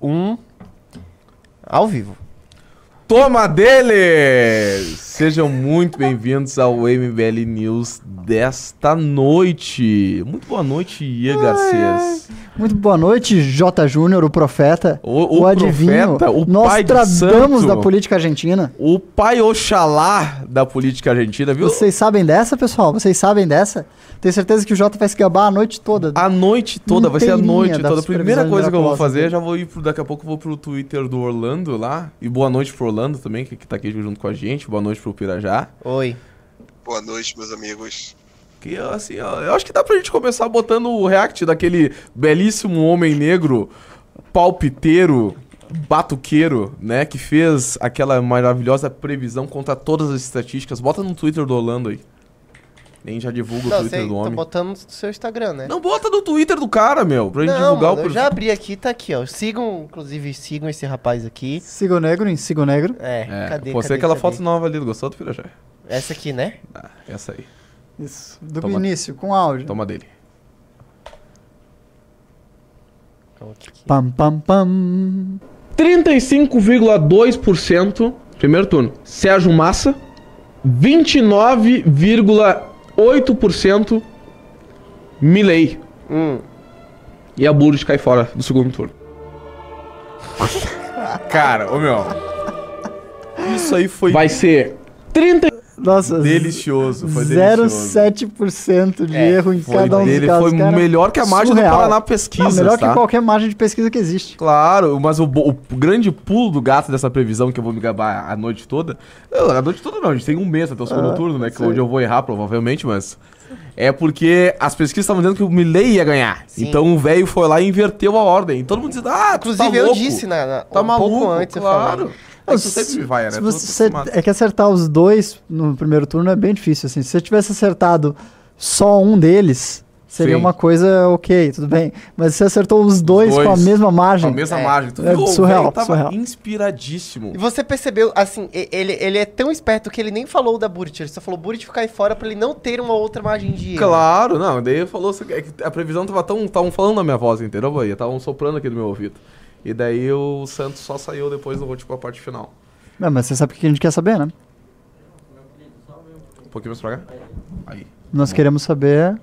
um. 0.00 0.38
Ao 1.62 1.86
vivo. 1.86 2.16
Toma 3.08 3.46
deles! 3.46 5.05
Sejam 5.16 5.48
muito 5.48 5.96
bem-vindos 5.96 6.58
ao 6.58 6.76
MBL 6.86 7.46
News 7.46 8.02
desta 8.04 8.94
noite. 8.94 10.22
Muito 10.26 10.46
boa 10.46 10.62
noite, 10.62 11.06
Ian 11.06 11.40
Garcês. 11.40 12.28
Muito 12.54 12.74
boa 12.74 12.98
noite, 12.98 13.40
J. 13.42 13.86
Júnior, 13.86 14.24
o 14.24 14.30
profeta, 14.30 15.00
O- 15.02 15.38
o, 15.38 15.40
o 15.40 15.46
adivinho, 15.46 16.16
profeta, 16.18 16.30
o 16.30 16.44
nós 16.46 16.68
pai 16.68 17.06
santo. 17.06 17.66
da 17.66 17.76
política 17.76 18.16
argentina. 18.16 18.72
O 18.78 18.98
pai 18.98 19.40
Oxalá 19.40 20.42
da 20.48 20.66
política 20.66 21.10
argentina, 21.12 21.54
viu? 21.54 21.68
Vocês 21.68 21.94
sabem 21.94 22.24
dessa, 22.24 22.54
pessoal? 22.54 22.92
Vocês 22.92 23.16
sabem 23.16 23.46
dessa? 23.46 23.86
Tenho 24.20 24.32
certeza 24.32 24.66
que 24.66 24.72
o 24.72 24.76
Jota 24.76 24.98
vai 24.98 25.08
se 25.08 25.16
gabar 25.16 25.46
a 25.46 25.50
noite 25.50 25.80
toda. 25.80 26.12
A 26.14 26.28
noite 26.28 26.80
toda, 26.80 27.08
vai 27.10 27.20
ser 27.20 27.32
a 27.32 27.36
noite 27.36 27.78
da 27.80 27.90
toda. 27.90 28.00
A 28.00 28.04
primeira 28.04 28.46
coisa 28.46 28.70
que 28.70 28.76
eu 28.76 28.82
vou 28.82 28.96
fazer, 28.96 29.30
já 29.30 29.38
vou 29.38 29.56
ir 29.56 29.66
pro, 29.66 29.82
daqui 29.82 30.00
a 30.00 30.04
pouco 30.04 30.26
vou 30.26 30.38
pro 30.38 30.56
Twitter 30.56 31.06
do 31.06 31.20
Orlando 31.20 31.76
lá. 31.76 32.10
E 32.20 32.28
boa 32.28 32.48
noite 32.48 32.72
pro 32.72 32.86
Orlando 32.86 33.18
também, 33.18 33.44
que, 33.44 33.54
que 33.54 33.66
tá 33.66 33.76
aqui 33.76 33.90
junto 33.92 34.18
com 34.18 34.28
a 34.28 34.32
gente. 34.32 34.68
Boa 34.68 34.80
noite 34.82 35.00
pro 35.00 35.05
Pirajá. 35.12 35.68
Oi. 35.84 36.16
Boa 36.84 37.02
noite, 37.02 37.36
meus 37.36 37.52
amigos. 37.52 38.16
Que 38.60 38.76
assim, 38.76 39.20
ó, 39.20 39.40
eu 39.42 39.54
acho 39.54 39.66
que 39.66 39.72
dá 39.72 39.84
pra 39.84 39.96
gente 39.96 40.10
começar 40.10 40.48
botando 40.48 40.88
o 40.88 41.06
react 41.06 41.44
daquele 41.44 41.94
belíssimo 42.14 42.84
homem 42.84 43.14
negro, 43.14 43.70
palpiteiro, 44.32 45.36
batuqueiro, 45.88 46.74
né? 46.80 47.04
Que 47.04 47.18
fez 47.18 47.76
aquela 47.80 48.20
maravilhosa 48.22 48.88
previsão 48.88 49.46
contra 49.46 49.76
todas 49.76 50.10
as 50.10 50.22
estatísticas. 50.22 50.80
Bota 50.80 51.02
no 51.02 51.14
Twitter 51.14 51.44
do 51.44 51.54
Orlando 51.54 51.90
aí. 51.90 52.00
Nem 53.06 53.20
já 53.20 53.30
divulga 53.30 53.68
o 53.68 53.70
Não, 53.70 53.78
Twitter 53.78 54.00
você 54.00 54.06
do 54.08 54.14
tá 54.14 54.20
homem. 54.20 54.34
botando 54.34 54.68
no 54.70 54.76
seu 54.88 55.08
Instagram, 55.08 55.52
né? 55.52 55.68
Não, 55.68 55.80
bota 55.80 56.10
no 56.10 56.22
Twitter 56.22 56.58
do 56.58 56.66
cara, 56.68 57.04
meu, 57.04 57.30
pra 57.30 57.42
gente 57.42 57.52
Não, 57.52 57.58
divulgar 57.76 57.90
mano, 57.92 58.02
o 58.02 58.06
eu 58.06 58.10
já 58.10 58.26
abri 58.26 58.50
aqui, 58.50 58.74
tá 58.74 58.90
aqui, 58.90 59.14
ó. 59.14 59.24
Sigam, 59.24 59.84
inclusive, 59.88 60.34
sigam 60.34 60.68
esse 60.68 60.84
rapaz 60.84 61.24
aqui. 61.24 61.60
Siga 61.60 61.94
o 61.94 62.00
negro 62.00 62.28
em 62.28 62.34
Siga 62.34 62.62
o 62.62 62.66
negro. 62.66 62.96
É, 62.98 63.20
É, 63.30 63.46
cadê, 63.48 63.70
postei 63.70 63.90
cadê, 63.90 63.94
aquela 64.00 64.14
cadê? 64.16 64.20
foto 64.22 64.42
nova 64.42 64.66
ali, 64.66 64.80
gostou 64.80 65.08
do 65.08 65.16
Pirajá? 65.16 65.44
Essa 65.88 66.14
aqui, 66.14 66.32
né? 66.32 66.54
Ah, 66.74 66.90
essa 67.08 67.30
aí. 67.30 67.46
Isso. 67.96 68.38
Do 68.42 68.60
Toma. 68.60 68.74
início, 68.80 69.14
com 69.14 69.32
áudio. 69.32 69.68
Toma 69.68 69.86
dele. 69.86 70.02
Aqui. 73.40 73.70
Pam, 73.86 74.10
pam, 74.10 74.40
pam. 74.40 75.38
35,2% 75.76 78.14
primeiro 78.38 78.66
turno. 78.66 78.92
Sérgio 79.04 79.52
Massa, 79.52 79.94
29,8% 82.96 84.02
Milley. 85.20 85.80
Hum. 86.10 86.38
E 87.36 87.46
a 87.46 87.52
Burris 87.52 87.84
cai 87.84 87.98
fora 87.98 88.30
do 88.34 88.42
segundo 88.42 88.72
turno. 88.72 88.92
Cara, 91.30 91.72
ô 91.72 91.78
meu. 91.78 91.98
Isso 93.54 93.74
aí 93.74 93.88
foi 93.88 94.12
Vai 94.12 94.28
ser 94.28 94.76
30 95.12 95.55
Nossa, 95.78 96.18
delicioso. 96.20 97.06
Foi 97.08 97.24
delicioso. 97.24 97.98
0,7% 97.98 99.06
de 99.06 99.16
É, 99.16 99.32
erro 99.32 99.52
em 99.52 99.60
Foi 99.60 99.74
cada 99.76 99.96
um 99.98 100.04
dos 100.04 100.08
dele, 100.08 100.26
casos. 100.26 100.48
foi 100.50 100.58
cara. 100.58 100.76
melhor 100.76 101.10
que 101.12 101.20
a 101.20 101.26
margem 101.26 101.54
Surreal. 101.54 101.70
do 101.70 101.76
Paraná 101.76 101.94
Não, 101.96 102.02
Pesquisas, 102.02 102.54
melhor 102.56 102.78
tá? 102.78 102.88
que 102.88 102.94
qualquer 102.94 103.20
margem 103.20 103.48
de 103.48 103.56
pesquisa 103.56 103.90
que 103.90 103.98
existe. 103.98 104.36
Claro, 104.36 104.98
mas 105.00 105.18
o, 105.20 105.24
o 105.24 105.54
grande 105.76 106.10
pulo 106.10 106.50
do 106.50 106.60
gato 106.60 106.90
dessa 106.90 107.10
previsão 107.10 107.50
que 107.52 107.60
eu 107.60 107.64
vou 107.64 107.72
me 107.72 107.80
gabar 107.80 108.30
a 108.30 108.36
noite 108.36 108.66
toda. 108.66 108.96
Não, 109.30 109.50
a 109.50 109.60
noite 109.62 109.82
toda 109.82 110.00
não, 110.00 110.10
a 110.10 110.14
gente 110.14 110.24
tem 110.26 110.36
um 110.36 110.46
mês 110.46 110.70
até 110.72 110.82
o 110.82 110.86
segundo 110.86 111.10
Ah, 111.10 111.14
turno, 111.14 111.38
né? 111.38 111.50
Que 111.50 111.56
sei. 111.58 111.66
hoje 111.66 111.78
eu 111.78 111.86
vou 111.86 112.00
errar, 112.00 112.22
provavelmente, 112.22 112.86
mas. 112.86 113.18
É 113.76 113.92
porque 113.92 114.54
as 114.58 114.74
pesquisas 114.74 115.04
estavam 115.04 115.20
dizendo 115.22 115.36
que 115.36 115.42
o 115.42 115.50
Milley 115.50 115.92
ia 115.96 116.04
ganhar. 116.04 116.42
Sim. 116.48 116.66
Então 116.66 116.94
o 116.94 116.98
velho 116.98 117.26
foi 117.26 117.46
lá 117.46 117.60
e 117.60 117.68
inverteu 117.68 118.16
a 118.16 118.22
ordem. 118.22 118.64
Todo 118.64 118.78
mundo 118.80 118.88
dizendo, 118.88 119.08
ah, 119.10 119.38
tu 119.38 119.50
Inclusive, 119.50 119.70
tá 119.70 119.76
eu 119.76 119.84
louco. 119.86 119.98
disse 120.00 120.26
na, 120.26 120.46
na- 120.46 120.60
Tá 120.62 120.80
um 120.80 120.84
maluco, 120.84 121.10
pouco 121.10 121.30
antes, 121.32 121.54
eu 121.54 121.62
claro. 121.62 121.98
falei. 121.98 122.14
É 122.46 122.56
sempre 122.58 122.96
me 123.00 123.04
vai, 123.04 123.24
né? 123.24 123.30
Se 123.32 123.40
você, 123.40 123.90
é 124.12 124.22
que 124.22 124.30
acertar 124.30 124.68
os 124.68 124.88
dois 124.88 125.40
no 125.48 125.76
primeiro 125.76 126.06
turno 126.06 126.30
é 126.30 126.36
bem 126.36 126.54
difícil, 126.54 126.86
assim. 126.86 127.02
Se 127.02 127.08
você 127.10 127.20
tivesse 127.20 127.50
acertado 127.52 128.14
só 128.56 129.02
um 129.02 129.18
deles, 129.18 129.84
seria 130.06 130.34
Sim. 130.36 130.40
uma 130.40 130.52
coisa 130.52 131.08
ok, 131.08 131.50
tudo 131.52 131.66
bem. 131.66 131.92
Mas 132.16 132.34
você 132.36 132.44
acertou 132.44 132.82
os 132.84 133.02
dois, 133.02 133.34
com 133.34 133.40
a 133.40 133.44
dois 133.44 133.64
mesma 133.64 133.86
Com 133.86 133.92
margem. 133.92 134.30
a 134.30 134.32
mesma 134.32 134.60
É. 134.60 134.62
margem. 134.64 134.90
Tu 134.92 135.06
É 135.06 135.14
viu? 135.16 135.26
surreal, 135.26 135.72
tava 135.72 135.86
surreal. 135.86 136.12
inspiradíssimo. 136.12 137.32
E 137.34 137.38
você 137.38 137.62
percebeu, 137.64 138.12
assim, 138.14 138.48
ele, 138.52 138.92
ele 139.00 139.18
é 139.18 139.24
tão 139.24 139.50
esperto 139.50 139.90
que 139.90 140.00
ele 140.00 140.10
nem 140.10 140.24
falou 140.24 140.56
da 140.56 140.68
Burit, 140.68 141.02
ele 141.02 141.08
só 141.10 141.20
falou 141.20 141.38
Burit 141.38 141.66
ficar 141.66 141.80
aí 141.82 141.88
fora 141.88 142.14
pra 142.16 142.26
ele 142.28 142.36
não 142.36 142.54
ter 142.54 142.80
uma 142.80 142.94
outra 142.94 143.22
margem 143.22 143.50
de 143.52 143.70
erro. 143.70 143.78
Claro, 143.78 144.38
não, 144.38 144.62
daí 144.62 144.76
ele 144.76 144.86
falou 144.86 145.14
é 145.28 145.44
a 145.64 145.70
previsão 145.70 146.06
tava 146.06 146.22
tão. 146.22 146.44
Estavam 146.44 146.70
falando 146.70 146.96
na 146.96 147.04
minha 147.04 147.16
voz, 147.18 147.40
entendeu, 147.40 147.70
Bahia? 147.70 147.92
Estavam 147.94 148.18
soprando 148.20 148.56
aqui 148.58 148.70
no 148.70 148.76
meu 148.76 148.86
ouvido. 148.86 149.14
E 149.66 149.74
daí 149.74 150.12
o 150.12 150.46
Santos 150.46 150.78
só 150.78 150.96
saiu 150.96 151.28
depois 151.28 151.58
do 151.58 151.74
tipo, 151.74 151.92
a 151.92 151.98
parte 151.98 152.20
final. 152.20 152.54
Não, 153.00 153.10
mas 153.10 153.26
você 153.26 153.34
sabe 153.34 153.52
o 153.52 153.56
que 153.56 153.66
a 153.66 153.68
gente 153.68 153.80
quer 153.80 153.90
saber, 153.90 154.16
né? 154.16 154.28
Um 156.40 156.48
pouquinho 156.48 156.70
mais 156.70 156.80
pra 156.80 156.98
cá. 156.98 157.14
Aí. 157.66 157.84
Nós 158.12 158.32
queremos 158.32 158.62
saber 158.62 159.20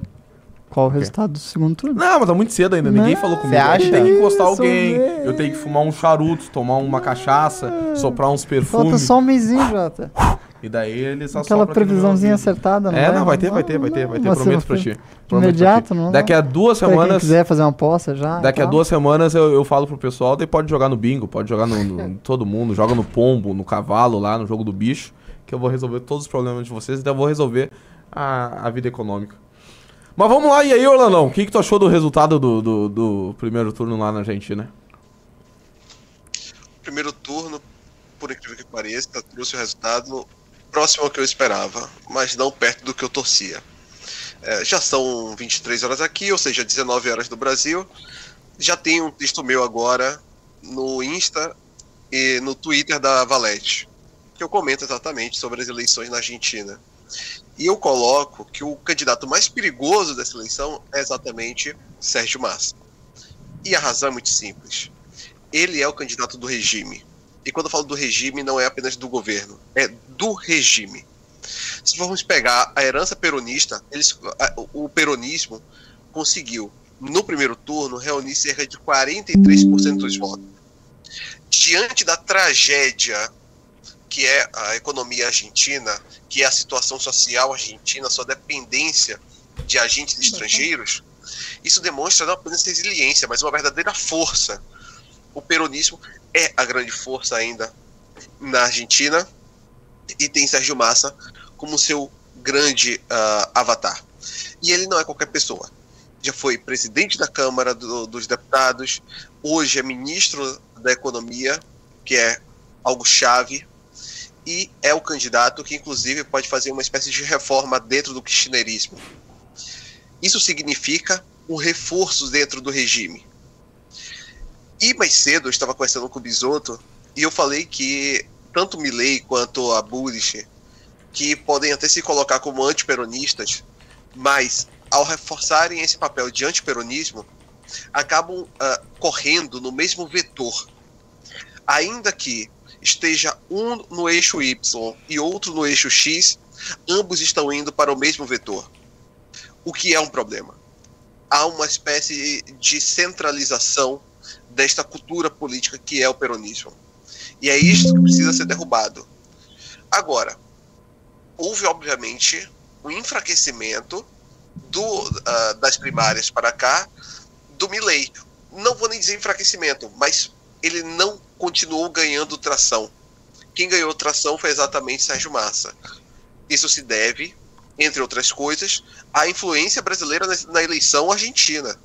qual 0.73 0.88
o 0.88 0.89
resultado 0.89 1.34
do 1.34 1.39
segundo 1.39 1.75
turno. 1.75 1.95
Não, 1.95 2.19
mas 2.19 2.28
tá 2.28 2.34
muito 2.34 2.51
cedo 2.53 2.75
ainda, 2.75 2.89
ninguém 2.91 3.13
Não, 3.16 3.22
falou 3.22 3.38
comigo. 3.38 3.56
você 3.56 3.61
acha? 3.61 3.85
Eu 3.85 3.91
tenho 3.91 4.06
que 4.06 4.11
encostar 4.13 4.47
Isso 4.51 4.61
alguém, 4.61 4.97
mesmo. 4.97 5.23
eu 5.25 5.34
tenho 5.35 5.51
que 5.51 5.57
fumar 5.57 5.84
um 5.84 5.91
charuto, 5.91 6.50
tomar 6.51 6.78
uma 6.78 7.00
cachaça, 7.00 7.72
soprar 7.95 8.29
uns 8.29 8.44
Falta 8.44 8.56
perfumes. 8.56 9.01
só 9.01 9.17
um 9.17 9.22
mêsinho, 9.22 9.69
Jota. 9.69 10.11
E 10.63 10.69
daí 10.69 10.97
ele 10.97 11.28
só 11.28 11.39
Aquela 11.41 11.67
previsãozinha 11.67 12.35
acertada, 12.35 12.89
não 12.89 12.97
É, 12.97 13.11
não, 13.11 13.25
vai 13.25 13.38
ter, 13.38 13.51
vai 13.51 13.63
ter, 13.63 13.78
vai 13.78 13.89
ter, 13.91 14.07
vai 14.07 14.17
ter, 14.19 14.29
Você 14.29 14.44
prometo 14.44 14.66
pra 14.66 14.78
ti. 14.78 14.97
Prometo 15.28 15.50
imediato, 15.50 15.88
pra 15.89 15.95
ti. 15.97 16.01
não 16.01 16.11
Daqui 16.11 16.31
a 16.34 16.39
duas 16.39 16.79
Pra 16.79 16.88
semanas. 16.88 17.17
quiser 17.22 17.44
fazer 17.45 17.61
uma 17.63 17.69
aposta 17.69 18.16
já. 18.16 18.40
Daqui 18.40 18.61
a 18.61 18.63
tal. 18.63 18.72
duas 18.72 18.88
semanas 18.88 19.35
eu, 19.35 19.51
eu 19.53 19.66
falo 19.66 19.85
pro 19.85 19.97
pessoal, 19.97 20.38
daí 20.38 20.47
pode 20.47 20.69
jogar 20.69 20.88
no 20.88 20.95
bingo, 20.95 21.28
pode 21.28 21.50
jogar 21.50 21.67
no, 21.67 21.84
no- 21.84 22.16
todo 22.23 22.45
mundo, 22.45 22.73
joga 22.73 22.95
no 22.95 23.03
pombo, 23.03 23.53
no 23.53 23.66
cavalo 23.66 24.17
lá, 24.19 24.38
no 24.38 24.47
jogo 24.47 24.63
do 24.63 24.72
bicho, 24.72 25.13
que 25.45 25.53
eu 25.53 25.59
vou 25.59 25.69
resolver 25.69 26.00
todos 26.00 26.23
os 26.23 26.28
problemas 26.29 26.63
de 26.66 26.72
vocês 26.72 27.01
e 27.01 27.03
daí 27.03 27.11
eu 27.13 27.17
vou 27.17 27.28
resolver 27.28 27.69
a, 28.09 28.66
a 28.66 28.69
vida 28.69 28.88
econômica. 28.88 29.35
Mas 30.16 30.29
vamos 30.29 30.50
lá, 30.50 30.63
e 30.63 30.72
aí, 30.72 30.85
Orlandão, 30.85 31.28
o 31.28 31.31
que, 31.31 31.46
que 31.46 31.51
tu 31.51 31.57
achou 31.57 31.79
do 31.79 31.88
resultado 31.88 32.38
do, 32.40 32.62
do, 32.62 32.90
do 32.90 33.35
primeiro 33.40 33.74
turno 33.74 33.97
lá 33.97 34.12
na 34.12 34.19
Argentina? 34.19 34.72
Primeiro 36.84 37.12
turno, 37.12 37.59
por 38.19 38.31
incrível 38.31 38.57
que 38.57 38.66
pareça, 38.66 39.23
trouxe 39.23 39.56
o 39.56 39.59
resultado 39.59 40.28
próximo 40.72 41.03
ao 41.03 41.09
que 41.09 41.19
eu 41.19 41.23
esperava, 41.23 41.90
mas 42.09 42.35
não 42.35 42.52
perto 42.52 42.85
do 42.85 42.94
que 42.94 43.03
eu 43.03 43.09
torcia. 43.09 43.63
É, 44.44 44.63
já 44.63 44.79
são 44.79 45.35
23 45.35 45.84
horas 45.84 46.02
aqui, 46.02 46.31
ou 46.31 46.38
seja, 46.38 46.63
19 46.63 47.09
horas 47.09 47.28
do 47.28 47.35
Brasil. 47.35 47.88
Já 48.59 48.78
tem 48.78 49.02
um 49.02 49.09
texto 49.09 49.44
meu 49.44 49.63
agora 49.63 50.22
no 50.62 51.02
Insta 51.02 51.56
e 52.12 52.40
no 52.41 52.53
Twitter 52.53 53.00
da 53.00 53.25
Valete, 53.25 53.90
que 54.35 54.44
eu 54.44 54.50
comento 54.50 54.84
exatamente 54.84 55.40
sobre 55.40 55.62
as 55.62 55.68
eleições 55.69 56.09
na 56.09 56.18
Argentina. 56.18 56.79
E 57.58 57.66
eu 57.66 57.78
coloco 57.78 58.46
que 58.46 58.64
o 58.64 58.75
candidato 58.75 59.28
mais 59.28 59.47
perigoso 59.47 60.16
dessa 60.16 60.36
eleição 60.36 60.81
é 60.94 61.00
exatamente 61.00 61.75
Sérgio 62.00 62.41
Massa. 62.41 62.75
E 63.64 63.75
a 63.75 63.80
razão 63.80 64.09
é 64.09 64.12
muito 64.12 64.30
simples. 64.30 64.91
Ele 65.52 65.81
é 65.81 65.88
o 65.88 65.94
candidato 65.94 66.38
do 66.38 66.47
regime. 66.47 67.06
E 67.46 67.52
quando 67.52 67.68
eu 67.68 67.72
falo 67.72 67.84
do 67.84 67.94
regime, 67.94 68.41
não 68.41 68.59
é 68.59 68.66
apenas 68.66 68.96
do 68.96 69.08
governo, 69.08 69.59
é 69.75 69.88
do 69.88 70.34
regime. 70.34 71.06
Se 71.84 71.97
formos 71.97 72.24
pegar 72.24 72.72
a 72.75 72.84
herança 72.84 73.16
peronista, 73.16 73.84
eles, 73.91 74.18
o 74.74 74.88
peronismo 74.88 75.62
conseguiu, 76.12 76.72
no 77.00 77.24
primeiro 77.24 77.56
turno, 77.56 77.97
reunir 77.97 78.35
cerca 78.35 78.66
de 78.66 78.78
43% 78.78 79.97
dos 79.97 80.18
votos. 80.18 80.46
Diante 81.50 82.03
da 82.03 82.16
tragédia 82.16 83.30
que 84.13 84.28
é 84.28 84.47
a 84.53 84.75
economia 84.75 85.25
argentina, 85.25 86.00
que 86.29 86.44
é 86.44 86.46
a 86.46 86.51
situação 86.51 87.00
social 87.00 87.51
argentina, 87.51 88.07
sua 88.12 88.24
dependência 88.24 89.19
de 89.66 89.79
agentes 89.79 90.19
estrangeiros, 90.19 91.01
isso 91.63 91.81
demonstra 91.81 92.28
não 92.28 92.34
apenas 92.35 92.62
resiliência, 92.63 93.28
mas 93.28 93.41
uma 93.41 93.50
verdadeira 93.50 93.91
força. 93.91 94.62
O 95.34 95.41
peronismo 95.41 96.00
é 96.32 96.53
a 96.55 96.64
grande 96.64 96.91
força 96.91 97.35
ainda 97.35 97.73
na 98.40 98.66
Argentina 98.66 99.28
e 100.20 100.29
tem 100.29 100.46
Sérgio 100.46 100.76
Massa 100.76 101.16
como 101.58 101.79
seu 101.79 102.11
grande 102.35 103.02
ah, 103.09 103.49
avatar. 103.55 103.99
E 104.61 104.72
ele 104.72 104.85
não 104.85 104.99
é 104.99 105.03
qualquer 105.03 105.26
pessoa. 105.26 105.72
Já 106.22 106.32
foi 106.32 106.55
presidente 106.55 107.17
da 107.17 107.28
Câmara 107.28 107.73
do- 107.73 108.05
dos 108.05 108.28
Deputados, 108.28 109.02
hoje 109.41 109.79
é 109.79 109.82
ministro 109.82 110.61
da 110.78 110.91
Economia, 110.91 111.59
que 112.05 112.16
é 112.16 112.40
algo 112.84 113.03
chave, 113.03 113.66
e 114.45 114.69
é 114.81 114.93
o 114.93 115.01
candidato 115.01 115.63
que, 115.63 115.75
inclusive, 115.75 116.23
pode 116.23 116.49
fazer 116.49 116.72
uma 116.72 116.81
espécie 116.81 117.09
de 117.09 117.23
reforma 117.23 117.79
dentro 117.79 118.13
do 118.13 118.22
kirchnerismo. 118.22 118.97
Isso 120.22 120.40
significa 120.40 121.23
um 121.47 121.55
reforço 121.55 122.29
dentro 122.29 122.61
do 122.61 122.69
regime. 122.69 123.25
E 124.81 124.93
mais 124.93 125.13
cedo 125.13 125.47
eu 125.47 125.49
estava 125.49 125.73
conversando 125.73 126.09
com 126.09 126.19
o 126.19 126.22
Bisotto 126.22 126.79
e 127.16 127.22
eu 127.22 127.31
falei 127.31 127.66
que 127.66 128.25
tanto 128.53 128.79
Milley 128.79 129.22
quanto 129.22 129.72
a 129.72 129.81
Bullrich 129.81 130.45
que 131.11 131.35
podem 131.35 131.72
até 131.72 131.87
se 131.87 132.01
colocar 132.01 132.40
como 132.40 132.66
antiperonistas, 132.66 133.63
mas 134.16 134.67
ao 134.90 135.03
reforçarem 135.03 135.81
esse 135.81 135.97
papel 135.97 136.29
de 136.31 136.43
antiperonismo, 136.43 137.25
acabam 137.91 138.47
ah, 138.59 138.81
correndo 138.99 139.61
no 139.61 139.72
mesmo 139.72 140.07
vetor. 140.07 140.67
Ainda 141.66 142.11
que 142.11 142.49
esteja 142.84 143.38
um 143.50 143.78
no 143.90 144.09
eixo 144.09 144.41
Y 144.41 144.96
e 145.09 145.20
outro 145.20 145.53
no 145.53 145.66
eixo 145.66 145.90
X, 145.90 146.38
ambos 146.88 147.22
estão 147.22 147.52
indo 147.52 147.72
para 147.72 147.91
o 147.91 147.97
mesmo 147.97 148.26
vetor. 148.26 148.70
O 149.64 149.72
que 149.72 149.96
é 149.96 150.00
um 150.00 150.08
problema? 150.08 150.53
Há 151.30 151.46
uma 151.47 151.66
espécie 151.66 152.44
de 152.59 152.82
centralização 152.82 154.02
desta 154.50 154.84
cultura 154.84 155.30
política 155.30 155.78
que 155.78 156.03
é 156.03 156.09
o 156.09 156.14
peronismo. 156.14 156.74
E 157.41 157.50
é 157.50 157.58
isso 157.58 157.94
que 157.94 158.02
precisa 158.02 158.34
ser 158.34 158.46
derrubado. 158.46 159.08
Agora, 159.90 160.38
houve 161.38 161.66
obviamente 161.66 162.50
um 162.84 162.91
enfraquecimento 162.91 164.06
do, 164.70 165.22
ah, 165.26 165.53
das 165.53 165.78
primárias 165.78 166.29
para 166.29 166.52
cá 166.52 166.88
do 167.58 167.70
Milley. 167.70 168.12
Não 168.52 168.76
vou 168.76 168.90
nem 168.90 169.00
dizer 169.00 169.16
enfraquecimento, 169.16 169.90
mas 169.97 170.32
ele 170.62 170.84
não 170.84 171.20
continuou 171.43 171.90
ganhando 171.90 172.37
tração. 172.37 172.90
Quem 173.53 173.67
ganhou 173.67 173.93
tração 173.93 174.37
foi 174.37 174.49
exatamente 174.49 175.03
Sérgio 175.03 175.29
Massa. 175.29 175.75
Isso 176.49 176.69
se 176.69 176.81
deve, 176.81 177.35
entre 177.78 178.01
outras 178.01 178.31
coisas, 178.31 178.81
à 179.13 179.28
influência 179.28 179.81
brasileira 179.81 180.25
na, 180.47 180.63
eleição 180.63 181.11
argentina. 181.11 181.78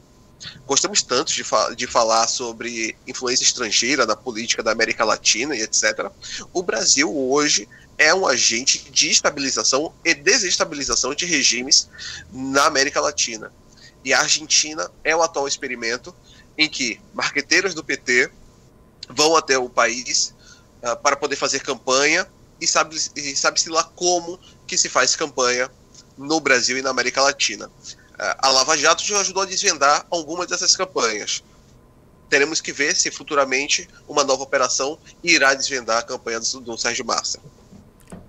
Gostamos 0.65 1.03
tanto 1.03 1.33
de, 1.33 1.43
fa 1.43 1.75
de 1.75 1.89
falar 1.89 2.29
sobre 2.29 2.97
influência 3.05 3.43
estrangeira 3.43 4.07
na 4.07 4.15
política 4.15 4.63
da 4.63 4.71
América 4.71 5.05
Latina 5.05 5.57
e 5.57 5.63
etc. 5.63 6.09
O 6.53 6.63
Brasil 6.63 7.13
hoje 7.13 7.69
é 7.99 8.15
um 8.15 8.29
agente 8.29 8.89
de 8.93 9.11
estabilização 9.11 9.93
e 10.05 10.15
desestabilização 10.15 11.13
de 11.17 11.27
regimes 11.27 11.89
na 12.33 12.67
América 12.67 13.01
Latina. 13.01 13.53
E 14.05 14.15
a 14.15 14.21
Argentina 14.21 14.89
é 15.03 15.17
o 15.17 15.23
atual 15.23 15.49
experimento 15.49 16.15
em 16.57 16.69
que 16.69 17.01
marqueteiros 17.13 17.75
do 17.75 17.83
PT 17.83 18.31
vão 19.09 19.37
até 19.37 19.59
o 19.59 19.69
país 19.69 20.35
ah, 20.83 20.97
para 20.97 21.17
poder 21.17 21.37
fazer 21.37 21.61
campanha 21.61 22.27
e 22.61 22.67
sabe-se 22.67 23.11
e 23.17 23.37
sabe-se 23.37 23.69
lá 23.71 23.85
como 23.95 24.39
que 24.67 24.77
se 24.77 24.89
faz 24.89 25.15
campanha 25.17 25.71
no 26.17 26.41
Brasil 26.41 26.77
e 26.79 26.83
na 26.83 26.91
América 26.91 27.23
Latina. 27.23 27.71
Ah, 28.19 28.37
a 28.43 28.51
Lava 28.51 28.77
Jato 28.77 29.05
já 29.05 29.21
ajudou 29.21 29.43
a 29.43 29.47
desvendar 29.47 30.07
algumas 30.11 30.47
dessas 30.49 30.75
campanhas. 30.77 31.43
Teremos 32.29 32.61
que 32.61 32.73
ver 32.73 32.95
se 32.95 33.11
futuramente 33.11 33.89
uma 34.07 34.23
nova 34.23 34.43
operação 34.43 34.99
irá 35.25 35.55
desvendar 35.55 35.99
a 35.99 36.03
campanha 36.03 36.39
do, 36.41 36.61
do 36.61 36.77
Sérgio 36.77 37.05
Massa. 37.07 37.39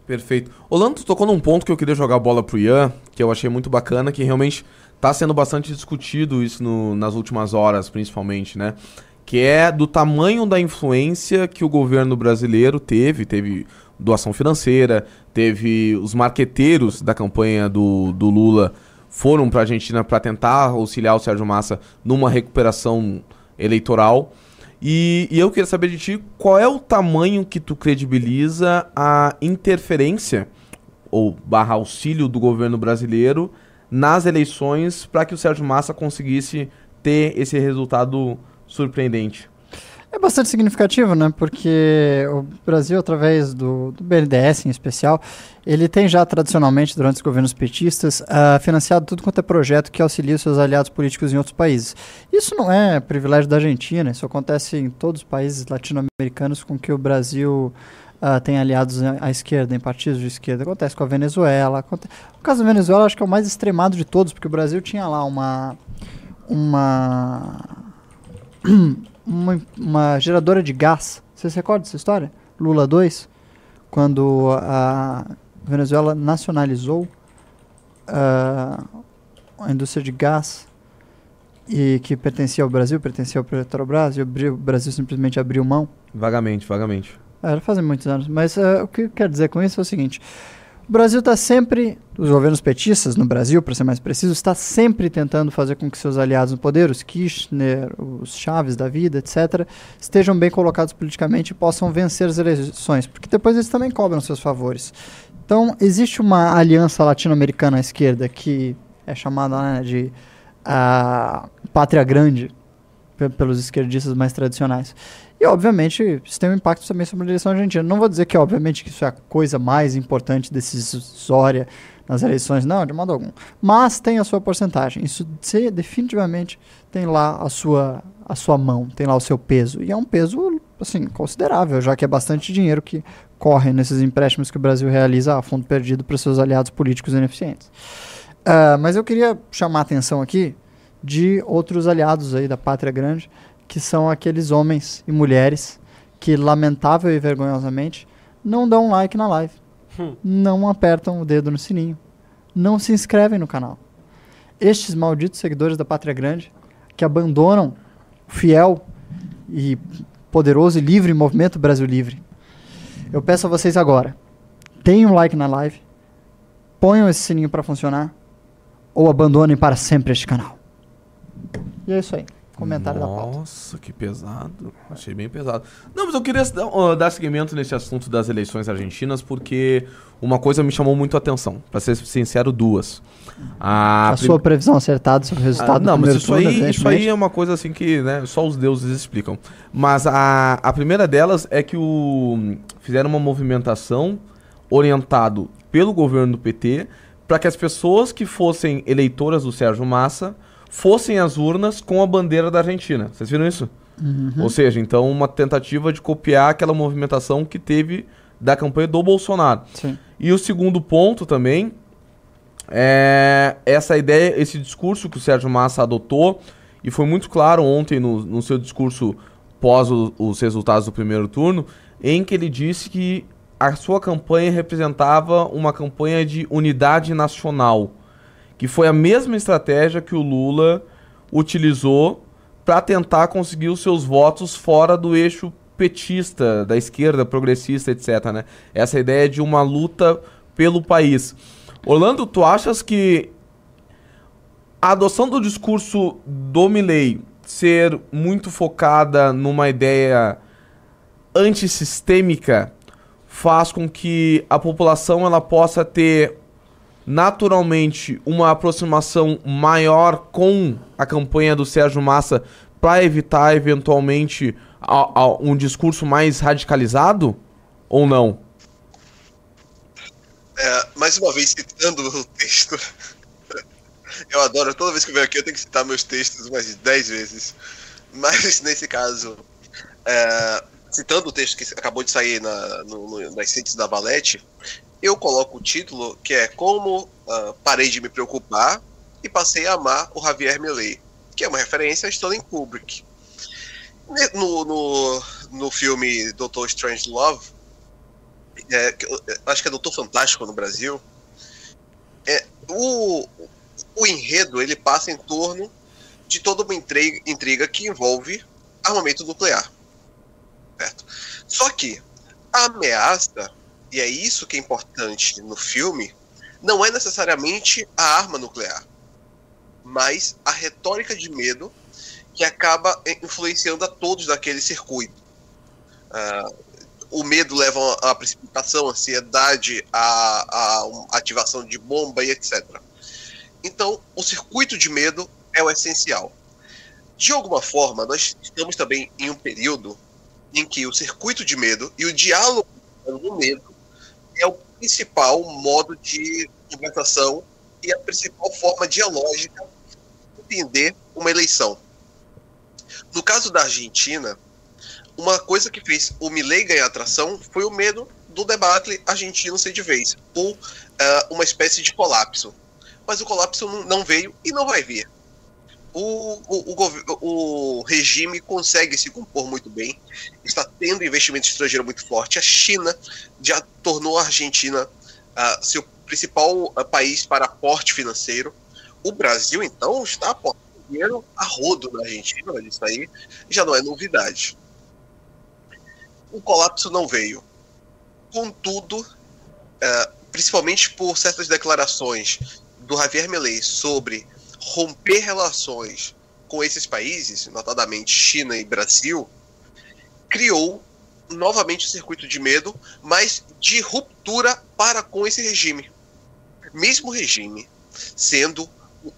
Perfeito. 0.08 0.50
Orlando, 0.70 1.04
tocou 1.04 1.28
num 1.28 1.40
ponto 1.40 1.66
que 1.66 1.72
eu 1.72 1.78
queria 1.78 1.94
jogar 1.94 2.16
a 2.16 2.20
bola 2.20 2.42
pro 2.42 2.58
Ian, 2.58 2.94
que 3.14 3.22
eu 3.22 3.32
achei 3.32 3.50
muito 3.50 3.70
bacana, 3.70 4.12
que 4.12 4.24
realmente 4.24 4.66
tá 5.00 5.14
sendo 5.14 5.34
bastante 5.34 5.72
discutido 5.74 6.42
isso 6.42 6.64
no- 6.64 6.96
nas 6.96 7.14
últimas 7.14 7.54
horas, 7.54 7.90
principalmente, 7.90 8.58
né? 8.58 8.74
Que 9.30 9.42
é 9.42 9.72
do 9.72 9.86
tamanho 9.86 10.44
da 10.44 10.60
influência 10.60 11.48
que 11.48 11.64
o 11.64 11.70
governo 11.70 12.18
brasileiro 12.18 12.80
teve, 12.80 13.28
teve 13.28 13.68
doação 14.00 14.34
financeira, 14.34 15.06
teve 15.32 15.96
os 15.98 16.16
marqueteiros 16.16 17.00
da 17.00 17.14
campanha 17.14 17.70
do, 17.70 18.12
do 18.12 18.28
Lula 18.28 18.74
foram 19.08 19.48
pra 19.48 19.62
Argentina 19.62 20.04
para 20.04 20.20
tentar 20.20 20.70
auxiliar 20.70 21.16
o 21.16 21.20
Sérgio 21.20 21.46
Massa 21.46 21.80
numa 22.04 22.28
recuperação 22.28 23.22
eleitoral. 23.60 24.34
E, 24.82 25.28
e 25.30 25.38
eu 25.38 25.52
queria 25.52 25.68
saber 25.68 25.90
de 25.90 26.00
ti 26.00 26.24
qual 26.36 26.58
é 26.58 26.68
o 26.68 26.80
tamanho 26.80 27.46
que 27.46 27.60
tu 27.60 27.76
credibiliza 27.76 28.88
a 28.96 29.36
interferência 29.40 30.48
ou 31.12 31.38
barra 31.46 31.76
auxílio 31.76 32.28
do 32.28 32.40
governo 32.40 32.80
brasileiro 32.80 33.52
nas 33.92 34.26
eleições 34.26 35.06
para 35.06 35.24
que 35.24 35.36
o 35.36 35.38
Sérgio 35.38 35.64
Massa 35.64 35.94
conseguisse 35.94 36.68
ter 37.04 37.40
esse 37.40 37.60
resultado 37.60 38.40
surpreendente. 38.70 39.50
É 40.12 40.18
bastante 40.18 40.50
significativo, 40.50 41.14
né? 41.14 41.32
Porque 41.38 42.26
o 42.32 42.44
Brasil, 42.66 42.98
através 42.98 43.54
do, 43.54 43.92
do 43.92 44.04
BNDES 44.04 44.66
em 44.66 44.70
especial, 44.70 45.22
ele 45.64 45.88
tem 45.88 46.08
já 46.08 46.26
tradicionalmente, 46.26 46.96
durante 46.96 47.18
os 47.18 47.22
governos 47.22 47.54
petistas, 47.54 48.24
ah, 48.28 48.58
financiado 48.60 49.06
tudo 49.06 49.22
quanto 49.22 49.38
é 49.38 49.44
projeto 49.44 49.92
que 49.92 50.02
auxilia 50.02 50.34
os 50.36 50.42
seus 50.42 50.58
aliados 50.58 50.90
políticos 50.90 51.32
em 51.32 51.38
outros 51.38 51.54
países. 51.54 51.96
Isso 52.34 52.56
não 52.56 52.72
é 52.72 53.00
privilégio 53.00 53.48
da 53.48 53.58
Argentina, 53.58 54.10
isso 54.10 54.26
acontece 54.26 54.78
em 54.78 54.90
todos 54.90 55.22
os 55.22 55.28
países 55.28 55.68
latino-americanos 55.68 56.64
com 56.64 56.76
que 56.80 56.92
o 56.92 56.98
Brasil 56.98 57.72
ah, 58.20 58.40
tem 58.40 58.58
aliados 58.58 59.04
à 59.04 59.30
esquerda, 59.30 59.76
em 59.76 59.80
partidos 59.80 60.20
de 60.20 60.26
esquerda. 60.26 60.64
Acontece 60.64 60.96
com 60.96 61.04
a 61.04 61.08
Venezuela. 61.08 61.80
aconte- 61.80 62.08
O 62.40 62.42
caso 62.42 62.64
da 62.64 62.68
Venezuela 62.68 63.06
acho 63.06 63.16
que 63.16 63.22
é 63.22 63.26
o 63.28 63.30
mais 63.30 63.46
extremado 63.46 63.96
de 63.96 64.04
todos, 64.06 64.34
porque 64.34 64.48
o 64.48 64.52
Brasil 64.52 64.82
tinha 64.82 65.08
lá 65.08 65.24
uma. 65.24 65.78
uma 66.48 67.60
uma, 69.26 69.62
uma 69.78 70.20
geradora 70.20 70.62
de 70.62 70.74
gás. 70.74 71.24
Você 71.36 71.50
se 71.50 71.56
recorda 71.56 71.84
dessa 71.84 71.96
história? 71.96 72.32
Lula 72.60 72.86
2, 72.86 73.30
quando 73.90 74.50
a 74.52 75.26
Venezuela 75.64 76.14
nacionalizou 76.14 77.08
ah, 78.08 78.84
a 79.60 79.72
indústria 79.72 80.04
de 80.04 80.12
gás 80.12 80.68
e 81.68 82.00
que 82.04 82.18
pertencia 82.18 82.64
ao 82.64 82.70
Brasil, 82.70 83.00
pertencia 83.00 83.40
ao 83.40 83.46
Petrobras, 83.46 84.18
e 84.18 84.22
o 84.22 84.26
Brasil 84.26 84.92
simplesmente 84.92 85.40
abriu 85.40 85.64
mão. 85.64 85.88
Vagamente, 86.14 86.66
vagamente. 86.66 87.20
Já 87.44 87.62
fazem 87.62 87.84
muitos 87.84 88.08
anos. 88.08 88.28
Mas 88.28 88.58
ah, 88.58 88.84
o 88.84 88.88
que 88.88 89.04
eu 89.04 89.10
quero 89.10 89.30
dizer 89.30 89.50
com 89.50 89.62
isso 89.62 89.80
é 89.80 89.84
o 89.84 89.86
seguinte: 89.86 90.20
o 90.90 90.92
Brasil 90.92 91.20
está 91.20 91.38
sempre, 91.38 92.00
os 92.18 92.30
governos 92.32 92.60
petistas 92.60 93.16
no 93.16 93.24
Brasil, 93.24 93.62
para 93.62 93.76
ser 93.76 93.84
mais 93.84 94.00
preciso, 94.00 94.34
está 94.34 94.56
sempre 94.56 95.08
tentando 95.08 95.52
fazer 95.52 95.76
com 95.76 95.90
que 95.90 95.96
seus 95.96 96.18
aliados 96.18 96.52
no 96.52 96.58
poder, 96.58 96.90
os 96.90 97.04
Kirchner, 97.04 97.92
os 98.00 98.36
Chaves 98.36 98.76
da 98.76 98.90
vida, 98.90 99.20
etc., 99.20 99.68
estejam 100.02 100.36
bem 100.36 100.50
colocados 100.50 100.92
politicamente 100.92 101.52
e 101.52 101.54
possam 101.54 101.92
vencer 101.92 102.28
as 102.28 102.40
eleições, 102.40 103.06
porque 103.06 103.30
depois 103.30 103.56
eles 103.56 103.70
também 103.70 103.92
cobram 103.92 104.20
seus 104.20 104.40
favores. 104.40 104.92
Então, 105.46 105.76
existe 105.80 106.22
uma 106.22 106.58
aliança 106.58 107.04
latino-americana 107.04 107.78
à 107.78 107.80
esquerda 107.80 108.28
que 108.28 108.76
é 109.06 109.14
chamada 109.14 109.62
né, 109.62 109.82
de 109.84 110.12
a 110.66 111.48
Pátria 111.72 112.04
Grande, 112.04 112.50
pe- 113.16 113.30
pelos 113.30 113.60
esquerdistas 113.60 114.16
mais 114.16 114.34
tradicionais. 114.34 114.96
E, 115.40 115.46
obviamente, 115.46 116.22
isso 116.26 116.40
tem 116.40 116.50
um 116.50 116.54
impacto 116.54 116.86
também 116.86 117.06
sobre 117.06 117.26
a 117.26 117.30
eleição 117.30 117.52
argentina. 117.52 117.82
Não 117.84 117.98
vou 117.98 118.10
dizer 118.10 118.26
que, 118.26 118.38
obviamente, 118.38 118.84
que 118.84 118.90
isso 118.90 119.06
é 119.06 119.08
a 119.08 119.12
coisa 119.12 119.58
mais 119.58 119.96
importante 119.96 120.52
decisória 120.52 121.68
nas 122.08 122.24
eleições, 122.24 122.66
não, 122.66 122.86
de 122.86 122.92
modo 122.92 123.14
algum. 123.14 123.32
Mas 123.62 124.00
tem 124.00 124.20
a 124.20 124.24
sua 124.24 124.42
porcentagem. 124.42 125.04
Isso 125.04 125.26
se- 125.42 125.72
definitivamente 125.72 126.60
tem 126.92 127.06
lá 127.06 127.42
a 127.42 127.50
sua, 127.50 128.04
a 128.26 128.36
sua 128.36 128.58
mão, 128.58 128.88
tem 128.94 129.08
lá 129.08 129.16
o 129.16 129.20
seu 129.20 129.38
peso. 129.38 129.82
E 129.82 129.92
é 129.92 129.96
um 129.96 130.04
peso, 130.04 130.60
assim, 130.80 131.06
considerável, 131.08 131.80
já 131.80 131.96
que 131.96 132.04
é 132.04 132.08
bastante 132.08 132.52
dinheiro 132.52 132.82
que 132.82 133.04
corre 133.38 133.72
nesses 133.72 134.02
empréstimos 134.02 134.52
que 134.52 134.58
o 134.58 134.60
Brasil 134.60 134.90
realiza 134.90 135.38
a 135.38 135.42
fundo 135.42 135.66
perdido 135.66 136.04
para 136.04 136.18
seus 136.18 136.38
aliados 136.40 136.70
políticos 136.72 137.14
ineficientes. 137.14 137.72
Ah, 138.44 138.78
mas 138.78 138.96
eu 138.96 139.04
queria 139.04 139.40
chamar 139.52 139.80
a 139.80 139.82
atenção 139.84 140.22
aqui 140.22 140.56
de 141.02 141.42
outros 141.46 141.88
aliados 141.88 142.36
aí 142.36 142.48
da 142.48 142.58
Pátria 142.58 142.92
Grande, 142.92 143.30
que 143.70 143.80
são 143.80 144.10
aqueles 144.10 144.50
homens 144.50 145.04
e 145.08 145.12
mulheres 145.12 145.80
que, 146.20 146.36
lamentável 146.36 147.12
e 147.12 147.20
vergonhosamente, 147.20 148.08
não 148.44 148.68
dão 148.68 148.90
like 148.90 149.16
na 149.16 149.28
live, 149.28 149.54
não 150.24 150.68
apertam 150.68 151.22
o 151.22 151.26
dedo 151.26 151.52
no 151.52 151.58
sininho, 151.58 151.98
não 152.54 152.80
se 152.80 152.92
inscrevem 152.92 153.38
no 153.38 153.46
canal. 153.46 153.78
Estes 154.60 154.96
malditos 154.96 155.40
seguidores 155.40 155.78
da 155.78 155.86
Pátria 155.86 156.14
Grande, 156.14 156.52
que 156.98 157.06
abandonam 157.06 157.76
o 158.28 158.32
fiel 158.32 158.84
e 159.48 159.78
poderoso 160.32 160.80
e 160.80 160.82
livre 160.82 161.14
movimento 161.14 161.60
Brasil 161.60 161.86
Livre. 161.86 162.22
Eu 163.14 163.22
peço 163.22 163.46
a 163.46 163.50
vocês 163.50 163.78
agora, 163.78 164.18
deem 164.84 165.06
um 165.06 165.14
like 165.14 165.36
na 165.36 165.46
live, 165.46 165.80
ponham 166.80 167.08
esse 167.08 167.20
sininho 167.20 167.50
para 167.50 167.62
funcionar, 167.62 168.14
ou 168.96 169.08
abandonem 169.10 169.56
para 169.56 169.76
sempre 169.76 170.12
este 170.12 170.26
canal. 170.26 170.58
E 171.86 171.94
é 171.94 172.00
isso 172.00 172.16
aí. 172.16 172.26
Comentário 172.60 173.00
da 173.00 173.08
pauta. 173.08 173.38
Nossa, 173.40 173.78
que 173.78 173.94
pesado. 173.94 174.74
Achei 174.90 175.14
bem 175.14 175.30
pesado. 175.30 175.64
Não, 175.96 176.06
mas 176.06 176.14
eu 176.14 176.22
queria 176.22 176.44
dar, 176.98 177.10
seguimento 177.10 177.56
nesse 177.56 177.74
assunto 177.74 178.10
das 178.10 178.28
eleições 178.30 178.68
argentinas, 178.68 179.22
porque 179.22 179.88
uma 180.22 180.38
coisa 180.38 180.62
me 180.62 180.72
chamou 180.72 180.96
muito 180.96 181.16
a 181.16 181.20
atenção. 181.20 181.64
Pra 181.72 181.80
ser 181.80 181.96
sincero, 181.96 182.52
duas. 182.52 183.02
A, 183.60 184.10
A 184.10 184.14
prim- 184.18 184.26
sua 184.26 184.40
previsão 184.40 184.76
acertada 184.76 185.24
sobre 185.26 185.42
o 185.44 185.46
resultado 185.46 185.78
Ah, 185.78 185.80
não, 185.80 185.98
mas 185.98 186.16
isso 186.16 186.28
turno, 186.28 186.50
aí, 186.50 186.70
isso 186.70 186.88
aí 186.88 187.08
é 187.08 187.14
uma 187.14 187.30
coisa 187.30 187.54
assim 187.54 187.72
que 187.72 188.02
né, 188.02 188.24
só 188.26 188.46
os 188.46 188.58
deuses 188.58 188.96
explicam. 188.96 189.38
Mas 189.72 190.06
a, 190.06 190.56
a 190.62 190.74
primeira 190.74 191.08
delas 191.08 191.48
é 191.50 191.64
que 191.64 191.78
o, 191.78 192.58
fizeram 192.82 193.10
uma 193.10 193.20
movimentação 193.20 194.20
orientado 194.70 195.50
pelo 195.72 195.94
governo 195.94 196.34
do 196.34 196.38
PT 196.38 196.88
para 197.28 197.40
que 197.40 197.48
as 197.48 197.56
pessoas 197.56 198.12
que 198.12 198.26
fossem 198.26 198.84
eleitoras 198.86 199.44
do 199.44 199.52
Sérgio 199.52 199.86
Massa 199.86 200.36
fossem 200.70 201.20
às 201.20 201.38
urnas 201.38 201.82
com 201.82 202.02
a 202.02 202.08
bandeira 202.08 202.50
da 202.50 202.60
Argentina. 202.60 203.10
Vocês 203.12 203.30
viram 203.30 203.46
isso? 203.48 203.70
Uhum. 204.02 204.32
Ou 204.40 204.50
seja, 204.50 204.80
então 204.80 205.10
uma 205.12 205.28
tentativa 205.28 205.92
de 205.92 206.02
copiar 206.02 206.52
aquela 206.52 206.74
movimentação 206.74 207.44
que 207.44 207.60
teve 207.60 208.06
da 208.40 208.56
campanha 208.56 208.88
do 208.88 209.04
Bolsonaro. 209.04 209.62
Sim. 209.74 209.98
E 210.20 210.32
o 210.32 210.38
segundo 210.38 210.80
ponto 210.80 211.26
também 211.26 211.74
é 212.70 213.56
essa 213.66 213.98
ideia, 213.98 214.40
esse 214.40 214.58
discurso 214.58 215.10
que 215.10 215.18
o 215.18 215.20
Sérgio 215.20 215.50
Massa 215.50 215.84
adotou 215.84 216.40
e 216.84 216.92
foi 216.92 217.06
muito 217.06 217.30
claro 217.30 217.64
ontem 217.64 218.00
no, 218.00 218.24
no 218.24 218.42
seu 218.42 218.58
discurso 218.58 219.16
pós 219.60 219.92
o- 219.92 220.14
os 220.18 220.40
resultados 220.40 220.86
do 220.86 220.92
primeiro 220.92 221.28
turno, 221.28 221.66
em 222.02 222.24
que 222.24 222.34
ele 222.34 222.48
disse 222.50 222.90
que 222.90 223.26
a 223.60 223.76
sua 223.76 224.00
campanha 224.00 224.52
representava 224.52 225.46
uma 225.46 225.74
campanha 225.74 226.26
de 226.26 226.48
unidade 226.50 227.14
nacional, 227.14 227.92
que 228.60 228.68
foi 228.68 228.88
a 228.88 228.94
mesma 228.94 229.38
estratégia 229.38 230.02
que 230.02 230.14
o 230.14 230.22
Lula 230.22 230.86
utilizou 231.32 232.26
para 232.66 232.82
tentar 232.82 233.30
conseguir 233.30 233.70
os 233.70 233.80
seus 233.80 234.04
votos 234.04 234.54
fora 234.54 234.98
do 234.98 235.16
eixo 235.16 235.52
petista, 235.78 236.66
da 236.66 236.76
esquerda, 236.76 237.26
progressista, 237.26 237.90
etc. 237.90 238.26
Né? 238.34 238.44
Essa 238.74 239.00
ideia 239.00 239.30
de 239.30 239.42
uma 239.42 239.62
luta 239.62 240.20
pelo 240.56 240.82
país. 240.82 241.34
Orlando, 241.86 242.28
tu 242.28 242.44
achas 242.44 242.82
que 242.82 243.32
a 244.82 244.92
adoção 244.92 245.30
do 245.30 245.40
discurso 245.40 246.18
do 246.26 246.68
Milley 246.68 247.22
ser 247.44 247.98
muito 248.12 248.52
focada 248.52 249.32
numa 249.32 249.70
ideia 249.70 250.38
antissistêmica 251.34 252.74
faz 253.26 253.72
com 253.72 253.88
que 253.88 254.46
a 254.50 254.60
população 254.60 255.26
ela 255.26 255.40
possa 255.40 255.86
ter 255.86 256.39
naturalmente 257.10 258.22
uma 258.24 258.52
aproximação 258.52 259.40
maior 259.44 260.28
com 260.32 260.78
a 260.96 261.08
campanha 261.08 261.56
do 261.56 261.66
Sérgio 261.66 262.00
Massa 262.04 262.44
para 262.80 263.04
evitar 263.04 263.56
eventualmente 263.56 264.56
a- 264.80 265.20
a- 265.20 265.38
um 265.42 265.58
discurso 265.58 266.06
mais 266.06 266.40
radicalizado 266.40 267.36
ou 267.90 268.06
não? 268.06 268.40
É, 270.56 270.88
mais 270.96 271.18
uma 271.18 271.34
vez, 271.34 271.50
citando 271.50 272.08
o 272.08 272.24
texto. 272.26 272.78
Eu 274.30 274.42
adoro, 274.42 274.74
toda 274.76 274.92
vez 274.92 275.04
que 275.04 275.10
eu 275.10 275.16
venho 275.16 275.26
aqui 275.26 275.40
eu 275.40 275.44
tenho 275.44 275.56
que 275.56 275.62
citar 275.62 275.84
meus 275.84 276.04
textos 276.04 276.46
umas 276.46 276.76
10 276.76 277.10
vezes. 277.10 277.56
Mas 278.14 278.62
nesse 278.62 278.88
caso, 278.88 279.36
é, 280.06 280.64
citando 280.92 281.30
o 281.30 281.32
texto 281.32 281.58
que 281.58 281.64
acabou 281.74 282.04
de 282.04 282.12
sair 282.12 282.40
na, 282.40 282.84
no, 282.84 283.10
no, 283.10 283.36
nas 283.36 283.50
síntese 283.50 283.76
da 283.78 283.88
Valete, 283.88 284.46
eu 285.02 285.16
coloco 285.16 285.58
o 285.58 285.62
título 285.62 286.18
que 286.24 286.34
é 286.34 286.48
Como 286.48 287.10
ah, 287.28 287.54
Parei 287.64 287.90
de 287.90 288.02
Me 288.02 288.10
Preocupar 288.10 288.82
e 289.24 289.30
Passei 289.30 289.68
a 289.68 289.74
Amar 289.74 290.12
o 290.14 290.22
Javier 290.22 290.60
Milei, 290.60 291.00
que 291.36 291.44
é 291.44 291.48
uma 291.48 291.58
referência 291.58 292.08
a 292.08 292.10
Stanley 292.10 292.42
Kubrick. 292.42 293.04
No, 294.34 294.66
no, 294.66 295.24
no 295.52 295.72
filme 295.72 296.32
Doutor 296.34 296.66
Strange 296.68 297.08
Love, 297.10 297.48
é, 298.72 298.96
acho 299.46 299.62
que 299.62 299.68
é 299.68 299.72
Doutor 299.72 299.94
Fantástico 299.94 300.46
no 300.46 300.54
Brasil, 300.54 301.00
é, 302.26 302.46
o, 302.68 303.28
o 303.96 304.08
enredo 304.08 304.62
ele 304.62 304.76
passa 304.76 305.12
em 305.12 305.18
torno 305.18 305.72
de 306.28 306.40
toda 306.40 306.64
uma 306.64 306.76
intriga, 306.76 307.22
intriga 307.26 307.68
que 307.68 307.88
envolve 307.88 308.44
armamento 308.84 309.26
nuclear. 309.26 309.72
Certo? 310.80 311.06
Só 311.48 311.70
que 311.70 312.02
a 312.54 312.66
ameaça, 312.66 313.52
e 313.92 314.00
é 314.00 314.08
isso 314.08 314.46
que 314.46 314.58
é 314.58 314.60
importante 314.60 315.42
no 315.42 315.56
filme, 315.56 316.14
não 316.62 316.84
é 316.86 316.92
necessariamente 316.92 317.88
a 317.96 318.04
arma 318.18 318.38
nuclear, 318.38 318.86
mas 319.84 320.36
a 320.44 320.52
retórica 320.52 321.16
de 321.16 321.30
medo 321.30 321.72
que 322.34 322.44
acaba 322.44 323.02
influenciando 323.22 323.84
a 323.84 323.88
todos 323.88 324.28
daquele 324.28 324.62
circuito. 324.62 325.14
Ah, 326.12 326.50
o 327.12 327.24
medo 327.24 327.56
leva 327.56 327.94
à 328.02 328.14
precipitação, 328.14 328.88
à 328.88 328.92
ansiedade, 328.92 329.86
à, 329.92 330.88
ativação 331.12 331.66
de 331.66 331.78
bomba 331.78 332.24
e 332.24 332.30
etc. 332.30 332.64
Então, 333.64 334.00
o 334.16 334.22
circuito 334.22 334.78
de 334.78 334.90
medo 334.90 335.30
é 335.54 335.64
o 335.64 335.72
essencial. 335.72 336.32
De 337.18 337.32
alguma 337.32 337.62
forma, 337.62 338.06
nós 338.06 338.38
estamos 338.42 338.76
também 338.76 339.12
em 339.18 339.30
um 339.30 339.36
período 339.36 339.98
em 340.54 340.66
que 340.66 340.86
o 340.86 340.94
circuito 340.94 341.44
de 341.44 341.56
medo 341.56 341.92
e 341.98 342.06
o 342.06 342.14
diálogo 342.14 342.68
do 343.06 343.36
medo 343.36 343.76
é 344.40 344.48
o 344.48 344.54
principal 344.54 345.44
modo 345.44 345.96
de 345.96 346.50
conversação 346.72 347.44
e 347.84 347.94
a 347.94 348.00
principal 348.00 348.52
forma 348.54 348.88
dialógica 348.88 349.64
de 350.38 350.56
entender 350.56 350.96
uma 351.16 351.30
eleição. 351.30 351.78
No 353.14 353.22
caso 353.22 353.52
da 353.52 353.62
Argentina, 353.62 354.38
uma 355.18 355.38
coisa 355.40 355.70
que 355.70 355.82
fez 355.82 356.14
o 356.20 356.30
Milley 356.30 356.64
ganhar 356.64 356.86
atração 356.86 357.40
foi 357.52 357.64
o 357.66 357.72
medo 357.72 358.08
do 358.30 358.46
debate 358.46 359.02
argentino 359.06 359.58
ser 359.58 359.74
de 359.74 359.82
vez, 359.82 360.16
ou 360.34 360.58
ah, 360.98 361.28
uma 361.32 361.44
espécie 361.44 361.82
de 361.82 361.94
colapso. 361.94 362.54
Mas 363.06 363.20
o 363.20 363.26
colapso 363.26 363.68
não 363.86 364.04
veio 364.04 364.34
e 364.46 364.52
não 364.52 364.66
vai 364.66 364.84
vir. 364.84 365.10
O, 365.94 366.42
o, 366.48 366.76
o, 367.22 367.80
o 367.80 367.82
regime 367.84 368.40
consegue 368.40 368.98
se 368.98 369.10
compor 369.10 369.48
muito 369.48 369.70
bem, 369.70 370.00
está 370.44 370.64
tendo 370.64 371.04
investimento 371.04 371.48
estrangeiro 371.48 371.84
muito 371.84 372.06
forte. 372.06 372.38
A 372.38 372.42
China 372.42 372.96
já 373.42 373.60
tornou 373.82 374.18
a 374.20 374.24
Argentina 374.24 374.88
ah, 375.36 375.60
seu 375.62 375.84
principal 376.06 376.72
ah, 376.76 376.84
país 376.84 377.26
para 377.26 377.46
aporte 377.46 377.94
financeiro. 377.94 378.54
O 379.04 379.12
Brasil, 379.12 379.64
então, 379.64 380.04
está 380.04 380.32
aportando 380.32 380.70
dinheiro 380.90 381.24
a 381.36 381.46
rodo 381.46 381.92
na 381.92 382.02
Argentina, 382.02 382.52
isso 382.68 382.84
aí 382.84 383.10
já 383.50 383.64
não 383.64 383.76
é 383.76 383.82
novidade. 383.82 384.58
O 386.32 386.42
colapso 386.42 386.90
não 386.90 387.08
veio. 387.08 387.44
Contudo, 388.32 389.06
eh, 389.82 390.12
principalmente 390.32 390.92
por 390.92 391.18
certas 391.18 391.48
declarações 391.48 392.62
do 392.80 392.98
Javier 392.98 393.30
Milei 393.30 393.62
sobre 393.62 394.28
romper 394.70 395.20
relações 395.20 396.16
com 396.48 396.64
esses 396.64 396.86
países, 396.86 397.48
notadamente 397.48 398.12
China 398.12 398.56
e 398.56 398.64
Brasil, 398.64 399.28
criou 400.30 400.84
novamente 401.30 401.88
o 401.88 401.90
circuito 401.90 402.28
de 402.28 402.40
medo, 402.40 402.80
mas 403.02 403.44
de 403.60 403.82
ruptura 403.82 404.56
para 404.78 405.02
com 405.02 405.26
esse 405.26 405.42
regime. 405.42 405.92
Mesmo 406.72 407.10
regime 407.10 407.68
sendo 408.16 408.70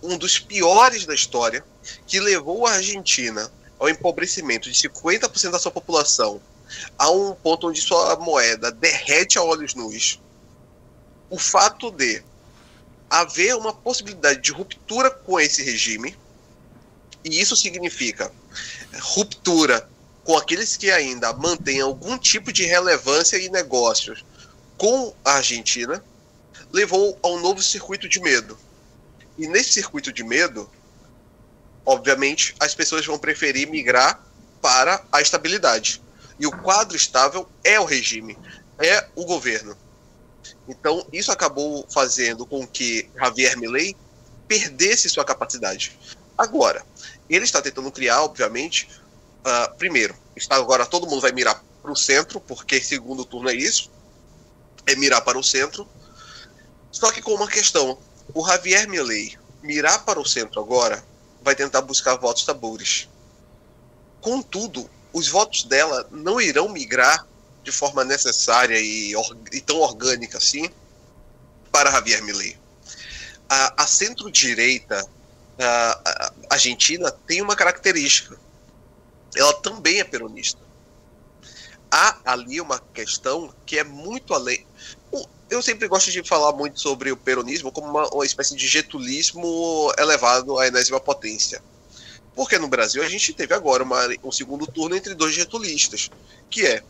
um 0.01 0.17
dos 0.17 0.39
piores 0.39 1.05
da 1.05 1.13
história, 1.13 1.65
que 2.07 2.19
levou 2.19 2.65
a 2.65 2.73
Argentina 2.73 3.51
ao 3.77 3.89
empobrecimento 3.89 4.71
de 4.71 4.89
50% 4.89 5.51
da 5.51 5.59
sua 5.59 5.71
população, 5.71 6.41
a 6.97 7.09
um 7.11 7.33
ponto 7.33 7.67
onde 7.67 7.81
sua 7.81 8.15
moeda 8.15 8.71
derrete 8.71 9.37
a 9.37 9.43
olhos 9.43 9.73
nus. 9.73 10.19
O 11.29 11.37
fato 11.37 11.91
de 11.91 12.23
haver 13.11 13.53
uma 13.57 13.73
possibilidade 13.73 14.39
de 14.39 14.53
ruptura 14.53 15.11
com 15.11 15.37
esse 15.37 15.61
regime, 15.61 16.17
e 17.25 17.41
isso 17.41 17.57
significa 17.57 18.31
ruptura 19.01 19.87
com 20.23 20.37
aqueles 20.37 20.77
que 20.77 20.89
ainda 20.89 21.33
mantêm 21.33 21.81
algum 21.81 22.17
tipo 22.17 22.53
de 22.53 22.63
relevância 22.63 23.35
e 23.35 23.49
negócios 23.49 24.23
com 24.77 25.13
a 25.25 25.33
Argentina, 25.33 26.01
levou 26.71 27.19
a 27.21 27.27
um 27.27 27.39
novo 27.41 27.61
circuito 27.61 28.07
de 28.07 28.21
medo. 28.21 28.57
E 29.37 29.45
nesse 29.45 29.73
circuito 29.73 30.13
de 30.13 30.23
medo, 30.23 30.69
obviamente, 31.85 32.55
as 32.59 32.73
pessoas 32.73 33.05
vão 33.05 33.19
preferir 33.19 33.67
migrar 33.67 34.23
para 34.61 35.03
a 35.11 35.21
estabilidade. 35.21 36.01
E 36.39 36.47
o 36.47 36.51
quadro 36.51 36.95
estável 36.95 37.47
é 37.63 37.79
o 37.79 37.85
regime, 37.85 38.37
é 38.79 39.05
o 39.15 39.25
governo. 39.25 39.75
Então, 40.71 41.05
isso 41.11 41.33
acabou 41.33 41.85
fazendo 41.93 42.45
com 42.45 42.65
que 42.65 43.09
Javier 43.13 43.57
Milei 43.57 43.93
perdesse 44.47 45.09
sua 45.09 45.25
capacidade. 45.25 45.99
Agora, 46.37 46.85
ele 47.29 47.43
está 47.43 47.61
tentando 47.61 47.91
criar, 47.91 48.23
obviamente, 48.23 48.89
ah, 49.43 49.73
primeiro, 49.77 50.15
está 50.33 50.55
agora 50.55 50.85
todo 50.85 51.07
mundo 51.07 51.21
vai 51.21 51.33
mirar 51.33 51.61
para 51.81 51.91
o 51.91 51.95
centro, 51.95 52.39
porque 52.39 52.81
segundo 52.81 53.25
turno 53.25 53.49
é 53.49 53.53
isso, 53.53 53.91
é 54.85 54.95
mirar 54.95 55.21
para 55.21 55.37
o 55.37 55.43
centro. 55.43 55.85
Só 56.89 57.11
que 57.11 57.21
com 57.21 57.33
uma 57.33 57.49
questão, 57.49 57.97
o 58.33 58.47
Javier 58.47 58.87
Milei 58.87 59.37
mirar 59.61 60.05
para 60.05 60.21
o 60.21 60.25
centro 60.25 60.61
agora 60.61 61.03
vai 61.41 61.53
tentar 61.53 61.81
buscar 61.81 62.15
votos 62.15 62.45
tabures. 62.45 63.09
Contudo, 64.21 64.89
os 65.11 65.27
votos 65.27 65.65
dela 65.65 66.07
não 66.11 66.39
irão 66.39 66.69
migrar 66.69 67.27
de 67.63 67.71
forma 67.71 68.03
necessária 68.03 68.79
e, 68.79 69.13
e 69.51 69.61
tão 69.61 69.77
orgânica 69.77 70.37
assim 70.37 70.69
para 71.71 71.91
Javier 71.91 72.23
Milei. 72.23 72.57
A, 73.49 73.83
a 73.83 73.87
centro-direita 73.87 75.05
argentina 76.49 77.11
tem 77.11 77.41
uma 77.41 77.55
característica. 77.55 78.37
Ela 79.35 79.53
também 79.53 79.99
é 79.99 80.03
peronista. 80.03 80.59
Há 81.89 82.17
ali 82.25 82.59
uma 82.59 82.79
questão 82.93 83.53
que 83.65 83.77
é 83.77 83.83
muito 83.83 84.33
além. 84.33 84.65
Eu 85.49 85.61
sempre 85.61 85.87
gosto 85.87 86.09
de 86.11 86.23
falar 86.23 86.53
muito 86.53 86.79
sobre 86.79 87.11
o 87.11 87.17
peronismo 87.17 87.71
como 87.71 87.87
uma, 87.87 88.07
uma 88.13 88.25
espécie 88.25 88.55
de 88.55 88.67
getulismo 88.67 89.93
elevado 89.97 90.57
à 90.57 90.67
enésima 90.67 90.99
potência. 90.99 91.61
Porque 92.33 92.57
no 92.57 92.69
Brasil 92.69 93.03
a 93.03 93.09
gente 93.09 93.33
teve 93.33 93.53
agora 93.53 93.83
uma- 93.83 94.07
um 94.23 94.31
segundo 94.31 94.65
turno 94.65 94.95
entre 94.95 95.13
dois 95.13 95.33
getulistas, 95.33 96.09
que 96.49 96.65
é 96.65 96.81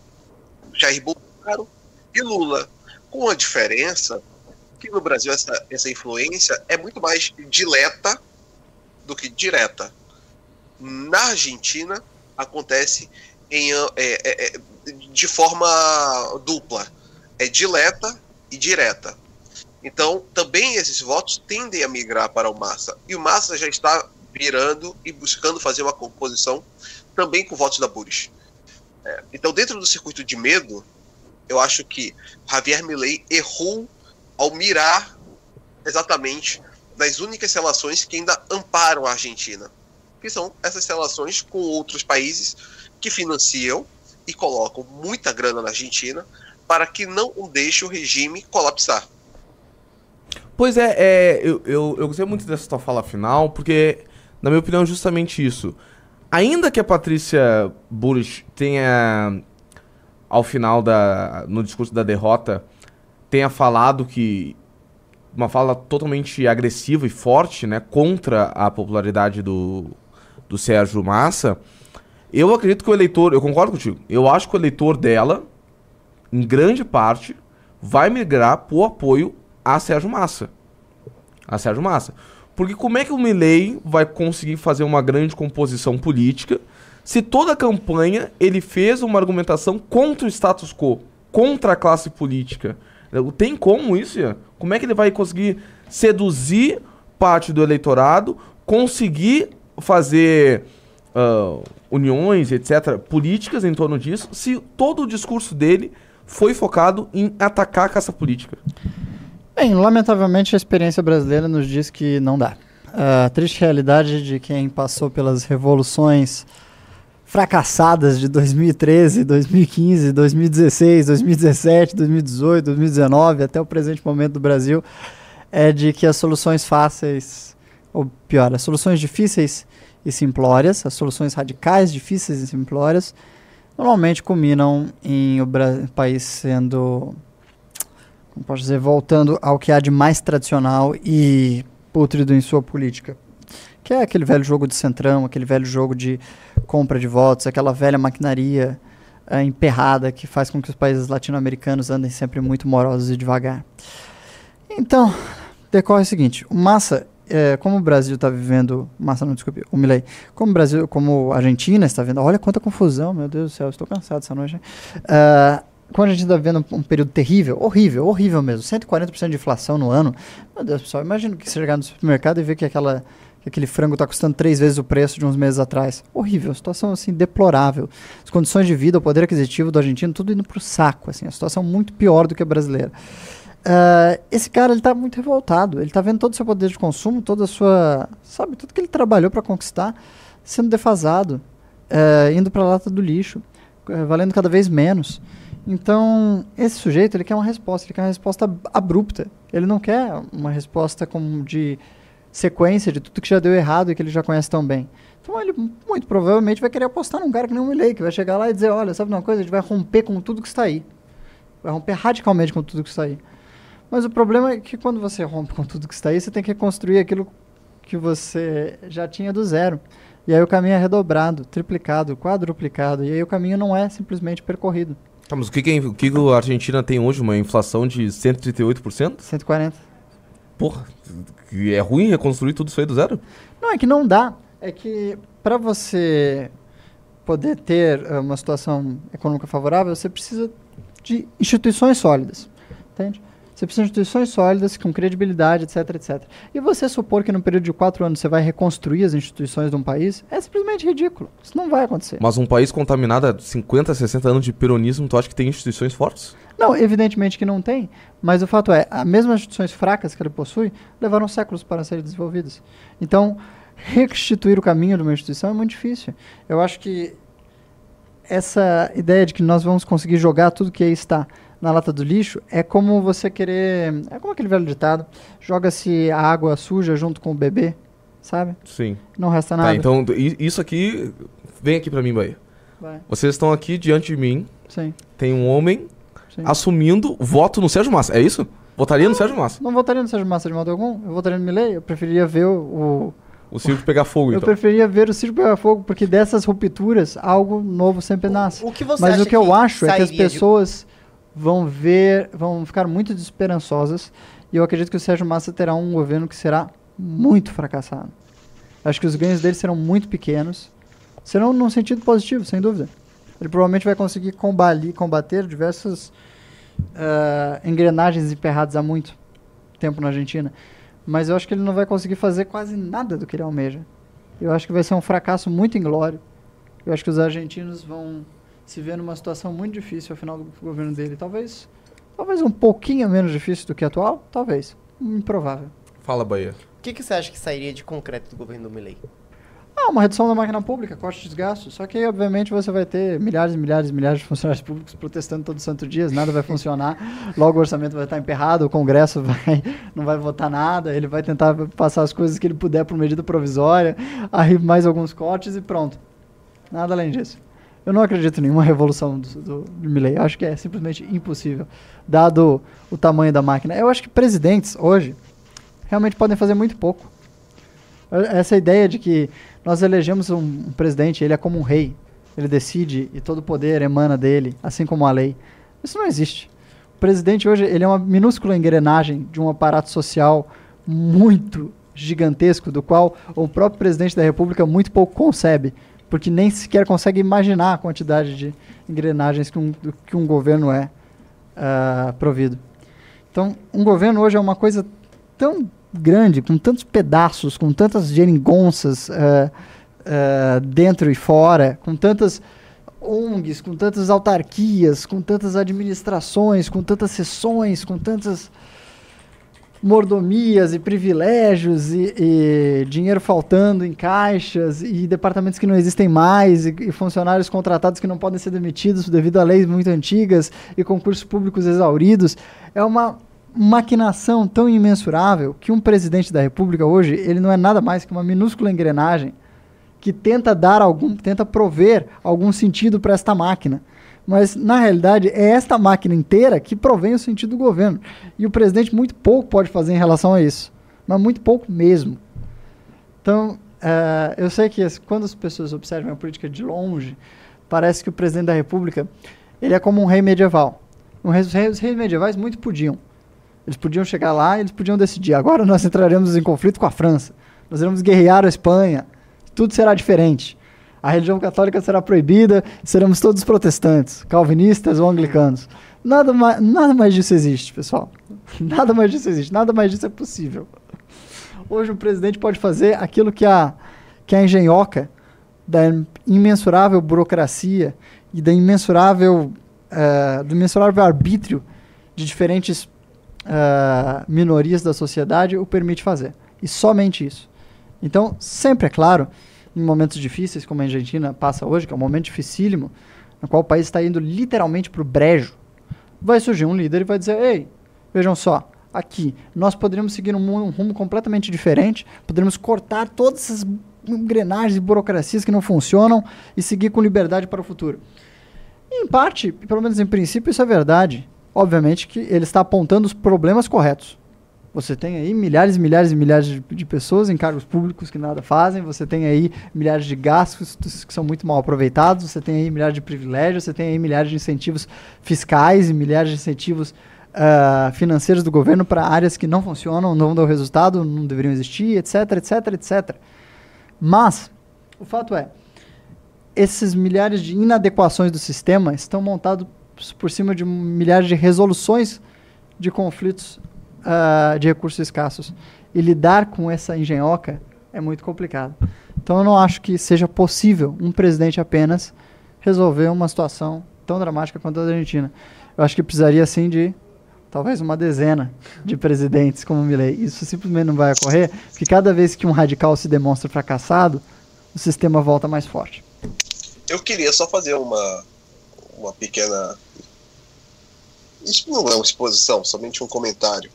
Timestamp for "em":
13.52-13.72, 76.32-76.46, 103.64-103.74, 107.14-107.36, 135.04-135.42, 142.34-142.42, 358.38-358.42, 413.84-413.94, 439.94-439.98, 456.38-456.42, 489.76-489.82, 509.04-509.08, 510.00-510.06, 517.30-517.36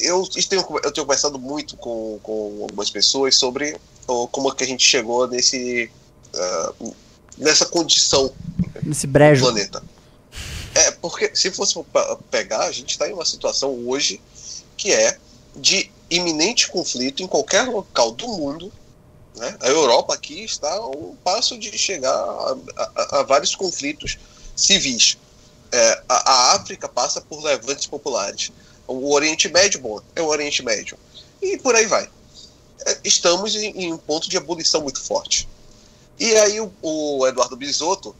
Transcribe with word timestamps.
Eu 0.00 0.24
tenho, 0.48 0.64
eu 0.84 0.92
tenho 0.92 1.06
conversado 1.06 1.38
muito 1.38 1.76
com, 1.76 2.18
com 2.22 2.58
algumas 2.62 2.88
pessoas 2.90 3.34
sobre 3.36 3.76
como 4.30 4.50
é 4.50 4.54
que 4.54 4.64
a 4.64 4.66
gente 4.66 4.84
chegou 4.84 5.26
nesse, 5.26 5.90
ah, 6.34 6.72
nessa 7.36 7.66
condição 7.66 8.32
Nesse 8.82 9.06
do 9.06 9.12
brejo. 9.12 9.42
planeta. 9.44 9.82
É, 10.74 10.90
porque 10.92 11.34
se 11.34 11.50
fosse 11.50 11.74
pegar, 12.30 12.60
a 12.66 12.72
gente 12.72 12.90
está 12.90 13.08
em 13.08 13.12
uma 13.12 13.24
situação 13.24 13.74
hoje 13.88 14.20
que 14.76 14.92
é 14.92 15.18
de 15.56 15.90
iminente 16.08 16.68
conflito 16.70 17.22
em 17.22 17.26
qualquer 17.26 17.62
local 17.68 18.12
do 18.12 18.28
mundo. 18.28 18.72
Né? 19.36 19.56
A 19.60 19.68
Europa 19.68 20.14
aqui 20.14 20.44
está 20.44 20.72
a 20.72 20.86
um 20.86 21.16
passo 21.24 21.58
de 21.58 21.76
chegar 21.76 22.12
a, 22.12 22.56
a- 22.76 23.20
a 23.20 23.22
vários 23.24 23.54
conflitos 23.56 24.16
civis. 24.54 25.18
É, 25.72 26.02
a, 26.08 26.30
a 26.32 26.56
África 26.56 26.88
passa 26.88 27.20
por 27.20 27.42
levantes 27.42 27.86
populares. 27.86 28.50
O 28.88 29.12
Oriente 29.12 29.48
Médio, 29.48 29.80
bom, 29.80 30.00
é 30.16 30.22
o 30.22 30.26
Oriente 30.26 30.62
Médio. 30.64 30.98
E 31.40 31.56
por 31.58 31.74
aí 31.76 31.86
vai. 31.86 32.08
é, 32.86 32.98
estamos 33.04 33.54
em, 33.54 33.70
em 33.84 33.92
um 33.92 33.98
ponto 33.98 34.28
de 34.28 34.36
ebulição 34.36 34.80
muito 34.82 35.00
forte. 35.00 35.48
E 36.18 36.34
aí 36.36 36.60
o, 36.60 36.72
o 36.82 37.26
Eduardo 37.26 37.56
Bisotto, 37.56 38.16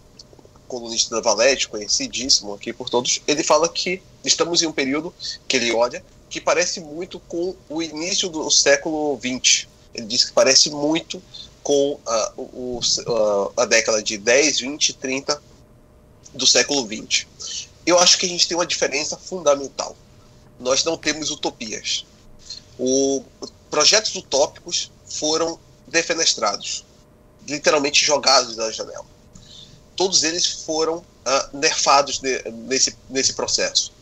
colunista 0.68 1.16
da 1.16 1.20
Valete, 1.22 1.68
conhecidíssimo 1.68 2.52
aqui 2.54 2.72
por 2.72 2.88
todos, 2.90 3.20
ele 3.26 3.42
fala 3.42 3.68
que 3.68 4.00
estamos 4.24 4.62
em 4.62 4.66
um 4.66 4.72
período 4.72 5.12
que 5.48 5.56
ele 5.56 5.72
olha 5.72 6.04
que 6.30 6.40
parece 6.40 6.78
muito 6.80 7.18
com 7.20 7.56
o 7.70 7.82
início 7.82 8.28
do 8.28 8.50
século 8.50 9.18
XX. 9.18 9.66
Ele 9.94 10.06
diz 10.06 10.24
que 10.26 10.32
parece 10.32 10.68
muito 10.70 11.22
com 11.62 11.98
ah, 12.06 12.32
o, 12.36 12.78
o- 12.78 13.50
ah, 13.56 13.62
a 13.62 13.64
década 13.64 14.02
de 14.02 14.18
10, 14.18 14.60
20, 14.60 14.92
30 14.92 15.42
do 16.34 16.46
século 16.46 16.86
XX. 16.86 17.26
Eu 17.86 17.98
acho 17.98 18.18
que 18.18 18.26
a 18.26 18.28
gente 18.28 18.46
tem 18.46 18.54
uma 18.56 18.66
diferença 18.66 19.16
fundamental. 19.16 19.96
Nós 20.58 20.84
não 20.84 20.96
temos 20.96 21.30
utopias. 21.30 22.04
O, 22.78 23.22
projetos 23.70 24.14
utópicos 24.14 24.90
foram 25.06 25.58
defenestrados, 25.86 26.84
literalmente 27.46 28.04
jogados 28.04 28.56
da 28.56 28.70
janela. 28.70 29.06
Todos 29.96 30.22
eles 30.22 30.46
foram 30.46 31.04
ah, 31.24 31.50
nerfados 31.52 32.20
nesse, 32.20 32.96
nesse 33.08 33.32
processo. 33.32 33.92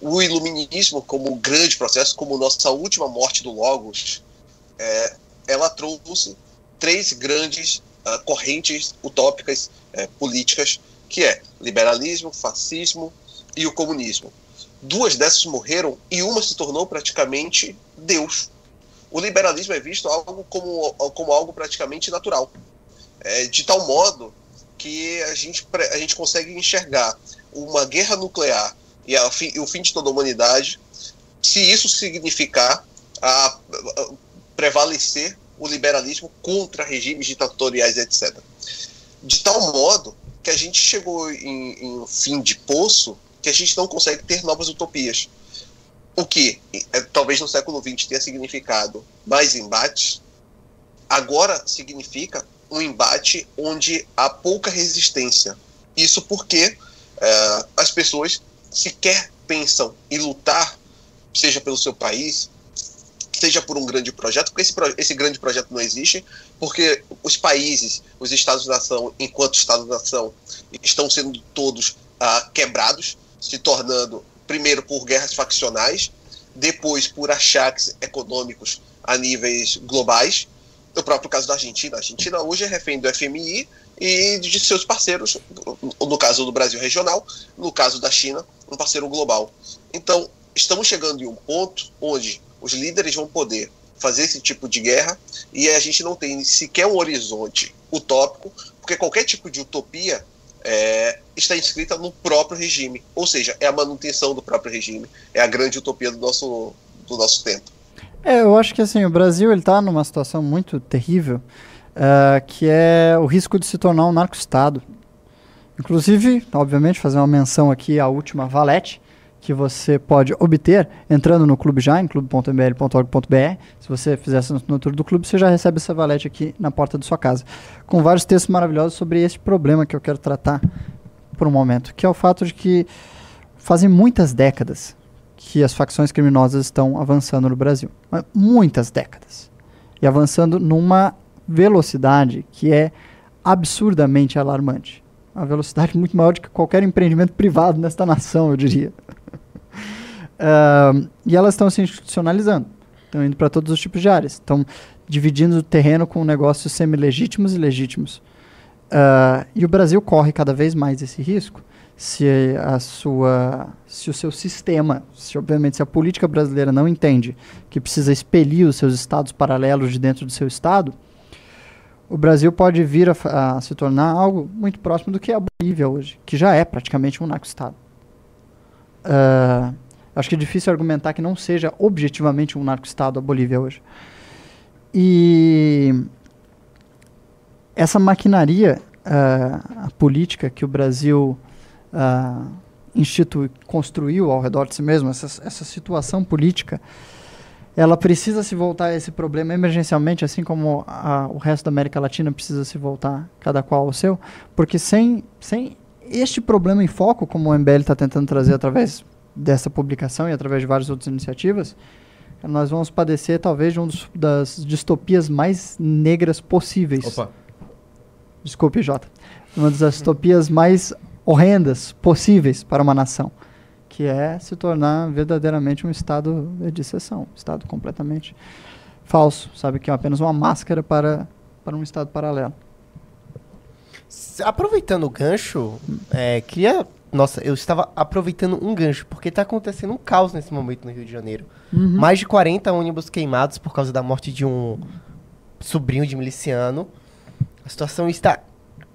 O 0.00 0.20
iluminismo, 0.20 1.02
como 1.02 1.34
grande 1.36 1.76
processo, 1.76 2.14
como 2.16 2.38
nossa 2.38 2.70
última 2.70 3.08
morte 3.08 3.42
do 3.42 3.52
Logos, 3.52 4.22
é, 4.78 5.16
ela 5.46 5.70
trouxe 5.70 6.36
três 6.78 7.12
grandes 7.12 7.82
ah, 8.04 8.18
correntes 8.18 8.94
utópicas 9.02 9.70
eh, 9.92 10.08
políticas, 10.18 10.80
que 11.08 11.22
é 11.22 11.42
liberalismo, 11.60 12.32
fascismo 12.32 13.12
e 13.56 13.66
o 13.66 13.72
comunismo. 13.72 14.32
Duas 14.82 15.16
dessas 15.16 15.44
morreram 15.46 15.96
e 16.10 16.22
uma 16.22 16.42
se 16.42 16.54
tornou 16.56 16.86
praticamente 16.86 17.76
Deus. 17.96 18.50
O 19.10 19.20
liberalismo 19.20 19.72
é 19.72 19.78
visto 19.80 20.08
algo 20.08 20.44
como, 20.50 20.92
como 21.14 21.32
algo 21.32 21.52
praticamente 21.52 22.10
natural, 22.10 22.50
É, 23.20 23.46
de 23.46 23.62
tal 23.62 23.86
modo 23.86 24.34
que 24.76 25.22
a 25.22 25.34
gente, 25.34 25.64
a 25.92 25.96
gente 25.98 26.16
consegue 26.16 26.52
enxergar 26.58 27.16
uma 27.52 27.84
guerra 27.84 28.16
nuclear 28.16 28.76
e, 29.06 29.16
a 29.16 29.30
e 29.54 29.60
o 29.60 29.66
fim 29.66 29.80
de 29.82 29.92
toda 29.92 30.08
a 30.08 30.12
humanidade, 30.12 30.80
se 31.40 31.60
isso 31.60 31.88
significar 31.88 32.84
a, 33.20 33.46
a- 33.46 34.10
prevalecer 34.56 35.38
o 35.58 35.68
liberalismo 35.68 36.28
contra 36.42 36.84
regimes 36.84 37.26
ditatoriais, 37.28 37.96
etc. 37.96 38.36
De 39.22 39.38
tal 39.40 39.72
modo 39.72 40.16
que 40.42 40.50
a 40.50 40.56
gente 40.56 40.78
chegou 40.80 41.30
em, 41.30 41.74
em 41.84 41.98
um 42.00 42.06
fim 42.06 42.40
de 42.40 42.56
poço 42.56 43.16
que 43.42 43.48
a 43.48 43.52
gente 43.52 43.76
não 43.76 43.88
consegue 43.88 44.22
ter 44.22 44.42
novas 44.44 44.68
utopias. 44.68 45.28
O 46.14 46.24
que 46.24 46.60
eh, 46.72 47.00
talvez 47.12 47.40
no 47.40 47.48
século 47.48 47.82
XX 47.82 48.06
tenha 48.06 48.20
significado 48.20 49.04
mais 49.26 49.54
embates, 49.54 50.22
agora 51.08 51.62
significa 51.66 52.46
um 52.70 52.80
embate 52.80 53.46
onde 53.58 54.06
há 54.16 54.30
pouca 54.30 54.70
resistência. 54.70 55.56
Isso 55.96 56.22
porque 56.22 56.76
eh, 57.20 57.66
as 57.76 57.90
pessoas 57.90 58.40
sequer 58.70 59.30
pensam 59.46 59.94
em 60.10 60.18
lutar, 60.18 60.78
seja 61.34 61.60
pelo 61.60 61.76
seu 61.76 61.92
país, 61.92 62.48
seja 63.32 63.60
por 63.60 63.76
um 63.76 63.84
grande 63.84 64.12
projeto, 64.12 64.52
porque 64.52 64.62
esse, 64.62 64.74
esse 64.96 65.14
grande 65.14 65.38
projeto 65.38 65.68
não 65.70 65.80
existe, 65.80 66.24
porque 66.60 67.02
os 67.22 67.36
países, 67.36 68.02
os 68.20 68.30
Estados-nação, 68.30 69.12
enquanto 69.18 69.54
Estado-nação, 69.54 70.32
estão 70.82 71.10
sendo 71.10 71.40
todos 71.52 71.96
ah, 72.20 72.50
quebrados, 72.54 73.18
se 73.42 73.58
tornando, 73.58 74.24
primeiro, 74.46 74.82
por 74.84 75.04
guerras 75.04 75.34
faccionais, 75.34 76.12
depois 76.54 77.08
por 77.08 77.30
achaques 77.30 77.96
econômicos 78.00 78.80
a 79.02 79.18
níveis 79.18 79.76
globais. 79.78 80.46
No 80.94 81.02
próprio 81.02 81.28
caso 81.28 81.48
da 81.48 81.54
Argentina, 81.54 81.96
a 81.96 81.98
Argentina 81.98 82.40
hoje 82.40 82.62
é 82.64 82.66
refém 82.68 83.00
do 83.00 83.12
FMI 83.12 83.68
e 84.00 84.38
de 84.38 84.60
seus 84.60 84.84
parceiros, 84.84 85.38
no 86.00 86.18
caso 86.18 86.44
do 86.44 86.52
Brasil 86.52 86.78
regional, 86.78 87.26
no 87.58 87.72
caso 87.72 88.00
da 88.00 88.10
China, 88.10 88.46
um 88.70 88.76
parceiro 88.76 89.08
global. 89.08 89.52
Então, 89.92 90.30
estamos 90.54 90.86
chegando 90.86 91.22
em 91.22 91.26
um 91.26 91.34
ponto 91.34 91.90
onde 92.00 92.40
os 92.60 92.72
líderes 92.72 93.14
vão 93.14 93.26
poder 93.26 93.72
fazer 93.98 94.22
esse 94.24 94.40
tipo 94.40 94.68
de 94.68 94.80
guerra 94.80 95.18
e 95.52 95.68
a 95.68 95.80
gente 95.80 96.02
não 96.02 96.14
tem 96.14 96.44
sequer 96.44 96.86
um 96.86 96.96
horizonte 96.96 97.74
utópico, 97.90 98.52
porque 98.80 98.96
qualquer 98.96 99.24
tipo 99.24 99.50
de 99.50 99.60
utopia 99.60 100.24
é, 100.64 101.18
está 101.36 101.56
inscrita 101.56 101.96
no 101.96 102.10
próprio 102.10 102.58
regime, 102.58 103.02
ou 103.14 103.26
seja, 103.26 103.56
é 103.60 103.66
a 103.66 103.72
manutenção 103.72 104.34
do 104.34 104.42
próprio 104.42 104.72
regime, 104.72 105.06
é 105.34 105.40
a 105.40 105.46
grande 105.46 105.78
utopia 105.78 106.10
do 106.10 106.18
nosso, 106.18 106.72
do 107.06 107.16
nosso 107.16 107.42
tempo. 107.44 107.70
É, 108.24 108.40
eu 108.42 108.56
acho 108.56 108.74
que 108.74 108.80
assim, 108.80 109.04
o 109.04 109.10
Brasil 109.10 109.50
ele 109.50 109.62
tá 109.62 109.82
numa 109.82 110.04
situação 110.04 110.42
muito 110.42 110.78
terrível, 110.78 111.40
ah, 111.94 112.40
que 112.46 112.66
é 112.68 113.16
o 113.18 113.26
risco 113.26 113.58
de 113.58 113.66
se 113.66 113.76
tornar 113.76 114.06
um 114.06 114.12
narco-estado. 114.12 114.82
Inclusive, 115.78 116.46
obviamente, 116.52 117.00
fazer 117.00 117.18
uma 117.18 117.26
menção 117.26 117.70
aqui 117.70 117.98
à 117.98 118.06
última 118.06 118.46
valete, 118.46 119.00
que 119.42 119.52
você 119.52 119.98
pode 119.98 120.32
obter 120.38 120.88
entrando 121.10 121.44
no 121.44 121.56
Clube 121.56 121.80
Já, 121.80 122.00
em 122.00 122.06
clube.mbl.org.br. 122.06 123.58
Se 123.80 123.88
você 123.88 124.16
fizer 124.16 124.38
essa 124.38 124.54
assinatura 124.54 124.94
do 124.94 125.02
clube, 125.02 125.26
você 125.26 125.36
já 125.36 125.50
recebe 125.50 125.78
essa 125.78 125.92
valete 125.92 126.28
aqui 126.28 126.54
na 126.60 126.70
porta 126.70 126.96
da 126.96 127.04
sua 127.04 127.18
casa. 127.18 127.44
Com 127.84 128.04
vários 128.04 128.24
textos 128.24 128.48
maravilhosos 128.48 128.94
sobre 128.94 129.20
esse 129.20 129.40
problema 129.40 129.84
que 129.84 129.96
eu 129.96 130.00
quero 130.00 130.16
tratar 130.16 130.60
por 131.36 131.48
um 131.48 131.50
momento, 131.50 131.92
que 131.92 132.06
é 132.06 132.08
o 132.08 132.14
fato 132.14 132.46
de 132.46 132.54
que 132.54 132.86
fazem 133.56 133.88
muitas 133.88 134.32
décadas 134.32 134.96
que 135.36 135.64
as 135.64 135.74
facções 135.74 136.12
criminosas 136.12 136.66
estão 136.66 137.00
avançando 137.00 137.48
no 137.48 137.56
Brasil. 137.56 137.90
Muitas 138.32 138.92
décadas. 138.92 139.50
E 140.00 140.06
avançando 140.06 140.60
numa 140.60 141.16
velocidade 141.48 142.46
que 142.52 142.72
é 142.72 142.92
absurdamente 143.42 144.38
alarmante. 144.38 145.02
Uma 145.34 145.46
velocidade 145.46 145.98
muito 145.98 146.16
maior 146.16 146.32
do 146.32 146.42
que 146.42 146.48
qualquer 146.48 146.84
empreendimento 146.84 147.32
privado 147.32 147.80
nesta 147.80 148.06
nação, 148.06 148.50
eu 148.50 148.56
diria. 148.56 148.92
E 151.26 151.36
elas 151.36 151.54
estão 151.54 151.70
se 151.70 151.82
institucionalizando. 151.82 152.66
Estão 153.04 153.24
indo 153.24 153.36
para 153.36 153.50
todos 153.50 153.72
os 153.72 153.80
tipos 153.80 154.00
de 154.00 154.08
áreas. 154.08 154.34
Estão 154.34 154.64
dividindo 155.08 155.58
o 155.58 155.62
terreno 155.62 156.06
com 156.06 156.24
negócios 156.24 156.72
semi-legítimos 156.72 157.54
e 157.54 157.58
legítimos. 157.58 158.22
Ah, 158.90 159.46
e 159.54 159.64
o 159.64 159.68
Brasil 159.68 160.00
corre 160.02 160.32
cada 160.32 160.52
vez 160.52 160.74
mais 160.74 161.00
esse 161.02 161.22
risco 161.22 161.62
se 161.96 162.26
a 162.58 162.78
sua 162.78 163.68
se 163.86 164.10
o 164.10 164.12
seu 164.12 164.32
sistema, 164.32 165.04
se 165.14 165.38
obviamente 165.38 165.76
se 165.76 165.82
a 165.82 165.86
política 165.86 166.26
brasileira 166.26 166.72
não 166.72 166.88
entende 166.88 167.36
que 167.70 167.80
precisa 167.80 168.12
expelir 168.12 168.66
os 168.66 168.76
seus 168.76 168.92
estados 168.92 169.30
paralelos 169.30 169.92
de 169.92 169.98
dentro 169.98 170.26
do 170.26 170.32
seu 170.32 170.48
estado, 170.48 170.92
o 172.08 172.18
Brasil 172.18 172.50
pode 172.50 172.82
vir 172.84 173.08
a, 173.08 173.56
a 173.56 173.60
se 173.60 173.74
tornar 173.74 174.10
algo 174.10 174.50
muito 174.52 174.80
próximo 174.80 175.12
do 175.12 175.20
que 175.20 175.32
é 175.32 175.36
a 175.36 175.40
Bolívia 175.40 175.88
hoje, 175.88 176.18
que 176.26 176.36
já 176.36 176.54
é 176.54 176.64
praticamente 176.64 177.22
um 177.22 177.26
narco-estado. 177.26 177.76
Ah, 179.04 179.72
acho 180.14 180.28
que 180.28 180.34
é 180.34 180.38
difícil 180.38 180.72
argumentar 180.72 181.12
que 181.12 181.22
não 181.22 181.34
seja 181.36 181.72
objetivamente 181.78 182.58
um 182.58 182.64
narco-estado 182.64 183.18
a 183.18 183.22
Bolívia 183.22 183.60
hoje. 183.60 183.82
E 184.94 186.04
essa 187.74 187.98
maquinaria 187.98 188.80
a 189.04 189.88
política 189.98 190.48
que 190.48 190.64
o 190.64 190.68
Brasil 190.68 191.36
ah, 191.92 192.46
institui, 192.94 193.50
construiu 193.66 194.30
ao 194.30 194.40
redor 194.40 194.66
de 194.68 194.74
si 194.74 194.82
mesmo, 194.82 195.10
essa, 195.10 195.26
essa 195.44 195.64
situação 195.64 196.22
política, 196.22 196.80
ela 197.76 197.96
precisa 197.96 198.42
se 198.42 198.54
voltar 198.54 198.86
a 198.86 198.94
esse 198.94 199.10
problema 199.10 199.54
emergencialmente, 199.54 200.24
assim 200.24 200.44
como 200.44 200.84
a- 200.86 201.26
o 201.30 201.38
resto 201.38 201.64
da 201.64 201.70
América 201.70 201.98
Latina 201.98 202.30
precisa 202.30 202.64
se 202.64 202.76
voltar 202.78 203.28
cada 203.40 203.62
qual 203.62 203.86
ao 203.86 203.92
seu, 203.92 204.20
porque 204.54 204.78
sem, 204.78 205.24
sem 205.40 205.76
este 206.02 206.40
problema 206.40 206.84
em 206.84 206.86
foco, 206.86 207.26
como 207.26 207.50
o 207.50 207.54
MBL 207.58 207.80
está 207.80 207.96
tentando 207.96 208.26
trazer 208.26 208.54
através 208.54 209.04
dessa 209.34 209.70
publicação 209.70 210.28
e 210.28 210.32
através 210.32 210.60
de 210.62 210.66
várias 210.66 210.90
outras 210.90 211.06
iniciativas, 211.06 211.76
nós 212.42 212.70
vamos 212.70 212.90
padecer 212.90 213.38
talvez 213.38 213.72
de 213.72 213.80
uma 213.80 213.88
das 214.14 214.64
distopias 214.64 215.28
mais 215.28 215.76
negras 215.78 216.40
possíveis. 216.40 217.06
Opa. 217.06 217.30
Desculpe, 218.42 218.82
Jota. 218.82 219.08
Uma 219.56 219.70
das 219.70 219.94
distopias 219.94 220.48
mais 220.48 220.92
horrendas 221.24 221.92
possíveis 221.92 222.64
para 222.64 222.82
uma 222.82 222.94
nação, 222.94 223.30
que 223.88 224.04
é 224.04 224.38
se 224.38 224.56
tornar 224.56 225.08
verdadeiramente 225.10 225.86
um 225.86 225.90
estado 225.90 226.50
de 226.72 226.80
exceção, 226.80 227.22
um 227.22 227.36
estado 227.36 227.66
completamente 227.66 228.34
falso, 229.04 229.50
sabe 229.54 229.78
que 229.78 229.90
é 229.90 229.94
apenas 229.94 230.18
uma 230.18 230.32
máscara 230.32 230.82
para 230.82 231.28
para 231.64 231.76
um 231.76 231.82
estado 231.82 232.08
paralelo. 232.08 232.52
Aproveitando 234.44 235.04
o 235.04 235.10
gancho, 235.10 235.78
é, 236.10 236.40
queria. 236.40 236.86
Nossa, 237.12 237.42
eu 237.44 237.52
estava 237.52 237.90
aproveitando 237.94 238.58
um 238.64 238.74
gancho, 238.74 239.06
porque 239.06 239.28
está 239.28 239.42
acontecendo 239.42 239.92
um 239.92 239.98
caos 239.98 240.32
nesse 240.32 240.52
momento 240.52 240.86
no 240.86 240.90
Rio 240.92 241.04
de 241.04 241.12
Janeiro. 241.12 241.44
Mais 241.72 242.18
de 242.18 242.26
40 242.26 242.72
ônibus 242.72 243.10
queimados 243.10 243.58
por 243.58 243.72
causa 243.74 243.92
da 243.92 244.02
morte 244.02 244.32
de 244.32 244.44
um 244.46 244.78
sobrinho 245.60 246.06
de 246.06 246.16
miliciano. 246.16 246.88
A 247.64 247.68
situação 247.68 248.08
está 248.08 248.38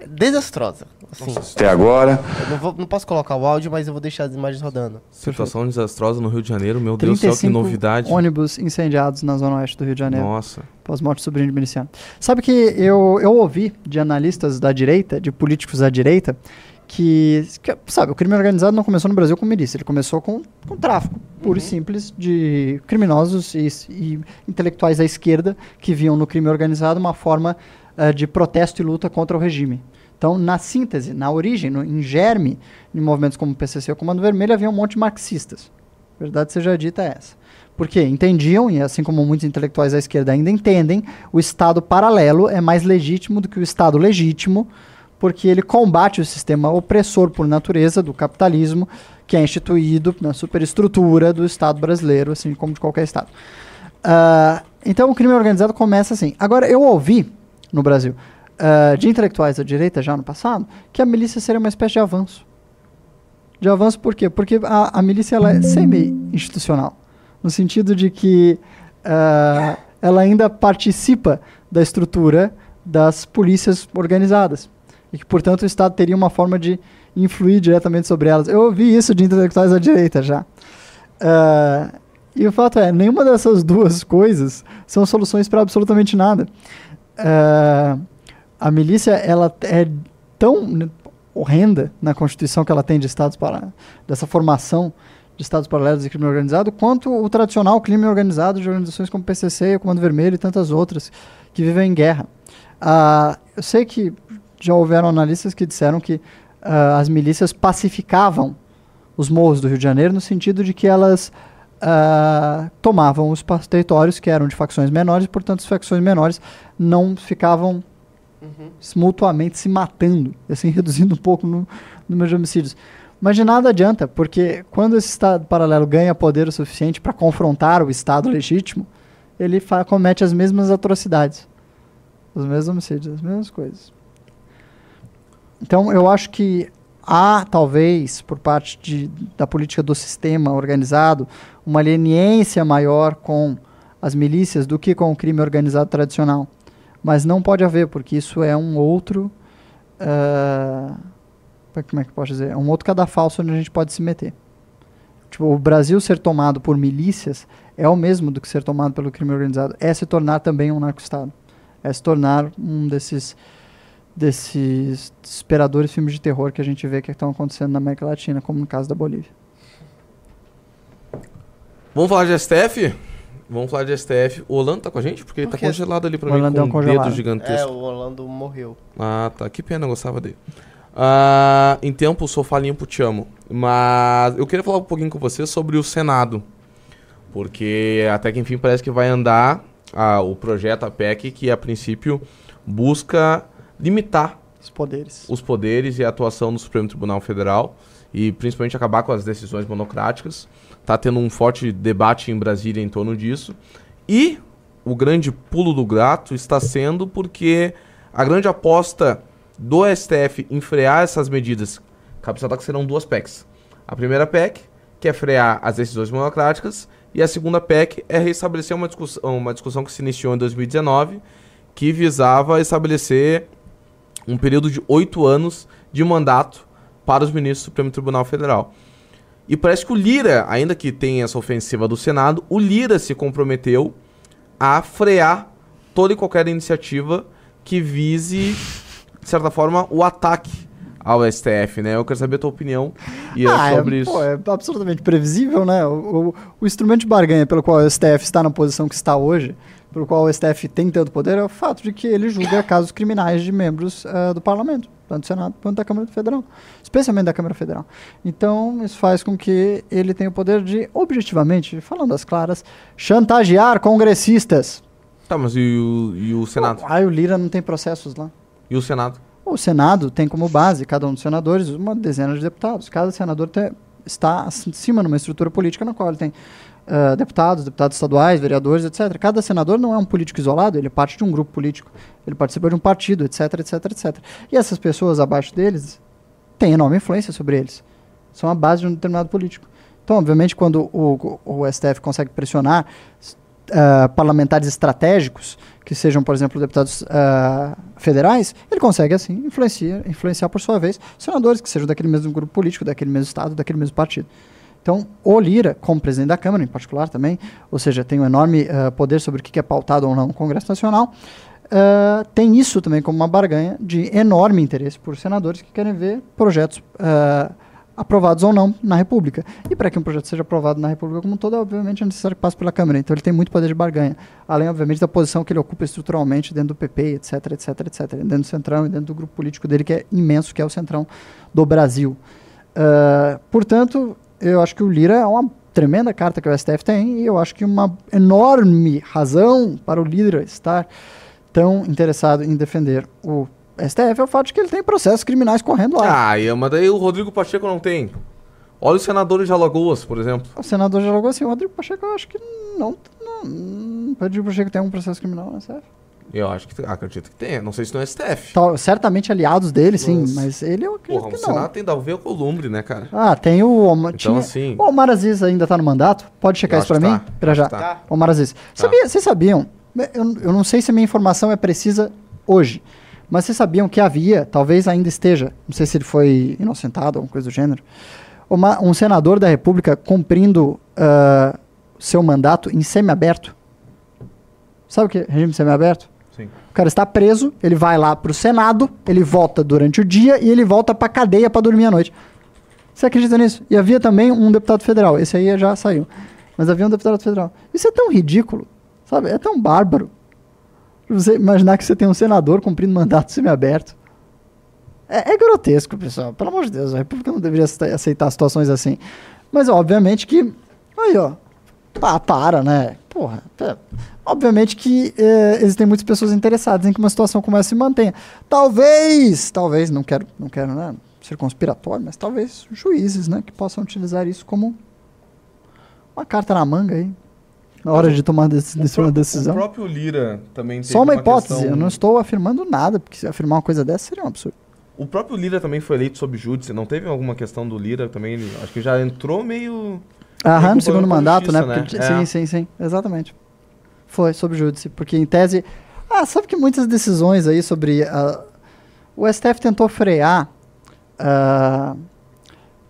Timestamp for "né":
241.80-241.94, 245.64-245.86, 362.68-362.82, 412.62-412.96, 420.74-420.94, 423.26-423.42, 441.52-441.58, 441.98-442.18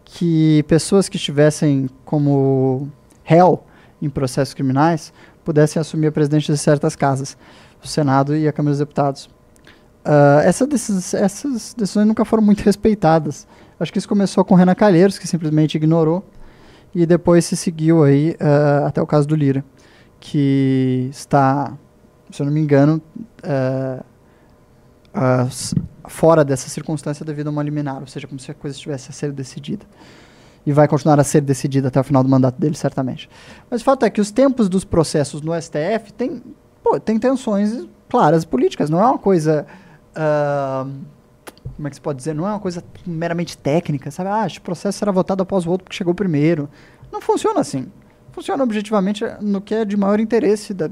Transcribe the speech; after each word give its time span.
que 0.05 0.63
pessoas 0.69 1.09
que 1.09 1.17
estivessem 1.17 1.89
como 2.05 2.89
réu 3.25 3.63
em 4.01 4.09
processos 4.09 4.55
criminais 4.55 5.13
pudessem 5.45 5.81
assumir 5.81 6.09
a 6.09 6.13
presidência 6.13 6.53
de 6.53 6.61
certas 6.61 6.95
casas, 6.95 7.37
o 7.83 7.87
Senado 7.89 8.37
e 8.37 8.47
a 8.47 8.53
Câmara 8.53 8.73
dos 8.73 8.79
Deputados. 8.79 9.29
Ah, 10.05 10.43
essa 10.45 10.67
decis- 10.67 11.15
essas 11.15 11.75
decisões 11.77 12.07
nunca 12.07 12.25
foram 12.25 12.43
muito 12.43 12.61
respeitadas. 12.65 13.47
Acho 13.81 13.93
que 13.93 13.99
isso 13.99 14.09
começou 14.09 14.45
com 14.45 14.55
Renan 14.55 14.75
Calheiros, 14.75 15.19
que 15.19 15.27
simplesmente 15.27 15.77
ignorou 15.77 16.25
e 16.95 17.05
depois 17.07 17.45
se 17.45 17.57
seguiu 17.57 18.03
aí 18.03 18.37
ah, 18.41 18.87
até 18.87 19.01
o 19.03 19.07
caso 19.07 19.27
do 19.29 19.35
Lira, 19.37 19.65
que 20.21 21.09
está, 21.11 21.73
se 22.31 22.43
eu 22.43 22.47
não 22.47 22.53
me 22.53 22.61
engano, 22.61 23.01
ah, 25.15 25.45
s- 25.47 25.75
fora 26.07 26.45
dessa 26.45 26.69
circunstância 26.69 27.25
devido 27.25 27.49
a 27.49 27.51
uma 27.51 27.63
liminar, 27.63 28.01
ou 28.01 28.07
seja, 28.07 28.27
como 28.27 28.39
se 28.41 28.51
a 28.51 28.55
coisa 28.55 28.77
estivesse 28.77 29.11
a 29.11 29.13
ser 29.13 29.33
decidida. 29.33 29.85
E 30.67 30.73
vai 30.73 30.87
continuar 30.87 31.19
a 31.19 31.25
ser 31.25 31.41
decidida 31.41 31.89
até 31.89 31.99
o 32.01 32.05
final 32.05 32.23
do 32.23 32.29
mandato 32.29 32.59
dele, 32.61 32.75
certamente. 32.77 33.29
Mas 33.71 33.81
o 33.81 33.85
fato 33.85 34.05
é 34.05 34.11
que 34.11 34.21
os 34.21 34.31
tempos 34.31 34.69
dos 34.69 34.85
processos 34.85 35.41
no 35.41 35.53
STF 35.55 36.13
têm, 36.13 36.43
tem 37.05 37.19
tensões 37.19 37.87
claras 38.09 38.45
políticas, 38.45 38.91
não 38.91 39.01
é 39.01 39.07
uma 39.07 39.19
coisa. 39.19 39.67
ah, 40.15 40.87
como 41.79 41.87
é 41.87 41.91
que 41.91 41.97
se 41.97 42.03
pode 42.03 42.19
dizer? 42.19 42.35
Não 42.35 42.45
é 42.45 42.51
uma 42.51 42.59
coisa 42.59 42.83
meramente 43.07 43.57
técnica, 43.57 44.11
sabe? 44.11 44.29
Ah, 44.31 44.45
este 44.45 44.61
processo 44.61 44.99
será 44.99 45.13
votado 45.13 45.45
após 45.45 45.65
o 45.65 45.71
outro 45.71 45.85
porque 45.85 45.97
chegou 45.97 46.13
primeiro. 46.13 46.69
Não 47.13 47.21
funciona 47.21 47.61
assim. 47.61 47.87
Funciona 48.33 48.65
objetivamente 48.65 49.25
no 49.41 49.61
que 49.61 49.73
é 49.73 49.85
de 49.85 49.97
maior 49.97 50.19
interesse 50.19 50.75
da, 50.75 50.91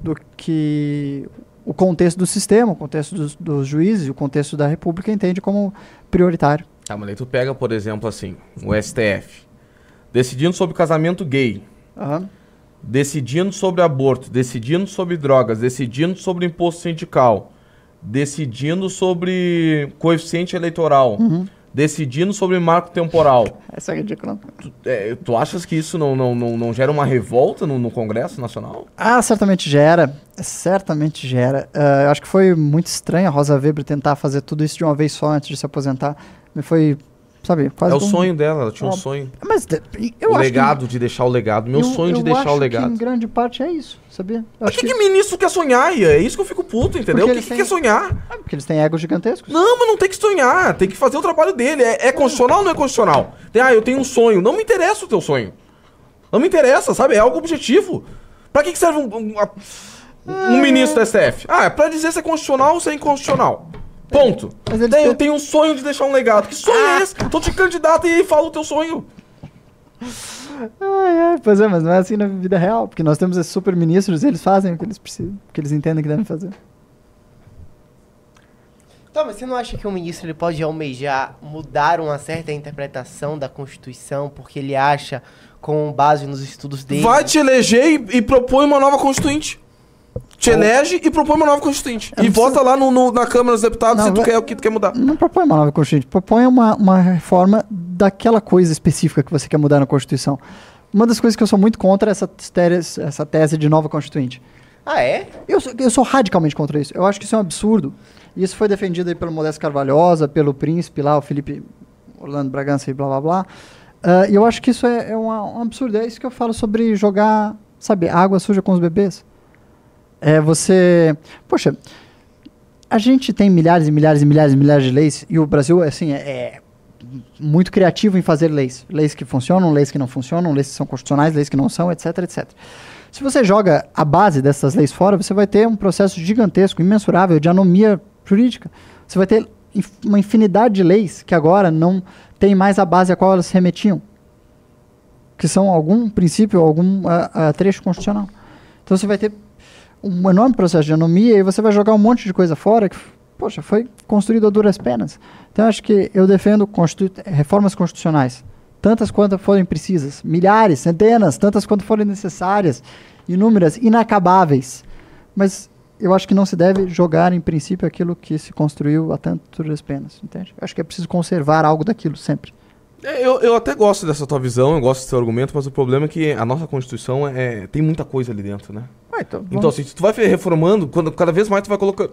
do 0.00 0.14
que 0.36 1.28
o 1.64 1.74
contexto 1.74 2.18
do 2.18 2.26
sistema, 2.26 2.70
o 2.70 2.76
contexto 2.76 3.16
dos, 3.16 3.34
dos 3.34 3.66
juízes, 3.66 4.08
o 4.08 4.14
contexto 4.14 4.56
da 4.56 4.68
República 4.68 5.10
entende 5.10 5.40
como 5.40 5.74
prioritário. 6.08 6.64
Ah, 6.88 6.96
mas 6.96 7.08
aí 7.08 7.14
tu 7.16 7.26
pega, 7.26 7.52
por 7.52 7.72
exemplo, 7.72 8.08
assim, 8.08 8.36
o 8.64 8.72
STF. 8.80 9.44
Decidindo 10.12 10.52
sobre 10.54 10.72
casamento 10.76 11.24
gay. 11.24 11.64
Aham. 11.96 12.28
decidindo 12.80 13.52
sobre 13.52 13.82
aborto, 13.82 14.30
decidindo 14.30 14.86
sobre 14.86 15.16
drogas, 15.16 15.58
decidindo 15.58 16.16
sobre 16.16 16.46
imposto 16.46 16.82
sindical, 16.82 17.52
decidindo 18.02 18.90
sobre 18.90 19.92
coeficiente 19.98 20.56
eleitoral, 20.56 21.16
Uhum. 21.20 21.46
decidindo 21.72 22.32
sobre 22.32 22.58
marco 22.58 22.90
temporal. 22.90 23.46
Essa 23.72 23.92
é 23.92 23.96
ridícula. 23.96 24.38
É, 24.84 25.16
tu 25.24 25.36
achas 25.36 25.64
que 25.64 25.74
isso 25.76 25.96
não, 25.96 26.14
não, 26.14 26.34
não, 26.34 26.58
não 26.58 26.72
gera 26.74 26.90
uma 26.92 27.04
revolta 27.04 27.66
no, 27.66 27.78
no 27.78 27.90
Congresso 27.90 28.40
Nacional? 28.40 28.86
Ah, 28.96 29.22
certamente 29.22 29.70
gera. 29.70 30.14
Certamente 30.36 31.26
gera. 31.26 31.68
Ah, 31.72 32.02
eu 32.04 32.10
acho 32.10 32.20
que 32.22 32.28
foi 32.28 32.54
muito 32.54 32.86
estranho 32.88 33.28
a 33.28 33.30
Rosa 33.30 33.54
Weber 33.58 33.84
tentar 33.84 34.16
fazer 34.16 34.42
tudo 34.42 34.62
isso 34.64 34.76
de 34.76 34.84
uma 34.84 34.94
vez 34.94 35.12
só 35.12 35.28
antes 35.30 35.48
de 35.48 35.56
se 35.56 35.64
aposentar. 35.64 36.16
Me 36.54 36.60
foi, 36.62 36.98
sabe, 37.42 37.70
quase. 37.70 37.94
é 37.94 37.96
o 37.98 38.02
um- 38.02 38.10
sonho 38.10 38.34
dela, 38.34 38.62
ela 38.62 38.72
tinha 38.72 38.88
um 38.88 38.92
sonho. 38.92 39.30
Mas 39.46 39.66
de- 39.66 39.82
eu 40.20 40.30
o 40.32 40.36
legado 40.36 40.86
de 40.86 40.98
deixar 40.98 41.24
o 41.24 41.28
legado. 41.28 41.70
Meu 41.70 41.80
eu- 41.80 41.84
sonho 41.84 42.12
de 42.14 42.20
eu 42.20 42.24
deixar 42.24 42.40
acho 42.40 42.48
o 42.50 42.54
Que 42.54 42.60
legado. 42.60 42.92
em 42.92 42.96
grande 42.96 43.26
parte 43.26 43.62
é 43.62 43.70
isso, 43.70 43.98
sabia? 44.10 44.44
Mas 44.60 44.70
acho 44.70 44.78
que, 44.78 44.86
que 44.86 44.94
ministro 44.94 45.36
quer 45.36 45.48
sonhar? 45.50 45.92
É 45.92 46.18
isso 46.18 46.36
que 46.36 46.42
eu 46.42 46.46
fico 46.46 46.62
puto, 46.64 46.98
entendeu? 46.98 47.24
O 47.24 47.28
Porque 47.28 47.40
que, 47.40 47.46
que 47.46 47.52
eles 47.54 47.68
quer 47.68 47.76
têm- 47.76 47.82
sonhar? 47.84 48.26
Ah, 48.30 48.36
porque 48.38 48.54
eles 48.54 48.64
têm 48.64 48.80
egos 48.80 49.00
gigantescos. 49.00 49.52
Não, 49.52 49.78
mas 49.78 49.88
não 49.88 49.96
tem 49.96 50.08
que 50.08 50.16
sonhar. 50.16 50.74
Tem 50.76 50.88
que 50.88 50.96
fazer 50.96 51.16
o 51.16 51.22
trabalho 51.22 51.52
dele. 51.52 51.82
É, 51.82 52.08
é 52.08 52.12
constitucional 52.12 52.58
ou 52.58 52.64
não 52.64 52.70
é 52.72 52.74
constitucional? 52.74 53.34
Tem, 53.52 53.60
ah, 53.60 53.72
eu 53.74 53.82
tenho 53.82 53.98
um 53.98 54.04
sonho. 54.04 54.40
Não 54.40 54.52
me 54.56 54.62
interessa 54.62 55.04
o 55.04 55.08
teu 55.08 55.20
sonho. 55.20 55.52
Não 56.30 56.40
me 56.40 56.46
interessa, 56.46 56.94
sabe? 56.94 57.14
É 57.14 57.18
algo 57.18 57.36
objetivo. 57.38 58.04
Pra 58.52 58.62
que, 58.62 58.72
que 58.72 58.78
serve 58.78 58.98
um, 58.98 59.08
um, 59.16 59.38
a- 59.38 59.50
um 60.26 60.60
ministro 60.60 60.96
da 60.96 61.02
STF? 61.06 61.46
Ah, 61.48 61.64
é 61.64 61.70
pra 61.70 61.88
dizer 61.88 62.12
se 62.12 62.18
é 62.18 62.22
constitucional 62.22 62.74
ou 62.74 62.80
se 62.80 62.88
é 62.90 62.94
inconstitucional. 62.94 63.68
Ponto. 64.12 64.50
Mas 64.68 64.78
eles 64.80 64.90
Daí 64.90 65.04
eu 65.04 65.10
têm- 65.10 65.16
tenho 65.28 65.34
um 65.34 65.38
sonho 65.38 65.74
de 65.74 65.82
deixar 65.82 66.04
um 66.04 66.12
legado. 66.12 66.46
Que 66.48 66.54
sonho 66.54 66.76
é 66.78 67.02
esse? 67.02 67.14
Então 67.24 67.40
te 67.40 67.52
candidata 67.52 68.06
e 68.06 68.24
fala 68.24 68.46
o 68.46 68.50
teu 68.50 68.62
sonho. 68.62 69.04
Ai, 70.80 71.18
ai, 71.20 71.38
pois 71.42 71.60
é, 71.60 71.66
mas 71.66 71.82
não 71.82 71.92
é 71.92 71.98
assim 71.98 72.16
na 72.16 72.26
vida 72.26 72.58
real. 72.58 72.86
Porque 72.86 73.02
nós 73.02 73.18
temos 73.18 73.36
esses 73.36 73.50
super 73.50 73.74
ministros 73.74 74.22
e 74.22 74.28
eles 74.28 74.42
fazem 74.42 74.74
o 74.74 74.78
que 74.78 74.84
eles 74.84 74.98
precisam, 74.98 75.32
o 75.48 75.52
que 75.52 75.60
eles 75.60 75.72
entendem 75.72 76.02
que 76.02 76.08
devem 76.08 76.24
fazer. 76.24 76.50
Tá, 79.12 79.24
mas 79.24 79.36
você 79.36 79.44
não 79.44 79.56
acha 79.56 79.76
que 79.76 79.86
o 79.86 79.92
ministro 79.92 80.26
ele 80.26 80.32
pode 80.34 80.62
almejar 80.62 81.36
mudar 81.42 82.00
uma 82.00 82.18
certa 82.18 82.50
interpretação 82.50 83.38
da 83.38 83.46
Constituição 83.46 84.30
porque 84.34 84.58
ele 84.58 84.74
acha, 84.74 85.22
com 85.60 85.92
base 85.92 86.26
nos 86.26 86.40
estudos 86.40 86.82
dele... 86.82 87.02
Vai 87.02 87.22
te 87.22 87.36
eleger 87.38 87.84
e, 87.84 88.16
e 88.18 88.22
propõe 88.22 88.64
uma 88.64 88.80
nova 88.80 88.96
constituinte. 88.98 89.60
Te 90.42 90.50
elege 90.50 91.00
e 91.02 91.08
propõe 91.10 91.36
uma 91.36 91.46
nova 91.46 91.60
constituinte. 91.60 92.12
Eu 92.16 92.24
e 92.24 92.28
vota 92.28 92.60
lá 92.60 92.76
no, 92.76 92.90
no- 92.90 93.12
na 93.12 93.24
Câmara 93.26 93.52
dos 93.52 93.62
Deputados 93.62 93.98
Não, 93.98 94.06
se 94.06 94.12
tu 94.12 94.16
vai- 94.22 94.24
quer 94.30 94.38
o 94.38 94.42
que 94.42 94.56
tu 94.56 94.60
quer 94.62 94.70
mudar. 94.70 94.92
Não 94.94 95.16
propõe 95.16 95.44
uma 95.44 95.56
nova 95.56 95.70
Constituinte, 95.70 96.04
propõe 96.06 96.46
uma, 96.46 96.74
uma 96.74 96.98
reforma 97.00 97.64
daquela 97.70 98.40
coisa 98.40 98.72
específica 98.72 99.22
que 99.22 99.30
você 99.30 99.48
quer 99.48 99.56
mudar 99.56 99.78
na 99.78 99.86
Constituição. 99.86 100.38
Uma 100.92 101.06
das 101.06 101.20
coisas 101.20 101.36
que 101.36 101.42
eu 101.44 101.46
sou 101.46 101.56
muito 101.58 101.78
contra 101.78 102.10
é 102.10 102.12
essa 102.12 102.26
tese, 102.26 103.00
essa 103.00 103.24
tese 103.24 103.56
de 103.56 103.68
nova 103.68 103.88
Constituinte. 103.88 104.42
Ah, 104.84 105.00
é? 105.00 105.28
Eu 105.46 105.60
sou, 105.60 105.72
eu 105.78 105.90
sou 105.90 106.02
radicalmente 106.02 106.56
contra 106.56 106.80
isso. 106.80 106.92
Eu 106.92 107.06
acho 107.06 107.20
que 107.20 107.24
isso 107.24 107.36
é 107.36 107.38
um 107.38 107.42
absurdo. 107.42 107.94
E 108.36 108.42
isso 108.42 108.56
foi 108.56 108.66
defendido 108.66 109.06
aí 109.08 109.14
pelo 109.14 109.30
Modesto 109.30 109.60
Carvalhosa, 109.60 110.26
pelo 110.26 110.52
príncipe 110.52 111.02
lá, 111.02 111.16
o 111.16 111.22
Felipe 111.22 111.62
Orlando 112.18 112.50
Bragança 112.50 112.90
e 112.90 112.94
blá 112.94 113.06
blá 113.06 113.20
blá. 113.20 113.46
Ah, 114.02 114.26
E 114.28 114.34
eu 114.34 114.44
acho 114.44 114.60
que 114.60 114.72
isso 114.72 114.84
é, 114.88 115.12
é 115.12 115.16
uma- 115.16 115.44
um 115.58 115.62
absurdo. 115.62 115.96
É 115.98 116.04
isso 116.04 116.18
que 116.18 116.26
eu 116.26 116.32
falo 116.32 116.52
sobre 116.52 116.96
jogar, 116.96 117.54
sabe, 117.78 118.08
água 118.08 118.40
suja 118.40 118.60
com 118.60 118.72
os 118.72 118.80
bebês. 118.80 119.24
É 120.24 120.40
você. 120.40 121.16
Poxa, 121.48 121.76
a 122.88 122.96
gente 122.96 123.32
tem 123.32 123.50
milhares 123.50 123.88
e 123.88 123.90
milhares 123.90 124.22
e 124.22 124.26
milhares 124.26 124.52
e 124.52 124.56
milhares 124.56 124.84
de 124.84 124.90
leis 124.92 125.26
e 125.28 125.36
o 125.36 125.46
Brasil, 125.46 125.82
assim, 125.82 126.12
é, 126.12 126.16
é 126.16 126.60
muito 127.40 127.72
criativo 127.72 128.16
em 128.16 128.22
fazer 128.22 128.46
leis. 128.46 128.86
Leis 128.88 129.16
que 129.16 129.24
funcionam, 129.24 129.72
leis 129.72 129.90
que 129.90 129.98
não 129.98 130.06
funcionam, 130.06 130.52
leis 130.52 130.68
que 130.68 130.74
são 130.74 130.86
constitucionais, 130.86 131.34
leis 131.34 131.48
que 131.48 131.56
não 131.56 131.68
são, 131.68 131.90
etc, 131.90 132.18
etc. 132.18 132.48
Se 133.10 133.20
você 133.22 133.42
joga 133.42 133.84
a 133.92 134.04
base 134.04 134.40
dessas 134.40 134.76
leis 134.76 134.92
fora, 134.92 135.16
você 135.16 135.34
vai 135.34 135.46
ter 135.46 135.66
um 135.66 135.74
processo 135.74 136.20
gigantesco, 136.20 136.80
imensurável 136.80 137.40
de 137.40 137.48
anomia 137.48 138.00
jurídica. 138.24 138.70
Você 139.08 139.18
vai 139.18 139.26
ter 139.26 139.48
inf- 139.74 139.90
uma 140.06 140.20
infinidade 140.20 140.74
de 140.76 140.84
leis 140.84 141.22
que 141.22 141.34
agora 141.34 141.68
não 141.68 142.00
tem 142.38 142.54
mais 142.54 142.78
a 142.78 142.84
base 142.84 143.12
a 143.12 143.16
qual 143.16 143.32
elas 143.32 143.46
se 143.46 143.54
remetiam. 143.54 144.00
Que 145.36 145.48
são 145.48 145.68
algum 145.68 146.08
princípio, 146.08 146.60
algum 146.60 147.08
ah, 147.08 147.30
ah, 147.34 147.52
trecho 147.52 147.82
constitucional. 147.82 148.28
Então 148.84 148.96
você 148.96 149.06
vai 149.06 149.18
ter 149.18 149.32
um 150.02 150.28
enorme 150.30 150.54
processo 150.56 150.84
de 150.84 150.92
anomia 150.92 151.36
e 151.38 151.42
você 151.42 151.62
vai 151.62 151.72
jogar 151.72 151.94
um 151.94 151.98
monte 151.98 152.24
de 152.24 152.34
coisa 152.34 152.56
fora 152.56 152.88
que, 152.88 152.96
poxa, 153.38 153.62
foi 153.62 153.88
construído 154.06 154.46
a 154.46 154.50
duras 154.50 154.76
penas. 154.76 155.18
Então 155.52 155.66
acho 155.66 155.82
que 155.82 156.10
eu 156.12 156.26
defendo 156.26 156.66
constitu- 156.66 157.22
reformas 157.24 157.74
constitucionais, 157.74 158.44
tantas 158.80 159.10
quanto 159.10 159.38
forem 159.38 159.64
precisas, 159.64 160.22
milhares, 160.22 160.80
centenas, 160.80 161.38
tantas 161.38 161.64
quanto 161.64 161.84
forem 161.84 162.04
necessárias, 162.04 162.82
inúmeras, 163.28 163.76
inacabáveis. 163.76 164.84
Mas 165.36 165.70
eu 166.00 166.12
acho 166.12 166.26
que 166.26 166.34
não 166.34 166.44
se 166.44 166.56
deve 166.56 166.88
jogar 166.88 167.32
em 167.32 167.40
princípio 167.40 167.86
aquilo 167.86 168.16
que 168.16 168.36
se 168.38 168.52
construiu 168.52 169.12
a 169.12 169.18
tantas 169.18 169.80
penas, 169.80 170.20
entende? 170.22 170.52
Eu 170.56 170.64
acho 170.64 170.74
que 170.74 170.80
é 170.80 170.84
preciso 170.84 171.08
conservar 171.08 171.64
algo 171.64 171.84
daquilo 171.84 172.16
sempre. 172.16 172.52
É, 173.04 173.24
eu, 173.24 173.40
eu 173.40 173.56
até 173.56 173.74
gosto 173.74 174.06
dessa 174.06 174.26
tua 174.26 174.38
visão, 174.38 174.74
eu 174.74 174.80
gosto 174.80 175.04
do 175.04 175.10
teu 175.10 175.18
argumento, 175.18 175.52
mas 175.54 175.66
o 175.66 175.70
problema 175.72 176.04
é 176.06 176.08
que 176.08 176.32
a 176.32 176.44
nossa 176.44 176.66
Constituição 176.68 177.26
é, 177.26 177.66
tem 177.66 177.82
muita 177.82 178.04
coisa 178.04 178.30
ali 178.30 178.42
dentro, 178.42 178.72
né? 178.72 178.84
Então, 179.22 179.44
Então, 179.50 179.70
assim, 179.70 179.82
se 179.84 179.94
tu 179.94 180.02
vai 180.02 180.12
reformando, 180.12 180.86
quando, 180.86 181.10
cada 181.12 181.32
vez 181.32 181.48
mais 181.48 181.62
tu 181.62 181.68
vai 181.68 181.78
colocar. 181.78 182.08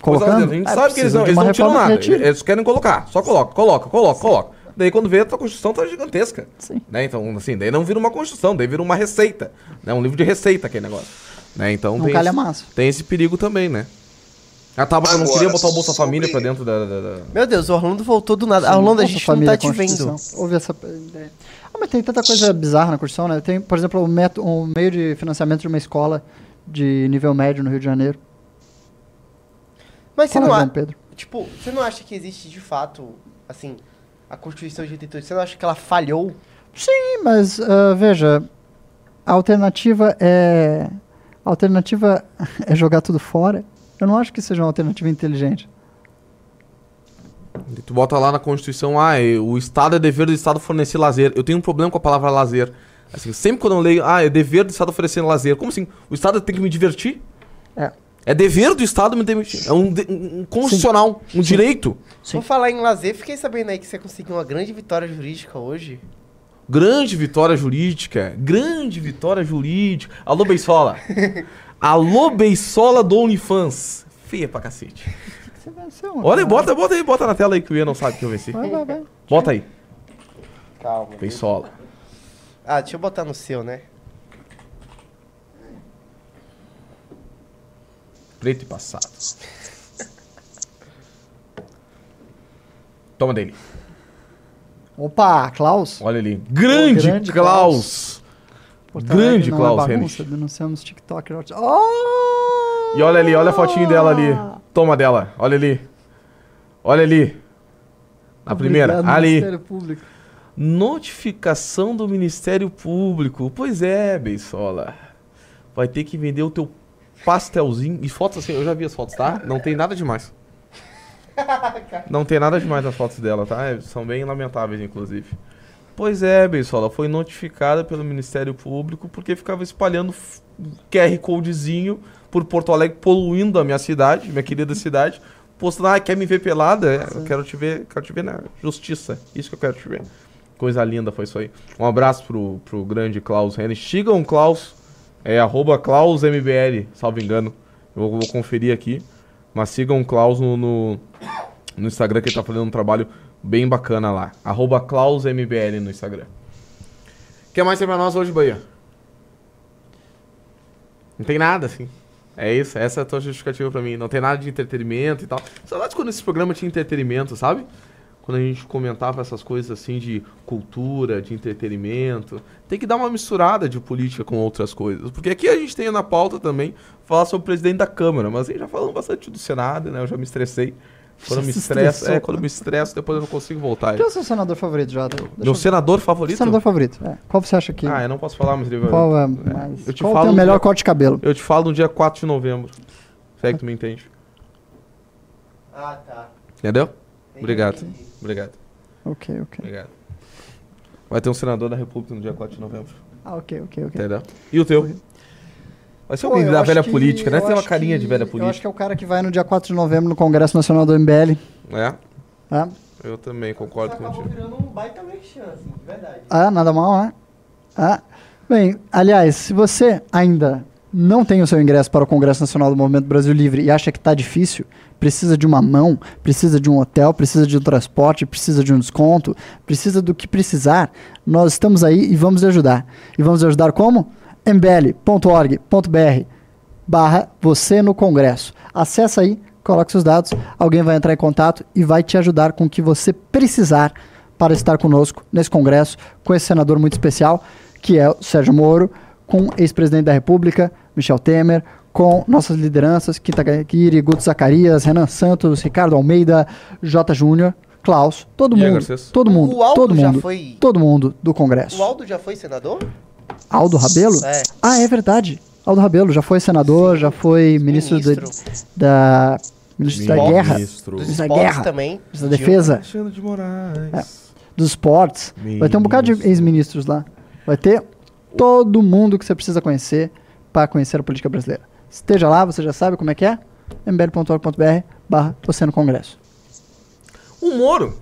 colocando, 0.00 0.40
dentro. 0.40 0.52
A 0.52 0.56
gente 0.56 0.68
é, 0.68 0.74
sabe 0.74 0.94
que 0.94 1.00
eles 1.00 1.14
não, 1.14 1.22
eles 1.22 1.36
não 1.36 1.52
tiram 1.52 1.72
nada. 1.74 1.94
Eles 1.94 2.42
querem 2.42 2.64
colocar. 2.64 3.06
Só 3.10 3.22
coloca, 3.22 3.54
coloca, 3.54 3.88
coloca, 3.88 4.20
coloca. 4.20 4.50
Daí 4.76 4.90
quando 4.90 5.08
vê, 5.08 5.20
a 5.20 5.24
tua 5.24 5.38
Constituição 5.38 5.72
tá 5.72 5.86
gigantesca. 5.86 6.48
Sim. 6.58 6.80
Né? 6.90 7.04
Então, 7.04 7.36
assim, 7.36 7.56
daí 7.56 7.70
não 7.70 7.84
vira 7.84 7.98
uma 7.98 8.10
Constituição, 8.10 8.56
daí 8.56 8.66
vira 8.66 8.82
uma 8.82 8.94
receita. 8.96 9.52
Né? 9.84 9.92
Um 9.92 10.02
livro 10.02 10.16
de 10.16 10.24
receita 10.24 10.66
aquele 10.66 10.86
negócio. 10.88 11.06
Né? 11.54 11.72
Então 11.72 11.98
Não 11.98 12.06
tem, 12.06 12.14
calha 12.14 12.28
esse, 12.30 12.36
massa. 12.36 12.64
tem 12.74 12.88
esse 12.88 13.04
perigo 13.04 13.36
também, 13.36 13.68
né? 13.68 13.86
A 14.74 14.86
Tabata 14.86 15.12
não 15.18 15.24
Agora, 15.24 15.38
queria 15.38 15.52
botar 15.52 15.68
o 15.68 15.72
Bolsa 15.72 15.92
sobre- 15.92 16.06
Família 16.06 16.30
pra 16.30 16.40
dentro 16.40 16.64
da. 16.64 16.86
da- 16.86 17.00
da- 17.00 17.18
Meu 17.34 17.46
Deus, 17.46 17.68
o 17.68 17.74
Orlando 17.74 18.02
voltou 18.02 18.34
do 18.34 18.46
nada. 18.46 18.70
Ah, 18.70 18.78
Orlando, 18.78 19.02
a 19.02 19.04
gente 19.04 19.28
não 19.28 19.44
tá 19.44 19.54
te 19.54 19.70
vendo. 19.70 20.16
Houve 20.34 20.54
essa 20.56 20.74
ideia. 20.82 21.30
Ah, 21.61 21.61
mas 21.82 21.90
tem 21.90 22.00
tanta 22.00 22.22
coisa 22.22 22.52
bizarra 22.52 22.92
na 22.92 22.98
Constituição, 22.98 23.26
né? 23.26 23.40
Tem, 23.40 23.60
por 23.60 23.76
exemplo, 23.76 24.04
o, 24.04 24.06
método, 24.06 24.46
o 24.46 24.68
meio 24.68 24.88
de 24.88 25.16
financiamento 25.16 25.62
de 25.62 25.66
uma 25.66 25.76
escola 25.76 26.24
de 26.64 27.08
nível 27.10 27.34
médio 27.34 27.64
no 27.64 27.70
Rio 27.70 27.80
de 27.80 27.84
Janeiro. 27.84 28.20
Mas 30.16 30.30
você 30.30 30.38
não, 30.38 30.46
João 30.46 30.60
a... 30.60 30.66
Pedro. 30.68 30.96
tipo, 31.16 31.48
você 31.60 31.72
não 31.72 31.82
acha 31.82 32.04
que 32.04 32.14
existe 32.14 32.48
de 32.48 32.60
fato, 32.60 33.16
assim, 33.48 33.78
a 34.30 34.36
Constituição 34.36 34.84
de 34.84 34.92
88? 34.92 35.26
Você 35.26 35.34
não 35.34 35.40
acha 35.40 35.56
que 35.56 35.64
ela 35.64 35.74
falhou? 35.74 36.32
Sim, 36.72 37.22
mas 37.24 37.58
ah, 37.58 37.94
veja, 37.94 38.44
a 39.26 39.32
alternativa 39.32 40.16
é. 40.20 40.88
A 41.44 41.50
alternativa 41.50 42.24
é 42.64 42.76
jogar 42.76 43.00
tudo 43.00 43.18
fora. 43.18 43.64
Eu 43.98 44.06
não 44.06 44.16
acho 44.16 44.32
que 44.32 44.40
seja 44.40 44.62
uma 44.62 44.68
alternativa 44.68 45.10
inteligente. 45.10 45.68
E 47.76 47.82
Tu 47.82 47.92
bota 47.94 48.18
lá 48.18 48.32
na 48.32 48.38
Constituição, 48.38 48.98
ah, 48.98 49.18
é, 49.18 49.38
o 49.38 49.56
Estado 49.58 49.96
é 49.96 49.98
dever 49.98 50.26
do 50.26 50.32
Estado 50.32 50.58
fornecer 50.60 50.98
lazer. 50.98 51.32
Eu 51.36 51.42
tenho 51.44 51.58
um 51.58 51.62
problema 51.62 51.90
com 51.90 51.98
a 51.98 52.00
palavra 52.00 52.30
lazer. 52.30 52.72
Assim, 53.12 53.32
sempre 53.32 53.60
quando 53.60 53.74
eu 53.74 53.80
leio, 53.80 54.04
ah, 54.04 54.24
é 54.24 54.30
dever 54.30 54.64
do 54.64 54.70
Estado 54.70 54.88
oferecer 54.88 55.20
lazer. 55.20 55.56
Como 55.56 55.68
assim? 55.70 55.86
O 56.08 56.14
Estado 56.14 56.40
tem 56.40 56.54
que 56.54 56.60
me 56.62 56.68
divertir? 56.68 57.20
É. 57.76 57.92
É 58.24 58.34
dever 58.34 58.74
do 58.74 58.82
Estado 58.82 59.16
me 59.16 59.24
divertir. 59.24 59.66
É 59.68 59.72
um, 59.72 59.92
de- 59.92 60.06
um 60.08 60.46
constitucional, 60.48 61.20
um 61.34 61.40
direito. 61.40 61.96
Sim. 62.22 62.34
Vou 62.34 62.42
falar 62.42 62.70
em 62.70 62.80
lazer, 62.80 63.14
fiquei 63.16 63.36
sabendo 63.36 63.70
aí 63.70 63.78
que 63.78 63.86
você 63.86 63.98
conseguiu 63.98 64.36
uma 64.36 64.44
grande 64.44 64.72
vitória 64.72 65.08
jurídica 65.08 65.58
hoje. 65.58 65.98
Grande 66.68 67.16
vitória 67.16 67.56
jurídica. 67.56 68.34
Grande 68.38 69.00
vitória 69.00 69.42
jurídica. 69.42 70.14
Alô, 70.24 70.44
Beisola. 70.44 70.96
Alô, 71.80 72.30
Beisola 72.30 73.02
do 73.02 73.18
OnlyFans. 73.18 74.06
Feia 74.26 74.48
pra 74.48 74.60
cacete. 74.60 75.04
Você 75.62 75.70
venceu. 75.70 76.18
Olha, 76.24 76.44
bota, 76.44 76.74
bota 76.74 76.94
aí, 76.94 77.04
bota 77.04 77.24
na 77.24 77.36
tela 77.36 77.54
aí 77.54 77.62
que 77.62 77.72
o 77.72 77.76
Ian 77.76 77.84
não 77.84 77.94
sabe 77.94 78.18
que 78.18 78.24
eu 78.24 78.30
venci. 78.30 78.50
Vai, 78.50 78.68
vai, 78.68 78.84
vai. 78.84 79.04
Bota 79.28 79.52
aí. 79.52 79.64
Calma. 80.80 81.14
Beisola. 81.20 81.70
Ah, 82.66 82.80
deixa 82.80 82.96
eu 82.96 83.00
botar 83.00 83.24
no 83.24 83.32
seu, 83.32 83.62
né? 83.62 83.82
Preto 88.40 88.62
e 88.62 88.66
passado. 88.66 89.06
Toma 93.16 93.32
dele. 93.32 93.54
Opa, 94.98 95.48
Klaus. 95.52 96.02
Olha 96.02 96.18
ali. 96.18 96.42
Grande, 96.50 97.06
grande 97.06 97.32
Klaus. 97.32 98.20
Porto 98.92 99.06
Grande 99.06 99.24
Alegre 99.26 99.50
não 99.52 99.58
Klaus 99.58 99.84
é 99.84 99.94
bagunça. 99.94 100.24
Denunciamos 100.24 100.82
TikTok. 100.82 101.32
Oh! 101.54 102.96
E 102.96 103.02
olha 103.02 103.20
ali, 103.20 103.32
olha 103.36 103.50
a 103.50 103.52
fotinho 103.52 103.88
dela 103.88 104.10
ali. 104.10 104.61
Toma 104.72 104.96
dela. 104.96 105.34
Olha 105.38 105.56
ali. 105.56 105.80
Olha 106.82 107.02
ali. 107.02 107.40
A 108.44 108.54
primeira. 108.54 108.94
Obrigado, 108.94 109.16
ali. 109.16 109.28
Ministério 109.28 109.58
Público. 109.60 110.02
Notificação 110.56 111.96
do 111.96 112.08
Ministério 112.08 112.68
Público. 112.68 113.50
Pois 113.54 113.82
é, 113.82 114.18
Beisola. 114.18 114.94
Vai 115.74 115.88
ter 115.88 116.04
que 116.04 116.18
vender 116.18 116.42
o 116.42 116.50
teu 116.50 116.70
pastelzinho. 117.24 117.98
E 118.02 118.08
fotos 118.08 118.38
assim, 118.38 118.52
eu 118.52 118.64
já 118.64 118.74
vi 118.74 118.84
as 118.84 118.94
fotos, 118.94 119.14
tá? 119.14 119.40
Não 119.44 119.60
tem 119.60 119.76
nada 119.76 119.94
demais. 119.94 120.34
Não 122.10 122.24
tem 122.24 122.38
nada 122.38 122.60
demais 122.60 122.84
nas 122.84 122.94
fotos 122.94 123.18
dela, 123.18 123.46
tá? 123.46 123.80
São 123.80 124.04
bem 124.04 124.24
lamentáveis, 124.24 124.80
inclusive. 124.80 125.26
Pois 125.94 126.22
é, 126.22 126.48
Beisola, 126.48 126.88
foi 126.88 127.06
notificada 127.06 127.84
pelo 127.84 128.02
Ministério 128.02 128.54
Público 128.54 129.08
porque 129.08 129.36
ficava 129.36 129.62
espalhando 129.62 130.14
QR 130.90 131.18
Codezinho 131.20 132.00
por 132.30 132.44
Porto 132.44 132.72
Alegre, 132.72 132.96
poluindo 132.98 133.58
a 133.58 133.64
minha 133.64 133.78
cidade, 133.78 134.30
minha 134.30 134.42
querida 134.42 134.74
cidade, 134.74 135.20
postando, 135.58 135.88
ah, 135.88 136.00
quer 136.00 136.16
me 136.16 136.24
ver 136.24 136.40
pelada? 136.40 136.92
É, 136.94 137.18
eu 137.18 137.24
quero 137.24 137.44
te 137.44 137.56
ver, 137.56 137.86
quero 137.86 138.04
te 138.04 138.12
ver 138.12 138.24
na 138.24 138.40
justiça. 138.62 139.20
Isso 139.34 139.50
que 139.50 139.54
eu 139.54 139.58
quero 139.58 139.74
te 139.74 139.86
ver. 139.86 140.02
Coisa 140.56 140.82
linda 140.82 141.12
foi 141.12 141.24
isso 141.24 141.38
aí. 141.38 141.50
Um 141.78 141.84
abraço 141.84 142.24
pro, 142.24 142.60
pro 142.64 142.84
grande 142.84 143.20
Klaus 143.20 143.58
Henry. 143.58 143.76
Sigam 143.76 144.20
o 144.20 144.24
Klaus, 144.24 144.74
é 145.22 145.38
arroba 145.38 145.78
KlausMBL, 145.78 146.86
salvo 146.94 147.20
engano. 147.20 147.52
Eu 147.94 148.08
vou 148.08 148.26
conferir 148.28 148.72
aqui. 148.72 149.02
Mas 149.52 149.68
sigam 149.68 150.00
o 150.00 150.04
Klaus 150.04 150.40
no, 150.40 150.56
no, 150.56 151.00
no 151.76 151.86
Instagram, 151.86 152.22
que 152.22 152.30
ele 152.30 152.34
tá 152.34 152.42
fazendo 152.42 152.64
um 152.64 152.70
trabalho 152.70 153.06
bem 153.42 153.68
bacana 153.68 154.10
lá. 154.12 154.32
Arroba 154.44 154.80
KlausMBL 154.80 155.80
no 155.80 155.90
Instagram. 155.90 156.26
O 157.50 157.52
que 157.52 157.62
mais 157.62 157.78
tem 157.78 157.86
pra 157.86 157.98
nós 157.98 158.14
hoje, 158.14 158.32
Bahia? 158.32 158.62
Não 161.18 161.26
tem 161.26 161.38
nada, 161.38 161.66
assim. 161.66 161.88
É 162.36 162.52
isso, 162.52 162.78
essa 162.78 163.00
é 163.00 163.02
a 163.02 163.04
tua 163.04 163.20
justificativa 163.20 163.70
pra 163.70 163.82
mim. 163.82 163.96
Não 163.96 164.08
tem 164.08 164.20
nada 164.20 164.40
de 164.40 164.48
entretenimento 164.48 165.24
e 165.24 165.26
tal. 165.26 165.40
Saudades 165.66 165.94
quando 165.94 166.08
esse 166.08 166.22
programa 166.22 166.54
tinha 166.54 166.66
entretenimento, 166.66 167.36
sabe? 167.36 167.66
Quando 168.22 168.38
a 168.38 168.40
gente 168.40 168.64
comentava 168.64 169.20
essas 169.20 169.42
coisas 169.42 169.70
assim 169.70 169.98
de 169.98 170.22
cultura, 170.46 171.20
de 171.20 171.34
entretenimento. 171.34 172.40
Tem 172.68 172.78
que 172.78 172.86
dar 172.86 172.96
uma 172.96 173.10
misturada 173.10 173.68
de 173.68 173.78
política 173.80 174.24
com 174.24 174.36
outras 174.36 174.72
coisas. 174.72 175.10
Porque 175.10 175.30
aqui 175.30 175.48
a 175.48 175.58
gente 175.58 175.76
tem 175.76 175.90
na 175.90 176.02
pauta 176.02 176.38
também 176.40 176.74
falar 177.04 177.26
sobre 177.26 177.42
o 177.42 177.44
presidente 177.44 177.78
da 177.78 177.86
Câmara. 177.86 178.30
Mas 178.30 178.48
aí 178.48 178.58
já 178.58 178.68
falamos 178.68 178.94
bastante 178.94 179.30
do 179.30 179.38
Senado, 179.38 179.90
né? 179.90 180.00
Eu 180.00 180.06
já 180.06 180.16
me 180.16 180.22
estressei. 180.22 180.72
Quando 181.28 181.40
eu 181.40 181.44
me 181.44 181.50
estresso, 181.50 182.10
é, 182.10 182.18
quando 182.20 182.40
me 182.40 182.46
estresso, 182.46 182.94
depois 182.94 183.16
eu 183.16 183.20
não 183.20 183.28
consigo 183.28 183.60
voltar. 183.60 183.94
Quem 183.94 184.04
é 184.04 184.08
o 184.08 184.10
seu 184.10 184.24
senador 184.24 184.56
favorito, 184.56 184.90
Jota? 184.92 185.16
Deixa 185.16 185.32
Meu 185.38 185.46
eu- 185.52 185.54
senador 185.54 186.00
favorito? 186.00 186.36
Senador 186.36 186.60
favorito. 186.60 186.98
é. 187.04 187.16
Qual 187.28 187.40
você 187.42 187.54
acha 187.56 187.72
que. 187.72 187.86
Ah, 187.86 188.02
eu 188.02 188.08
não 188.08 188.18
posso 188.18 188.36
falar, 188.36 188.56
mas 188.56 188.66
ele 188.66 188.80
vai. 188.80 188.90
qual 188.90 189.16
é 189.16 189.26
mais. 189.26 189.86
Eu 189.86 189.92
te 189.92 190.02
qual 190.02 190.12
falo 190.12 190.26
tem 190.26 190.34
o 190.34 190.36
melhor 190.36 190.54
no- 190.54 190.60
corte 190.60 190.78
de 190.78 190.84
cabelo? 190.84 191.18
Eu 191.22 191.34
te 191.34 191.42
falo 191.42 191.66
no 191.66 191.72
dia 191.72 191.88
4 191.88 192.20
de 192.20 192.26
novembro. 192.26 192.70
Se 193.40 193.46
é 193.46 193.52
que 193.52 193.58
tu 193.58 193.64
me 193.64 193.72
entende. 193.72 194.10
Ah, 195.74 195.96
tá. 196.06 196.28
Entendeu? 196.58 196.88
Obrigado. 197.38 197.84
Obrigado. 198.20 198.52
Ok, 199.04 199.40
ok. 199.40 199.58
Obrigado. 199.60 199.88
Vai 201.08 201.20
ter 201.20 201.28
um 201.30 201.34
senador 201.34 201.68
da 201.68 201.76
República 201.76 202.14
no 202.14 202.20
dia 202.20 202.32
4 202.32 202.54
de 202.56 202.60
novembro. 202.60 202.94
Ah, 203.24 203.36
ok, 203.36 203.60
ok, 203.62 203.84
ok. 203.86 204.00
Entendeu? 204.00 204.22
E 204.52 204.60
o 204.60 204.64
teu? 204.64 204.94
Vai 206.08 206.16
ser 206.18 206.26
alguém 206.26 206.42
eu 206.42 206.52
da 206.52 206.60
acho 206.60 206.66
velha 206.68 206.82
que- 206.82 206.90
política, 206.90 207.30
né? 207.30 207.40
Tem 207.40 207.52
uma 207.54 207.62
carinha 207.62 207.98
de 207.98 208.04
que- 208.04 208.08
velha 208.10 208.22
Eu 208.22 208.24
acho 208.26 208.32
que 208.32 208.38
política. 208.38 208.68
é 208.68 208.70
o 208.70 208.74
cara 208.74 208.94
que 208.96 209.06
vai 209.06 209.22
no 209.22 209.30
dia 209.30 209.44
4 209.44 209.68
de 209.68 209.74
novembro 209.74 210.08
no 210.08 210.16
Congresso 210.16 210.56
Nacional 210.56 210.84
do 210.84 210.94
MBL. 210.94 211.36
É, 211.72 211.94
Tá? 212.50 212.68
eu 213.02 213.16
também 213.16 213.54
concordo 213.54 213.94
acabou 213.94 214.12
contigo. 214.12 214.34
virando 214.34 214.56
um 214.56 214.62
baita 214.72 215.02
merchan, 215.02 215.42
assim, 215.52 215.64
de 215.78 215.86
verdade. 215.86 216.18
Ah, 216.28 216.50
nada 216.50 216.72
mal, 216.72 217.02
né? 217.02 217.12
Ah. 217.76 218.00
Bem, 218.48 218.76
aliás, 218.92 219.36
se 219.36 219.52
você 219.54 220.02
ainda 220.12 220.62
não 220.92 221.24
tem 221.24 221.40
o 221.40 221.46
seu 221.46 221.58
ingresso 221.62 221.90
para 221.90 222.04
o 222.04 222.06
Congresso 222.06 222.42
Nacional 222.42 222.68
do 222.68 222.76
Movimento 222.76 223.06
Brasil 223.06 223.32
Livre 223.32 223.62
e 223.62 223.70
acha 223.70 223.90
que 223.90 223.96
está 223.98 224.12
difícil, 224.12 224.66
precisa 225.00 225.38
de 225.38 225.46
uma 225.46 225.62
mão, 225.62 225.98
precisa 226.22 226.60
de 226.60 226.68
um 226.68 226.78
hotel, 226.78 227.14
precisa 227.14 227.46
de 227.46 227.56
um 227.56 227.60
transporte, 227.60 228.26
precisa 228.26 228.62
de 228.62 228.74
um 228.74 228.78
desconto, 228.78 229.34
precisa 229.64 230.02
do 230.02 230.14
que 230.14 230.28
precisar, 230.28 230.92
nós 231.26 231.54
estamos 231.54 231.82
aí 231.82 232.12
e 232.12 232.14
vamos 232.14 232.42
lhe 232.42 232.48
ajudar. 232.48 232.84
E 233.18 233.22
vamos 233.22 233.42
ajudar 233.42 233.72
como? 233.72 234.10
mbl.org.br 234.44 236.24
barra 236.86 237.28
você 237.40 237.80
no 237.82 237.94
Congresso. 237.94 238.52
Acesse 238.74 239.20
aí, 239.20 239.40
coloque 239.62 239.92
seus 239.92 240.04
dados, 240.04 240.32
alguém 240.58 240.82
vai 240.82 240.96
entrar 240.96 241.12
em 241.12 241.16
contato 241.16 241.64
e 241.74 241.84
vai 241.84 242.02
te 242.02 242.18
ajudar 242.18 242.52
com 242.52 242.64
o 242.64 242.70
que 242.70 242.82
você 242.82 243.12
precisar 243.12 243.92
para 244.36 244.52
estar 244.52 244.76
conosco 244.78 245.24
nesse 245.32 245.48
Congresso, 245.50 245.96
com 246.24 246.34
esse 246.34 246.46
senador 246.46 246.78
muito 246.78 246.94
especial, 246.94 247.42
que 247.80 247.98
é 247.98 248.08
o 248.10 248.16
Sérgio 248.20 248.52
Moro, 248.52 248.90
com 249.26 249.42
o 249.46 249.50
ex-presidente 249.56 250.04
da 250.06 250.12
República, 250.12 250.72
Michel 250.96 251.18
Temer, 251.18 251.62
com 251.92 252.24
nossas 252.26 252.56
lideranças, 252.56 253.18
Kita 253.18 253.42
Guiri, 253.44 254.00
Guto 254.00 254.22
Zacarias, 254.22 254.84
Renan 254.84 255.06
Santos, 255.06 255.62
Ricardo 255.62 255.94
Almeida, 255.94 256.46
J. 256.82 257.14
Júnior, 257.14 257.54
Klaus, 257.82 258.26
todo 258.36 258.56
E 258.56 258.60
mundo, 258.60 258.84
todo 259.12 259.30
mundo, 259.30 259.56
O 259.56 259.62
Aldo 259.62 259.74
todo 259.74 259.94
já 259.96 260.06
mundo, 260.08 260.20
foi- 260.20 260.56
todo 260.58 260.80
mundo 260.80 261.14
do 261.22 261.32
Congresso. 261.34 261.80
O 261.80 261.82
Aldo 261.84 262.06
já 262.06 262.18
foi 262.18 262.34
senador? 262.36 262.78
Aldo 263.50 263.76
Rabelo? 263.76 264.24
É. 264.24 264.42
Ah, 264.60 264.78
é 264.78 264.88
verdade. 264.88 265.40
Aldo 265.64 265.80
Rabelo 265.80 266.12
já 266.12 266.22
foi 266.22 266.40
senador, 266.40 266.96
já 266.96 267.10
foi 267.10 267.58
ministro, 267.60 268.00
da- 268.00 268.10
Ministro. 268.10 268.54
da 268.76 269.38
ministro 269.78 270.06
da 270.06 270.16
guerra, 270.16 270.54
Ministro. 270.54 270.96
Dos 270.96 271.00
Ministro 271.06 271.16
da 271.18 271.24
esportes 271.34 271.52
guerra, 271.52 271.64
também. 271.64 271.90
ministro 271.90 272.28
da 272.28 272.36
defesa, 272.36 272.74
Alexandre 272.74 273.12
de 273.12 273.22
Moraes. 273.22 274.32
dos 274.56 274.66
esportes. 274.68 275.34
Vai 275.58 275.68
ter 275.68 275.76
um 275.76 275.82
bocado 275.82 276.04
de 276.06 276.10
Ministro. 276.12 276.30
ex-ministros 276.30 276.86
lá. 276.86 277.04
Vai 277.46 277.56
ter 277.56 277.82
todo 278.36 278.82
mundo 278.82 279.18
que 279.18 279.24
você 279.24 279.34
precisa 279.34 279.60
conhecer 279.60 280.10
para 280.52 280.66
conhecer 280.66 281.00
a 281.00 281.02
política 281.02 281.28
brasileira. 281.28 281.62
Esteja 281.90 282.28
lá, 282.28 282.44
você 282.44 282.62
já 282.62 282.72
sabe 282.72 282.96
como 282.96 283.10
é 283.10 283.14
que 283.14 283.24
é. 283.24 283.38
mbl.org.br 283.86 284.84
barra 285.08 285.36
você 285.46 285.64
no 285.66 285.72
Congresso. 285.72 286.18
O 287.40 287.56
Moro. 287.56 287.94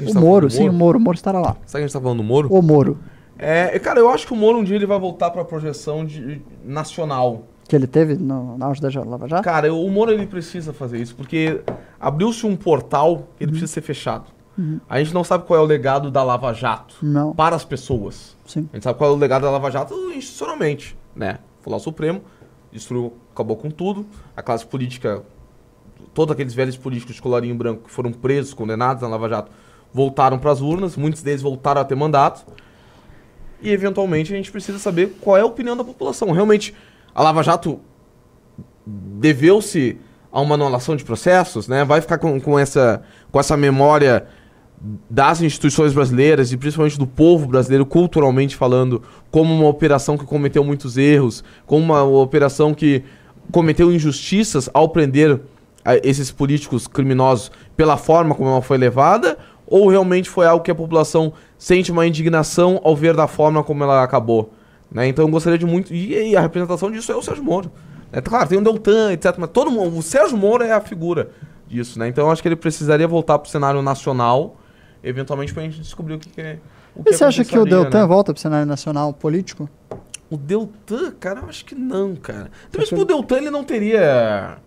O 0.00 0.12
tá 0.12 0.20
Moro, 0.20 0.46
do 0.48 0.52
sim, 0.52 0.68
o 0.68 0.72
Moro. 0.72 0.98
O 0.98 1.00
Moro 1.00 1.16
estará 1.16 1.38
lá. 1.40 1.56
Sabe 1.66 1.70
que 1.72 1.76
a 1.78 1.80
gente 1.82 1.92
tá 1.92 2.00
falando 2.00 2.18
do 2.18 2.24
Moro? 2.24 2.48
O 2.52 2.60
Moro. 2.62 2.98
É, 3.42 3.78
cara, 3.78 3.98
eu 3.98 4.10
acho 4.10 4.26
que 4.26 4.32
o 4.34 4.36
Moro 4.36 4.58
um 4.58 4.64
dia 4.64 4.76
ele 4.76 4.84
vai 4.86 4.98
voltar 4.98 5.30
pra 5.30 5.42
projeção 5.44 6.04
de, 6.04 6.42
nacional. 6.62 7.44
Que 7.66 7.74
ele 7.74 7.86
teve 7.86 8.14
no, 8.16 8.58
na 8.58 8.66
auge 8.66 8.80
da 8.82 8.88
Lava 9.04 9.26
Jato. 9.26 9.42
Cara, 9.42 9.66
eu- 9.66 9.80
o 9.80 9.90
Moro 9.90 10.10
ele 10.12 10.26
precisa 10.26 10.72
fazer 10.74 10.98
isso, 10.98 11.14
porque 11.16 11.62
abriu-se 11.98 12.44
um 12.46 12.54
portal 12.54 13.28
ele 13.40 13.50
precisa 13.52 13.72
ser 13.72 13.80
fechado. 13.80 14.24
A 14.90 14.98
gente 14.98 15.14
não 15.14 15.24
sabe 15.24 15.46
qual 15.46 15.58
é 15.58 15.62
o 15.62 15.64
legado 15.64 16.10
da 16.10 16.22
Lava 16.22 16.52
Jato 16.52 16.96
Não. 17.00 17.32
para 17.34 17.56
as 17.56 17.64
pessoas. 17.64 18.36
Sim. 18.44 18.68
A 18.70 18.76
gente 18.76 18.82
sabe 18.82 18.98
qual 18.98 19.08
é 19.10 19.14
o 19.14 19.16
legado 19.16 19.40
da 19.42 19.50
Lava 19.50 19.70
Jato 19.70 19.94
institucionalmente, 20.14 20.94
né? 21.16 21.38
Foi 21.62 21.70
lá 21.70 21.78
o 21.78 21.80
Supremo, 21.80 22.20
destruiu, 22.70 23.14
acabou 23.32 23.56
com 23.56 23.70
tudo. 23.70 24.04
A 24.36 24.42
classe 24.42 24.66
política, 24.66 25.22
todos 26.12 26.30
aqueles 26.34 26.52
velhos 26.52 26.76
políticos 26.76 27.14
de 27.14 27.22
colarinho 27.22 27.54
branco 27.54 27.84
que 27.84 27.90
foram 27.90 28.12
presos, 28.12 28.52
condenados 28.52 29.00
na 29.02 29.08
Lava 29.08 29.30
Jato, 29.30 29.50
voltaram 29.94 30.38
para 30.38 30.50
as 30.52 30.60
urnas, 30.60 30.94
muitos 30.94 31.22
deles 31.22 31.40
voltaram 31.40 31.80
a 31.80 31.84
ter 31.84 31.94
mandato. 31.94 32.44
E 33.62 33.70
eventualmente 33.70 34.32
a 34.32 34.36
gente 34.36 34.50
precisa 34.50 34.78
saber 34.78 35.16
qual 35.20 35.36
é 35.36 35.40
a 35.40 35.46
opinião 35.46 35.76
da 35.76 35.84
população. 35.84 36.30
Realmente, 36.30 36.74
a 37.14 37.22
Lava 37.22 37.42
Jato 37.42 37.80
deveu-se 38.86 39.98
a 40.32 40.40
uma 40.40 40.54
anulação 40.54 40.96
de 40.96 41.04
processos, 41.04 41.68
né? 41.68 41.84
Vai 41.84 42.00
ficar 42.00 42.18
com, 42.18 42.40
com, 42.40 42.58
essa, 42.58 43.02
com 43.30 43.38
essa 43.38 43.56
memória 43.56 44.26
das 45.10 45.42
instituições 45.42 45.92
brasileiras 45.92 46.52
e 46.52 46.56
principalmente 46.56 46.98
do 46.98 47.06
povo 47.06 47.46
brasileiro, 47.46 47.84
culturalmente 47.84 48.56
falando, 48.56 49.02
como 49.30 49.54
uma 49.54 49.68
operação 49.68 50.16
que 50.16 50.24
cometeu 50.24 50.64
muitos 50.64 50.96
erros, 50.96 51.44
como 51.66 51.84
uma 51.84 52.02
operação 52.02 52.72
que 52.72 53.04
cometeu 53.52 53.92
injustiças 53.92 54.70
ao 54.72 54.88
prender 54.88 55.38
ah, 55.84 55.96
esses 55.96 56.30
políticos 56.30 56.86
criminosos 56.86 57.50
pela 57.76 57.96
forma 57.96 58.34
como 58.34 58.48
ela 58.48 58.62
foi 58.62 58.78
levada, 58.78 59.36
ou 59.70 59.88
realmente 59.88 60.28
foi 60.28 60.44
algo 60.44 60.64
que 60.64 60.70
a 60.70 60.74
população 60.74 61.32
sente 61.56 61.92
uma 61.92 62.04
indignação 62.04 62.80
ao 62.82 62.96
ver 62.96 63.14
da 63.14 63.28
forma 63.28 63.62
como 63.62 63.84
ela 63.84 64.02
acabou. 64.02 64.52
Né? 64.90 65.06
Então 65.06 65.24
eu 65.24 65.30
gostaria 65.30 65.56
de 65.56 65.64
muito. 65.64 65.94
E, 65.94 66.30
e 66.30 66.36
a 66.36 66.40
representação 66.40 66.90
disso 66.90 67.12
é 67.12 67.16
o 67.16 67.22
Sérgio 67.22 67.44
Moro. 67.44 67.70
É 68.12 68.20
claro, 68.20 68.48
tem 68.48 68.58
o 68.58 68.64
Deltan, 68.64 69.12
etc. 69.12 69.36
Mas 69.38 69.50
todo 69.50 69.70
mundo. 69.70 69.96
O 69.96 70.02
Sérgio 70.02 70.36
Moro 70.36 70.64
é 70.64 70.72
a 70.72 70.80
figura 70.80 71.30
disso, 71.68 71.96
né? 72.00 72.08
Então 72.08 72.24
eu 72.24 72.32
acho 72.32 72.42
que 72.42 72.48
ele 72.48 72.56
precisaria 72.56 73.06
voltar 73.06 73.38
pro 73.38 73.48
cenário 73.48 73.80
nacional, 73.80 74.56
eventualmente, 75.04 75.54
pra 75.54 75.62
gente 75.62 75.78
descobrir 75.78 76.14
o 76.14 76.18
que, 76.18 76.28
que 76.28 76.40
é. 76.40 76.58
O 76.96 77.02
E 77.06 77.12
você 77.12 77.24
acha 77.24 77.44
que 77.44 77.56
o 77.56 77.64
Deltan 77.64 78.00
né? 78.00 78.06
volta 78.06 78.32
pro 78.32 78.42
cenário 78.42 78.66
nacional 78.66 79.12
político? 79.12 79.70
O 80.28 80.36
Deltan, 80.36 81.12
cara, 81.20 81.40
eu 81.40 81.48
acho 81.48 81.64
que 81.64 81.76
não, 81.76 82.16
cara. 82.16 82.50
Talvez 82.72 82.90
pro 82.90 83.04
Deltan 83.04 83.36
ele 83.36 83.50
não 83.50 83.62
teria. 83.62 84.58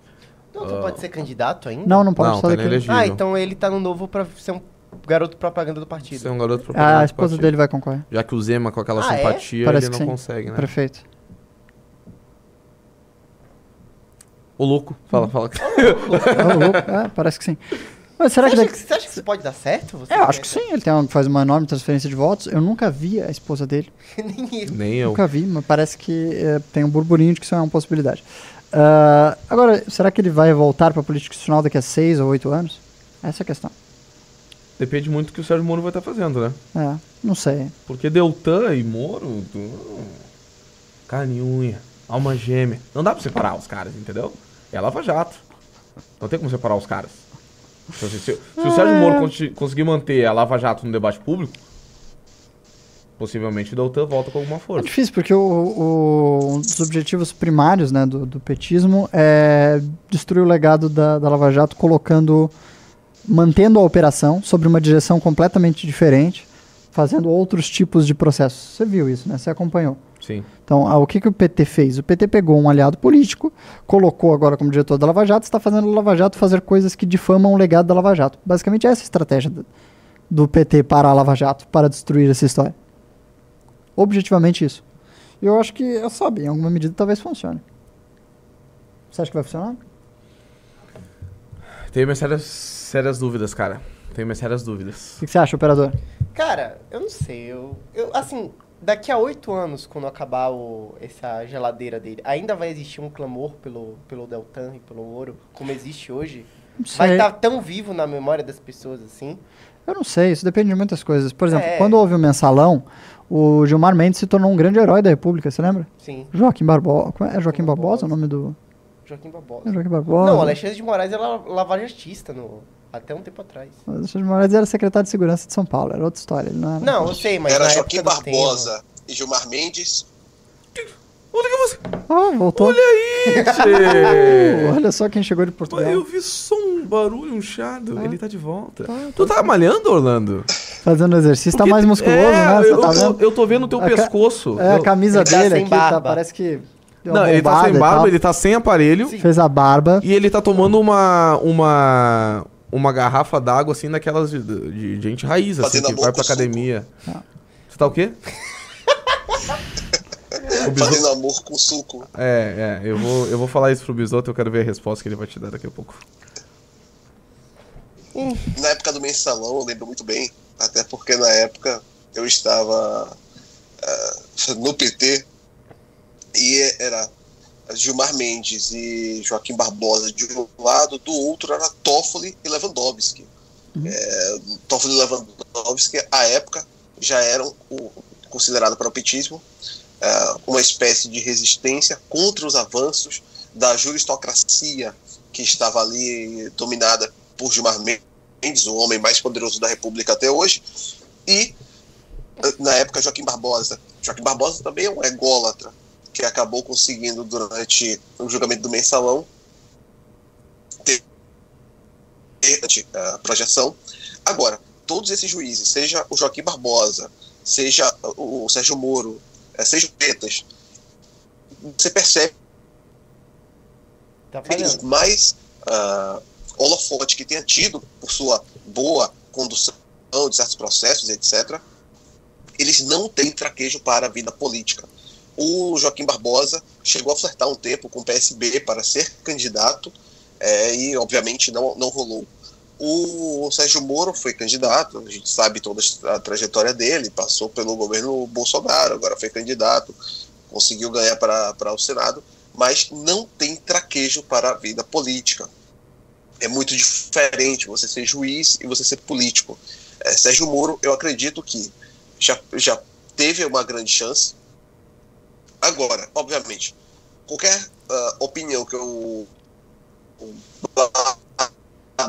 Não, 0.55 0.65
tu 0.65 0.75
pode 0.75 0.99
ser 1.01 1.09
candidato 1.09 1.67
ainda? 1.67 1.85
Não, 1.85 2.03
não 2.03 2.13
pode 2.13 2.29
Não, 2.29 2.39
só 2.39 2.47
tá. 2.47 2.63
Ah, 2.89 3.07
então 3.07 3.37
ele 3.37 3.55
tá 3.55 3.69
no 3.69 3.79
novo 3.79 4.07
pra 4.07 4.25
ser 4.37 4.51
um 4.51 4.61
garoto 5.07 5.37
propaganda 5.37 5.79
do 5.79 5.85
partido. 5.87 6.19
Ser 6.21 6.29
um 6.29 6.37
garoto 6.37 6.63
propaganda 6.63 6.91
Ah, 6.93 6.97
a 6.97 7.01
do 7.01 7.05
esposa 7.05 7.29
partido. 7.29 7.41
dele 7.41 7.57
vai 7.57 7.67
concorrer. 7.67 8.01
Já 8.11 8.23
que 8.23 8.35
o 8.35 8.41
Zema 8.41 8.71
com 8.71 8.79
aquela 8.79 9.01
Ah, 9.07 9.13
é? 9.13 9.17
simpatia, 9.17 9.65
Parece 9.65 9.85
ele 9.87 9.93
que 9.93 9.99
não 9.99 10.05
sim. 10.05 10.11
consegue, 10.11 10.49
né? 10.49 10.55
Prefeito. 10.55 11.01
O 14.57 14.65
louco. 14.65 14.95
Fala, 15.09 15.27
fala. 15.27 15.45
Ô, 15.49 16.59
louco. 16.59 16.77
É, 16.77 17.09
parece 17.15 17.39
que 17.39 17.45
sim. 17.45 17.57
Mas 18.19 18.31
será 18.31 18.47
Você 18.47 18.55
que 18.55 18.61
acha, 18.61 18.69
daqui... 18.71 18.81
que, 18.81 18.87
você 18.87 18.93
acha 18.93 19.05
que 19.07 19.11
isso 19.11 19.23
pode 19.23 19.43
dar 19.43 19.51
certo? 19.53 19.97
Você 19.97 20.13
É, 20.13 20.19
eu 20.19 20.23
acho 20.25 20.39
que 20.39 20.47
sim. 20.47 20.71
Ele 20.71 20.81
tem 20.81 20.93
uma- 20.93 21.07
faz 21.07 21.25
uma 21.27 21.41
enorme 21.41 21.65
transferência 21.65 22.07
de 22.07 22.15
votos. 22.15 22.45
Eu 22.47 22.61
nunca 22.61 22.89
vi 22.91 23.19
a 23.19 23.29
esposa 23.29 23.65
dele. 23.65 23.91
Nem 24.23 24.61
eu. 24.63 24.71
Nem 24.71 24.93
eu. 24.95 25.09
Nunca 25.09 25.25
vi, 25.27 25.41
mas 25.41 25.65
parece 25.65 25.97
que 25.97 26.29
é, 26.35 26.59
tem 26.71 26.83
um 26.83 26.89
burburinho 26.89 27.33
de 27.33 27.39
que 27.39 27.45
isso 27.45 27.55
é 27.55 27.57
uma 27.57 27.67
possibilidade. 27.67 28.23
Ah, 28.71 29.37
agora, 29.49 29.83
será 29.89 30.11
que 30.11 30.21
ele 30.21 30.29
vai 30.29 30.53
voltar 30.53 30.91
para 30.93 31.01
a 31.01 31.03
política 31.03 31.33
institucional 31.33 31.61
daqui 31.63 31.77
a 31.77 31.81
seis 31.81 32.19
ou 32.19 32.29
oito 32.29 32.49
anos? 32.51 32.79
Essa 33.23 33.41
é 33.41 33.43
a 33.43 33.47
questão. 33.47 33.71
Depende 34.79 35.09
muito 35.09 35.27
do 35.27 35.33
que 35.33 35.41
o 35.41 35.43
Sérgio 35.43 35.63
Moro 35.63 35.81
vai 35.81 35.89
estar 35.89 36.01
fazendo, 36.01 36.39
né? 36.41 36.51
É, 36.75 36.95
não 37.23 37.35
sei. 37.35 37.67
Porque 37.85 38.09
Deltan 38.09 38.73
e 38.75 38.83
Moro. 38.83 39.43
tu- 39.51 39.99
Carne 41.07 41.37
e 41.37 41.41
unha. 41.41 41.79
Alma 42.09 42.35
gêmea. 42.35 42.79
Não 42.93 43.03
dá 43.03 43.13
pra 43.13 43.21
separar 43.23 43.55
os 43.55 43.67
caras, 43.67 43.93
entendeu? 43.95 44.33
É 44.71 44.81
Lava 44.81 45.01
Jato. 45.03 45.35
Não 46.19 46.27
tem 46.27 46.39
como 46.39 46.49
separar 46.49 46.75
os 46.75 46.85
caras. 46.85 47.11
Então, 47.95 48.09
se, 48.09 48.17
se- 48.19 48.33
se 48.55 48.67
o 48.67 48.71
Sérgio 48.75 48.95
Moro 48.95 49.19
consi- 49.19 49.49
conseguir 49.49 49.83
manter 49.83 50.25
a 50.25 50.33
Lava 50.33 50.57
Jato 50.57 50.85
no 50.85 50.91
debate 50.91 51.19
público, 51.19 51.53
possivelmente 53.17 53.73
o 53.73 53.75
Deltan 53.75 54.05
volta 54.05 54.31
com 54.31 54.39
alguma 54.39 54.57
É 54.57 54.59
força. 54.59 54.85
difícil, 54.85 55.13
porque 55.13 55.33
o, 55.33 55.39
o- 55.39 56.53
um 56.55 56.61
dos 56.61 56.79
objetivos 56.79 57.31
primários 57.31 57.91
né, 57.91 58.05
do, 58.05 58.25
do 58.25 58.39
petismo 58.39 59.07
é 59.13 59.81
destruir 60.09 60.41
o 60.41 60.47
legado 60.47 60.89
da, 60.89 61.19
da 61.19 61.29
Lava 61.29 61.51
Jato, 61.51 61.75
colocando, 61.75 62.49
mantendo 63.27 63.79
a 63.79 63.83
operação 63.83 64.41
sobre 64.41 64.67
uma 64.67 64.81
direção 64.81 65.19
completamente 65.19 65.85
diferente, 65.87 66.47
fazendo 66.91 67.29
outros 67.29 67.69
tipos 67.69 68.05
de 68.05 68.13
processos. 68.13 68.75
Você 68.75 68.85
viu 68.85 69.09
isso, 69.09 69.27
né? 69.27 69.37
Você 69.37 69.49
acompanhou. 69.49 69.97
Sim. 70.21 70.43
Então, 70.63 70.87
ah, 70.87 70.97
o 70.97 71.05
que, 71.05 71.19
que 71.19 71.27
o 71.27 71.31
PT 71.31 71.65
fez? 71.65 71.97
O 71.97 72.03
PT 72.03 72.27
pegou 72.27 72.57
um 72.59 72.69
aliado 72.69 72.97
político, 72.97 73.51
colocou 73.85 74.33
agora 74.33 74.55
como 74.55 74.71
diretor 74.71 74.97
da 74.97 75.07
Lava 75.07 75.25
Jato, 75.25 75.43
está 75.43 75.59
fazendo 75.59 75.89
a 75.89 75.91
Lava 75.91 76.15
Jato 76.15 76.37
fazer 76.37 76.61
coisas 76.61 76.95
que 76.95 77.05
difamam 77.05 77.53
o 77.53 77.57
legado 77.57 77.87
da 77.87 77.93
Lava 77.93 78.15
Jato. 78.15 78.39
Basicamente, 78.45 78.87
essa 78.87 79.01
é 79.01 79.03
a 79.03 79.05
estratégia 79.05 79.49
do, 79.49 79.65
do 80.29 80.47
PT 80.47 80.83
para 80.83 81.09
a 81.09 81.13
Lava 81.13 81.35
Jato, 81.35 81.67
para 81.67 81.89
destruir 81.89 82.29
essa 82.29 82.45
história. 82.45 82.73
Objetivamente 83.95 84.63
isso. 84.63 84.83
E 85.41 85.45
eu 85.45 85.59
acho 85.59 85.73
que, 85.73 85.83
eu 85.83 86.09
sabe, 86.09 86.43
em 86.43 86.47
alguma 86.47 86.69
medida 86.69 86.93
talvez 86.95 87.19
funcione. 87.19 87.61
Você 89.11 89.21
acha 89.21 89.29
que 89.29 89.35
vai 89.35 89.43
funcionar? 89.43 89.75
Tenho 91.91 92.07
minhas 92.07 92.17
sérias, 92.17 92.43
sérias 92.93 93.17
dúvidas, 93.17 93.55
cara. 93.55 93.81
Tenho 94.13 94.27
minhas 94.27 94.37
sérias 94.37 94.63
dúvidas. 94.63 95.15
O 95.17 95.19
que, 95.21 95.25
que 95.25 95.31
você 95.31 95.39
acha, 95.39 95.55
operador? 95.55 95.91
Cara, 96.35 96.79
eu 96.91 96.99
não 96.99 97.09
sei. 97.09 97.51
Eu, 97.51 97.75
eu 97.95 98.11
assim, 98.13 98.51
daqui 98.79 99.11
a 99.11 99.17
oito 99.17 99.51
anos, 99.51 99.87
quando 99.87 100.05
acabar 100.05 100.51
o, 100.51 100.93
essa 101.01 101.43
geladeira 101.47 101.99
dele, 101.99 102.21
ainda 102.23 102.55
vai 102.55 102.69
existir 102.69 103.01
um 103.01 103.09
clamor 103.09 103.53
pelo, 103.53 103.97
pelo 104.07 104.27
Deltan 104.27 104.73
e 104.75 104.79
pelo 104.79 105.01
ouro, 105.01 105.35
como 105.53 105.71
existe 105.71 106.11
hoje? 106.11 106.45
Não 106.77 106.85
Vai 106.95 107.13
estar 107.13 107.31
tão 107.31 107.59
vivo 107.59 107.95
na 107.95 108.05
memória 108.05 108.43
das 108.43 108.59
pessoas 108.59 109.01
assim? 109.01 109.39
Eu 109.87 109.95
não 109.95 110.03
sei, 110.03 110.31
isso 110.31 110.45
depende 110.45 110.69
de 110.69 110.75
muitas 110.75 111.03
coisas. 111.03 111.33
Por 111.33 111.47
exemplo, 111.47 111.65
É. 111.65 111.77
quando 111.77 111.95
houve 111.95 112.13
o 112.13 112.19
mensalão, 112.19 112.83
o 113.27 113.65
Gilmar 113.65 113.95
Mendes 113.95 114.19
se 114.19 114.27
tornou 114.27 114.51
um 114.51 114.55
grande 114.55 114.77
herói 114.77 115.01
da 115.01 115.09
República, 115.09 115.49
você 115.49 115.61
lembra? 115.63 115.87
Sim, 115.97 116.27
Joaquim 116.31 116.63
Barbosa. 116.65 117.11
É 117.35 117.41
Joaquim 117.41 117.63
Barbosa 117.63 118.05
o 118.05 118.09
nome 118.09 118.27
do. 118.27 118.55
Joaquim 119.03 119.31
Barbosa. 119.31 119.67
É 119.67 119.73
Joaquim 119.73 119.89
Barbosa. 119.89 120.31
Não, 120.31 120.39
Alexandre 120.41 120.75
de 120.75 120.83
Moraes 120.83 121.11
era 121.11 121.27
lavajatista 121.37 122.31
no, 122.33 122.61
até 122.93 123.13
um 123.15 123.21
tempo 123.21 123.41
atrás. 123.41 123.69
Mas 123.85 123.95
O 123.95 123.99
Alexandre 123.99 124.21
de 124.21 124.29
Moraes 124.29 124.53
era 124.53 124.65
secretário 124.67 125.03
de 125.03 125.09
segurança 125.09 125.47
de 125.47 125.53
São 125.53 125.65
Paulo, 125.65 125.93
era 125.93 126.03
outra 126.03 126.19
história. 126.19 126.49
Ele 126.49 126.59
não 126.59 126.75
era. 126.75 126.79
Não, 126.79 127.07
eu 127.07 127.15
sei, 127.15 127.39
mas 127.39 127.51
Era 127.53 127.67
Joaquim 127.69 128.01
Barbosa 128.03 128.83
e 129.07 129.13
Gilmar 129.13 129.49
Mendes. 129.49 130.05
Olha 131.35 131.49
que 131.49 131.57
você. 131.57 131.77
Ah, 132.09 132.31
voltou. 132.37 132.67
Olha 132.67 132.77
aí, 132.77 133.41
tchê. 133.43 134.71
Olha 134.75 134.91
só 134.91 135.09
quem 135.09 135.23
chegou 135.23 135.43
de 135.43 135.51
Portugal. 135.51 135.83
Eu 135.83 136.03
vi 136.03 136.21
só 136.21 136.53
um 136.55 136.85
barulho, 136.85 137.33
um 137.33 137.41
chiado. 137.41 137.99
Ele 138.03 138.19
tá 138.19 138.27
de 138.27 138.37
volta. 138.37 138.85
tu 139.15 139.25
tá 139.25 139.41
malhando, 139.41 139.91
Orlando? 139.91 140.43
Fazendo 140.83 141.17
exercício, 141.17 141.53
tá 141.57 141.63
Porque- 141.63 141.71
mais 141.71 141.85
musculoso, 141.85 142.19
é, 142.19 142.31
né? 142.61 142.69
Eu, 142.69 142.79
tá 142.81 142.87
eu, 142.89 142.93
vendo? 142.93 143.21
eu 143.21 143.31
tô 143.31 143.47
vendo 143.47 143.63
o 143.63 143.67
teu 143.67 143.79
A 143.81 143.85
pescoço. 143.85 144.59
É, 144.59 144.75
a 144.75 144.79
camisa 144.81 145.21
Ele 145.21 145.29
tá 145.29 145.37
dele 145.41 145.55
aqui, 145.55 145.69
tá, 145.71 145.77
barba. 145.77 146.01
parece 146.01 146.31
que. 146.33 146.59
Não, 147.03 147.27
ele 147.27 147.41
tá 147.41 147.63
sem 147.63 147.73
barba, 147.79 148.07
ele 148.07 148.19
tá 148.19 148.31
sem 148.33 148.53
aparelho. 148.53 149.09
Fez 149.09 149.39
a 149.39 149.49
barba. 149.49 149.99
E 150.03 150.13
ele 150.13 150.29
tá 150.29 150.39
tomando 150.39 150.79
uma. 150.79 151.37
uma. 151.41 152.45
Uma 152.75 152.91
garrafa 152.91 153.39
d'água, 153.39 153.71
assim, 153.73 153.89
daquelas 153.89 154.31
de, 154.31 154.41
de 154.41 155.01
gente 155.01 155.25
raiz, 155.25 155.59
assim, 155.59 155.79
Fazendo 155.81 155.85
que 155.87 155.93
vai 156.01 156.11
pra 156.11 156.11
com 156.11 156.23
suco. 156.23 156.33
academia. 156.33 156.87
Você 157.69 157.77
tá 157.77 157.85
o 157.85 157.91
quê? 157.91 158.11
O 160.67 160.71
bisoto- 160.71 160.91
Fazendo 160.91 161.07
amor 161.09 161.43
com 161.43 161.57
suco. 161.57 162.07
É, 162.17 162.79
é, 162.83 162.87
eu 162.87 162.97
vou, 162.97 163.27
eu 163.27 163.37
vou 163.37 163.47
falar 163.47 163.71
isso 163.71 163.83
pro 163.85 163.93
Bisoto, 163.93 164.31
eu 164.31 164.35
quero 164.35 164.49
ver 164.49 164.61
a 164.61 164.63
resposta 164.63 165.03
que 165.03 165.09
ele 165.09 165.15
vai 165.15 165.27
te 165.27 165.37
dar 165.39 165.51
daqui 165.51 165.67
a 165.67 165.71
pouco. 165.71 165.93
Na 168.59 168.69
época 168.69 168.93
do 168.93 169.01
mensalão, 169.01 169.57
eu 169.59 169.65
lembro 169.65 169.85
muito 169.85 170.03
bem, 170.03 170.31
até 170.59 170.83
porque 170.83 171.15
na 171.17 171.27
época 171.29 171.81
eu 172.15 172.25
estava 172.25 173.15
ah, 173.83 174.19
no 174.57 174.73
PT 174.73 175.25
e 176.35 176.75
era 176.79 177.09
Gilmar 177.71 178.13
Mendes 178.15 178.71
e 178.71 179.21
Joaquim 179.23 179.55
Barbosa 179.55 180.11
de 180.11 180.25
um 180.37 180.47
lado, 180.57 180.97
do 180.99 181.11
outro 181.11 181.53
era 181.53 181.69
Toffoli 181.81 182.37
e 182.43 182.49
Lewandowski. 182.49 183.25
É, 183.85 184.39
Toffoli 184.67 184.93
e 184.93 184.97
Lewandowski, 184.97 186.05
à 186.11 186.25
época, 186.25 186.65
já 186.99 187.19
eram 187.21 187.55
o, 187.69 187.89
considerado 188.29 188.75
para 188.75 188.87
o 188.87 188.91
petismo 188.91 189.41
ah, 190.01 190.37
uma 190.45 190.59
espécie 190.59 191.07
de 191.07 191.19
resistência 191.19 191.99
contra 192.09 192.45
os 192.45 192.55
avanços 192.55 193.23
da 193.53 193.77
juristocracia 193.77 194.95
que 195.31 195.41
estava 195.41 195.81
ali 195.81 196.49
dominada 196.51 197.11
por 197.37 197.51
Gilmar 197.51 197.79
Mendes, 197.79 198.67
o 198.67 198.75
homem 198.75 198.99
mais 198.99 199.21
poderoso 199.21 199.59
da 199.59 199.67
República 199.67 200.13
até 200.13 200.29
hoje, 200.29 200.61
e 201.25 201.55
na 202.59 202.73
época 202.75 203.01
Joaquim 203.01 203.23
Barbosa. 203.23 203.79
Joaquim 204.01 204.23
Barbosa 204.23 204.63
também 204.63 204.85
é 204.85 204.91
um 204.91 205.03
ególatra 205.03 205.71
que 206.13 206.23
acabou 206.23 206.63
conseguindo 206.63 207.23
durante 207.23 207.99
o 208.19 208.29
julgamento 208.29 208.61
do 208.61 208.69
mensalão 208.69 209.25
ter 210.85 211.03
a 212.93 213.17
projeção. 213.19 213.75
Agora, 214.25 214.59
todos 214.85 215.09
esses 215.09 215.29
juízes, 215.29 215.67
seja 215.69 216.05
o 216.09 216.17
Joaquim 216.17 216.43
Barbosa, 216.43 217.11
seja 217.43 217.93
o 218.17 218.47
Sérgio 218.49 218.77
Moro, 218.77 219.21
eh, 219.55 219.65
seja 219.65 219.87
o 219.87 219.91
Petas, 219.91 220.45
você 221.77 221.89
percebe 221.89 222.35
Tá 224.31 224.41
falhando. 224.41 224.83
mais 224.83 225.35
ah, 225.67 226.21
holofote 226.57 227.15
que 227.15 227.23
tenha 227.23 227.43
tido 227.43 227.81
por 227.99 228.11
sua 228.11 228.43
boa 228.65 229.13
condução 229.31 229.75
de 230.29 230.35
certos 230.35 230.55
processos, 230.55 231.09
etc., 231.09 231.59
eles 232.57 232.81
não 232.81 233.09
têm 233.09 233.31
traquejo 233.31 233.79
para 233.79 234.07
a 234.07 234.09
vida 234.09 234.31
política. 234.31 234.87
O 235.35 235.77
Joaquim 235.77 236.05
Barbosa 236.05 236.61
chegou 236.83 237.13
a 237.13 237.15
flertar 237.15 237.49
um 237.49 237.55
tempo 237.55 237.89
com 237.89 238.01
o 238.01 238.05
PSB 238.05 238.59
para 238.59 238.83
ser 238.83 239.09
candidato 239.23 239.91
eh, 240.39 240.75
e, 240.75 240.97
obviamente, 240.97 241.51
não, 241.51 241.75
não 241.75 241.89
rolou. 241.89 242.27
O 242.79 243.49
Sérgio 243.51 243.81
Moro 243.81 244.13
foi 244.13 244.33
candidato, 244.33 244.99
a 244.99 245.09
gente 245.09 245.29
sabe 245.29 245.59
toda 245.59 245.81
a 246.03 246.19
trajetória 246.19 246.73
dele, 246.73 247.09
passou 247.09 247.47
pelo 247.47 247.75
governo 247.75 248.27
Bolsonaro, 248.27 248.95
agora 248.95 249.15
foi 249.15 249.29
candidato, 249.29 249.95
conseguiu 250.51 250.89
ganhar 250.89 251.15
para 251.15 251.53
para 251.53 251.73
o 251.73 251.77
Senado, 251.77 252.23
mas 252.53 252.89
não 252.91 253.27
tem 253.37 253.55
traquejo 253.55 254.23
para 254.23 254.51
a 254.51 254.53
vida 254.55 254.83
política. 254.83 255.49
É 256.39 256.47
muito 256.47 256.75
diferente 256.75 257.67
você 257.67 257.87
ser 257.87 258.05
juiz 258.05 258.57
e 258.59 258.67
você 258.67 258.83
ser 258.83 258.97
político. 258.97 259.57
É, 260.01 260.11
Sérgio 260.17 260.47
Moro, 260.47 260.77
eu 260.81 260.91
acredito 260.91 261.41
que 261.41 261.71
já, 262.19 262.39
já 262.55 262.81
teve 263.15 263.45
uma 263.45 263.63
grande 263.63 263.91
chance. 263.91 264.35
Agora, 265.63 266.09
obviamente, 266.13 266.75
qualquer 267.25 267.67
ah, 267.89 268.15
opinião 268.19 268.65
que 268.65 268.75
eu 268.75 269.27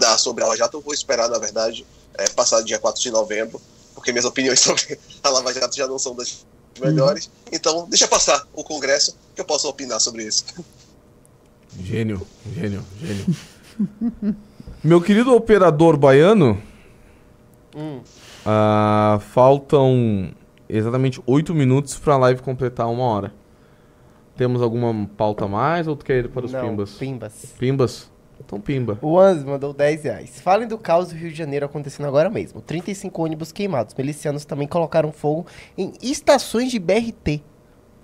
dar 0.00 0.18
sobre 0.18 0.42
a 0.42 0.46
Lava 0.46 0.56
Jato, 0.56 0.76
eu 0.76 0.80
vou 0.80 0.92
esperar, 0.92 1.28
na 1.28 1.38
verdade, 1.38 1.86
é, 2.14 2.28
passar 2.30 2.62
dia 2.62 2.78
4 2.78 3.00
de 3.00 3.10
novembro, 3.10 3.60
porque 3.94 4.12
minhas 4.12 4.24
opiniões 4.24 4.58
sobre 4.60 4.98
a 5.22 5.28
Lava 5.28 5.52
Jato 5.52 5.76
já 5.76 5.86
não 5.86 5.98
são 5.98 6.14
das 6.14 6.44
melhores. 6.80 7.30
Então, 7.52 7.86
deixa 7.88 8.08
passar 8.08 8.46
o 8.52 8.64
Congresso 8.64 9.16
que 9.34 9.40
eu 9.40 9.44
possa 9.44 9.68
opinar 9.68 10.00
sobre 10.00 10.24
isso. 10.24 10.44
Gênio, 11.80 12.26
gênio, 12.54 12.84
gênio. 13.00 13.36
Meu 14.82 15.00
querido 15.00 15.34
operador 15.34 15.96
baiano, 15.96 16.60
Hum. 17.74 18.00
ah, 18.44 19.18
faltam 19.32 20.32
exatamente 20.68 21.20
8 21.26 21.54
minutos 21.54 21.96
pra 21.96 22.16
live 22.16 22.42
completar 22.42 22.88
uma 22.88 23.04
hora. 23.04 23.43
Temos 24.36 24.62
alguma 24.62 25.08
pauta 25.16 25.44
a 25.44 25.48
mais 25.48 25.86
ou 25.86 25.94
tu 25.94 26.04
quer 26.04 26.24
ir 26.24 26.28
para 26.28 26.46
os 26.46 26.52
Não, 26.52 26.68
pimbas? 26.68 26.92
Pimbas. 26.94 27.54
Pimbas? 27.58 28.10
Então 28.44 28.60
pimba. 28.60 28.98
O 29.00 29.18
Anz 29.18 29.44
mandou 29.44 29.72
10 29.72 30.04
reais. 30.04 30.40
Falem 30.40 30.66
do 30.66 30.76
caos 30.76 31.08
do 31.08 31.14
Rio 31.14 31.30
de 31.30 31.36
Janeiro 31.36 31.66
acontecendo 31.66 32.06
agora 32.06 32.28
mesmo. 32.28 32.60
35 32.60 33.22
ônibus 33.22 33.52
queimados. 33.52 33.94
Milicianos 33.94 34.44
também 34.44 34.66
colocaram 34.66 35.12
fogo 35.12 35.46
em 35.78 35.92
estações 36.02 36.70
de 36.70 36.78
BRT. 36.78 37.40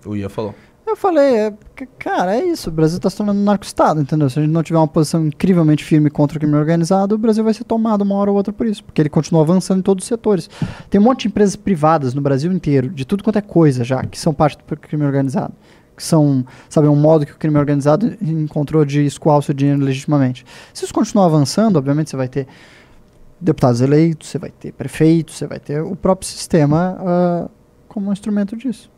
O 0.07 0.17
Ia 0.17 0.29
falou. 0.29 0.55
Eu 0.87 0.97
falei, 0.97 1.37
é, 1.37 1.53
cara, 1.99 2.35
é 2.37 2.45
isso. 2.45 2.69
O 2.69 2.73
Brasil 2.73 2.99
tá 2.99 3.09
se 3.09 3.17
tornando 3.17 3.39
um 3.39 3.45
narco-estado, 3.45 4.01
entendeu? 4.01 4.29
Se 4.29 4.39
a 4.41 4.43
gente 4.43 4.51
não 4.51 4.63
tiver 4.63 4.79
uma 4.79 4.89
posição 4.89 5.25
incrivelmente 5.25 5.85
firme 5.85 6.11
contra 6.11 6.37
o 6.37 6.41
crime 6.41 6.57
organizado, 6.57 7.15
o 7.15 7.19
Brasil 7.19 7.45
vai 7.45 7.55
ser 7.55 7.63
tomado 7.63 8.03
uma 8.03 8.17
hora 8.17 8.31
ou 8.31 8.37
outra 8.37 8.53
por 8.53 8.67
isso. 8.67 8.83
Porque 8.83 9.01
ele 9.01 9.09
continua 9.09 9.43
avançando 9.43 9.79
em 9.79 9.83
todos 9.83 10.05
os 10.05 10.09
setores. 10.09 10.51
Tem 10.89 11.01
um 11.01 11.05
monte 11.05 11.23
de 11.23 11.29
empresas 11.29 11.55
privadas 11.55 12.13
no 12.13 12.21
Brasil 12.21 12.53
inteiro, 12.53 12.89
de 12.89 13.05
tudo 13.05 13.23
quanto 13.23 13.39
é 13.39 13.43
coisa 13.43 13.85
já, 13.85 14.05
que 14.05 14.19
são 14.19 14.35
parte 14.35 14.59
do 14.59 14.77
crime 14.77 15.05
organizado. 15.05 15.55
Que 16.01 16.07
são, 16.07 16.47
sabe, 16.67 16.89
um 16.89 16.97
modo 16.97 17.27
que 17.27 17.33
o 17.33 17.37
crime 17.37 17.59
organizado 17.59 18.17
encontrou 18.23 18.87
de 18.87 19.05
escoar 19.05 19.37
o 19.37 19.43
seu 19.43 19.53
dinheiro 19.53 19.83
legitimamente. 19.83 20.47
Se 20.73 20.83
isso 20.83 20.95
continuar 20.95 21.27
avançando, 21.27 21.77
obviamente 21.77 22.09
você 22.09 22.17
vai 22.17 22.27
ter 22.27 22.47
deputados 23.39 23.83
eleitos, 23.83 24.31
você 24.31 24.39
vai 24.39 24.49
ter 24.49 24.73
prefeitos, 24.73 25.37
você 25.37 25.47
vai 25.47 25.61
ter 25.61 25.83
o 25.83 25.95
próprio 25.95 26.27
sistema 26.27 26.97
ah, 26.99 27.51
como 27.87 28.09
um 28.09 28.15
instrumento 28.15 28.57
disso. 28.57 28.91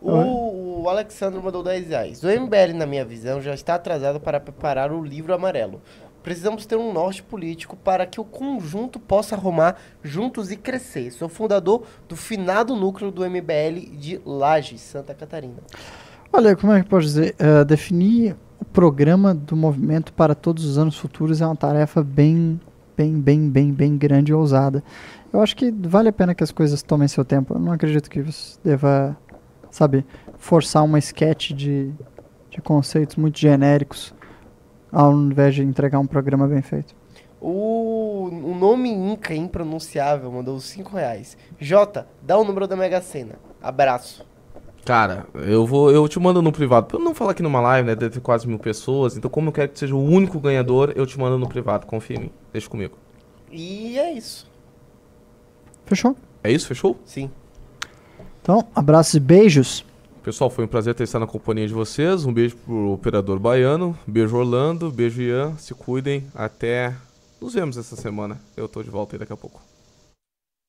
O, 0.00 0.82
o 0.82 0.88
Alexandre 0.88 1.42
mandou 1.42 1.60
10 1.60 1.88
reais. 1.88 2.22
O 2.22 2.28
MBL, 2.28 2.72
na 2.76 2.86
minha 2.86 3.04
visão, 3.04 3.42
já 3.42 3.52
está 3.52 3.74
atrasado 3.74 4.20
para 4.20 4.38
preparar 4.38 4.92
o 4.92 5.02
livro 5.02 5.34
amarelo. 5.34 5.82
Precisamos 6.22 6.66
ter 6.66 6.76
um 6.76 6.92
norte 6.92 7.20
político 7.20 7.76
para 7.76 8.06
que 8.06 8.20
o 8.20 8.24
conjunto 8.24 9.00
possa 9.00 9.34
arrumar 9.34 9.76
juntos 10.04 10.52
e 10.52 10.56
crescer. 10.56 11.10
Sou 11.10 11.28
fundador 11.28 11.82
do 12.08 12.14
finado 12.14 12.76
núcleo 12.76 13.10
do 13.10 13.28
MBL 13.28 13.96
de 13.96 14.20
Lages, 14.24 14.80
Santa 14.80 15.14
Catarina. 15.14 15.58
Olha, 16.32 16.54
como 16.54 16.72
é 16.72 16.82
que 16.82 16.88
pode 16.88 17.06
dizer? 17.06 17.34
Eh, 17.38 17.64
definir 17.64 18.36
o 18.60 18.64
programa 18.64 19.34
do 19.34 19.56
movimento 19.56 20.12
para 20.12 20.34
todos 20.34 20.64
os 20.64 20.78
anos 20.78 20.96
futuros 20.98 21.40
é 21.40 21.46
uma 21.46 21.56
tarefa 21.56 22.02
bem, 22.02 22.60
bem, 22.96 23.18
bem, 23.18 23.48
bem, 23.50 23.72
bem 23.72 23.96
grande 23.96 24.32
e 24.32 24.34
ousada. 24.34 24.82
Eu 25.32 25.40
acho 25.40 25.56
que 25.56 25.70
vale 25.70 26.08
a 26.08 26.12
pena 26.12 26.34
que 26.34 26.44
as 26.44 26.50
coisas 26.50 26.82
tomem 26.82 27.08
seu 27.08 27.24
tempo. 27.24 27.54
Eu 27.54 27.58
não 27.58 27.72
acredito 27.72 28.10
que 28.10 28.22
você 28.22 28.58
deva, 28.62 29.16
sabe, 29.70 30.04
forçar 30.36 30.84
uma 30.84 30.98
sketch 30.98 31.52
de, 31.52 31.92
de 32.50 32.60
conceitos 32.60 33.16
muito 33.16 33.38
genéricos 33.38 34.14
ao 34.92 35.12
invés 35.12 35.54
de 35.54 35.62
entregar 35.62 35.98
um 35.98 36.06
programa 36.06 36.46
bem 36.46 36.62
feito. 36.62 36.94
O, 37.40 38.28
o 38.28 38.54
nome 38.54 38.90
Inca 38.90 39.34
impronunciável 39.34 40.30
mandou 40.30 40.58
5 40.58 40.96
reais. 40.96 41.36
Jota, 41.58 42.08
dá 42.22 42.36
o 42.36 42.44
número 42.44 42.66
da 42.66 42.74
Mega 42.74 43.00
Sena. 43.00 43.36
Abraço. 43.62 44.26
Cara, 44.88 45.26
eu 45.34 45.66
vou, 45.66 45.90
eu 45.90 46.08
te 46.08 46.18
mando 46.18 46.40
no 46.40 46.50
privado. 46.50 46.86
Pra 46.86 46.98
eu 46.98 47.04
não 47.04 47.14
falar 47.14 47.32
aqui 47.32 47.42
numa 47.42 47.60
live, 47.60 47.86
né? 47.86 47.94
Deve 47.94 48.14
ter 48.14 48.20
quase 48.20 48.48
mil 48.48 48.58
pessoas. 48.58 49.18
Então, 49.18 49.30
como 49.30 49.50
eu 49.50 49.52
quero 49.52 49.70
que 49.70 49.78
seja 49.78 49.94
o 49.94 50.02
único 50.02 50.40
ganhador, 50.40 50.94
eu 50.96 51.04
te 51.04 51.18
mando 51.18 51.36
no 51.36 51.46
privado. 51.46 51.84
Confia 51.84 52.16
em 52.16 52.20
mim. 52.20 52.30
Deixa 52.50 52.70
comigo. 52.70 52.96
E 53.52 53.98
é 53.98 54.14
isso. 54.14 54.50
Fechou? 55.84 56.16
É 56.42 56.50
isso? 56.50 56.66
Fechou? 56.66 56.98
Sim. 57.04 57.30
Então, 58.40 58.66
abraços 58.74 59.12
e 59.12 59.20
beijos. 59.20 59.84
Pessoal, 60.22 60.48
foi 60.48 60.64
um 60.64 60.68
prazer 60.68 60.94
ter 60.94 61.04
estado 61.04 61.20
na 61.20 61.26
companhia 61.26 61.68
de 61.68 61.74
vocês. 61.74 62.24
Um 62.24 62.32
beijo 62.32 62.56
pro 62.56 62.92
operador 62.92 63.38
baiano. 63.38 63.94
Beijo 64.06 64.38
Orlando. 64.38 64.90
Beijo 64.90 65.20
Ian. 65.20 65.54
Se 65.58 65.74
cuidem. 65.74 66.24
Até. 66.34 66.94
Nos 67.38 67.52
vemos 67.52 67.76
essa 67.76 67.94
semana. 67.94 68.40
Eu 68.56 68.66
tô 68.66 68.82
de 68.82 68.88
volta 68.88 69.16
aí 69.16 69.18
daqui 69.18 69.34
a 69.34 69.36
pouco. 69.36 69.67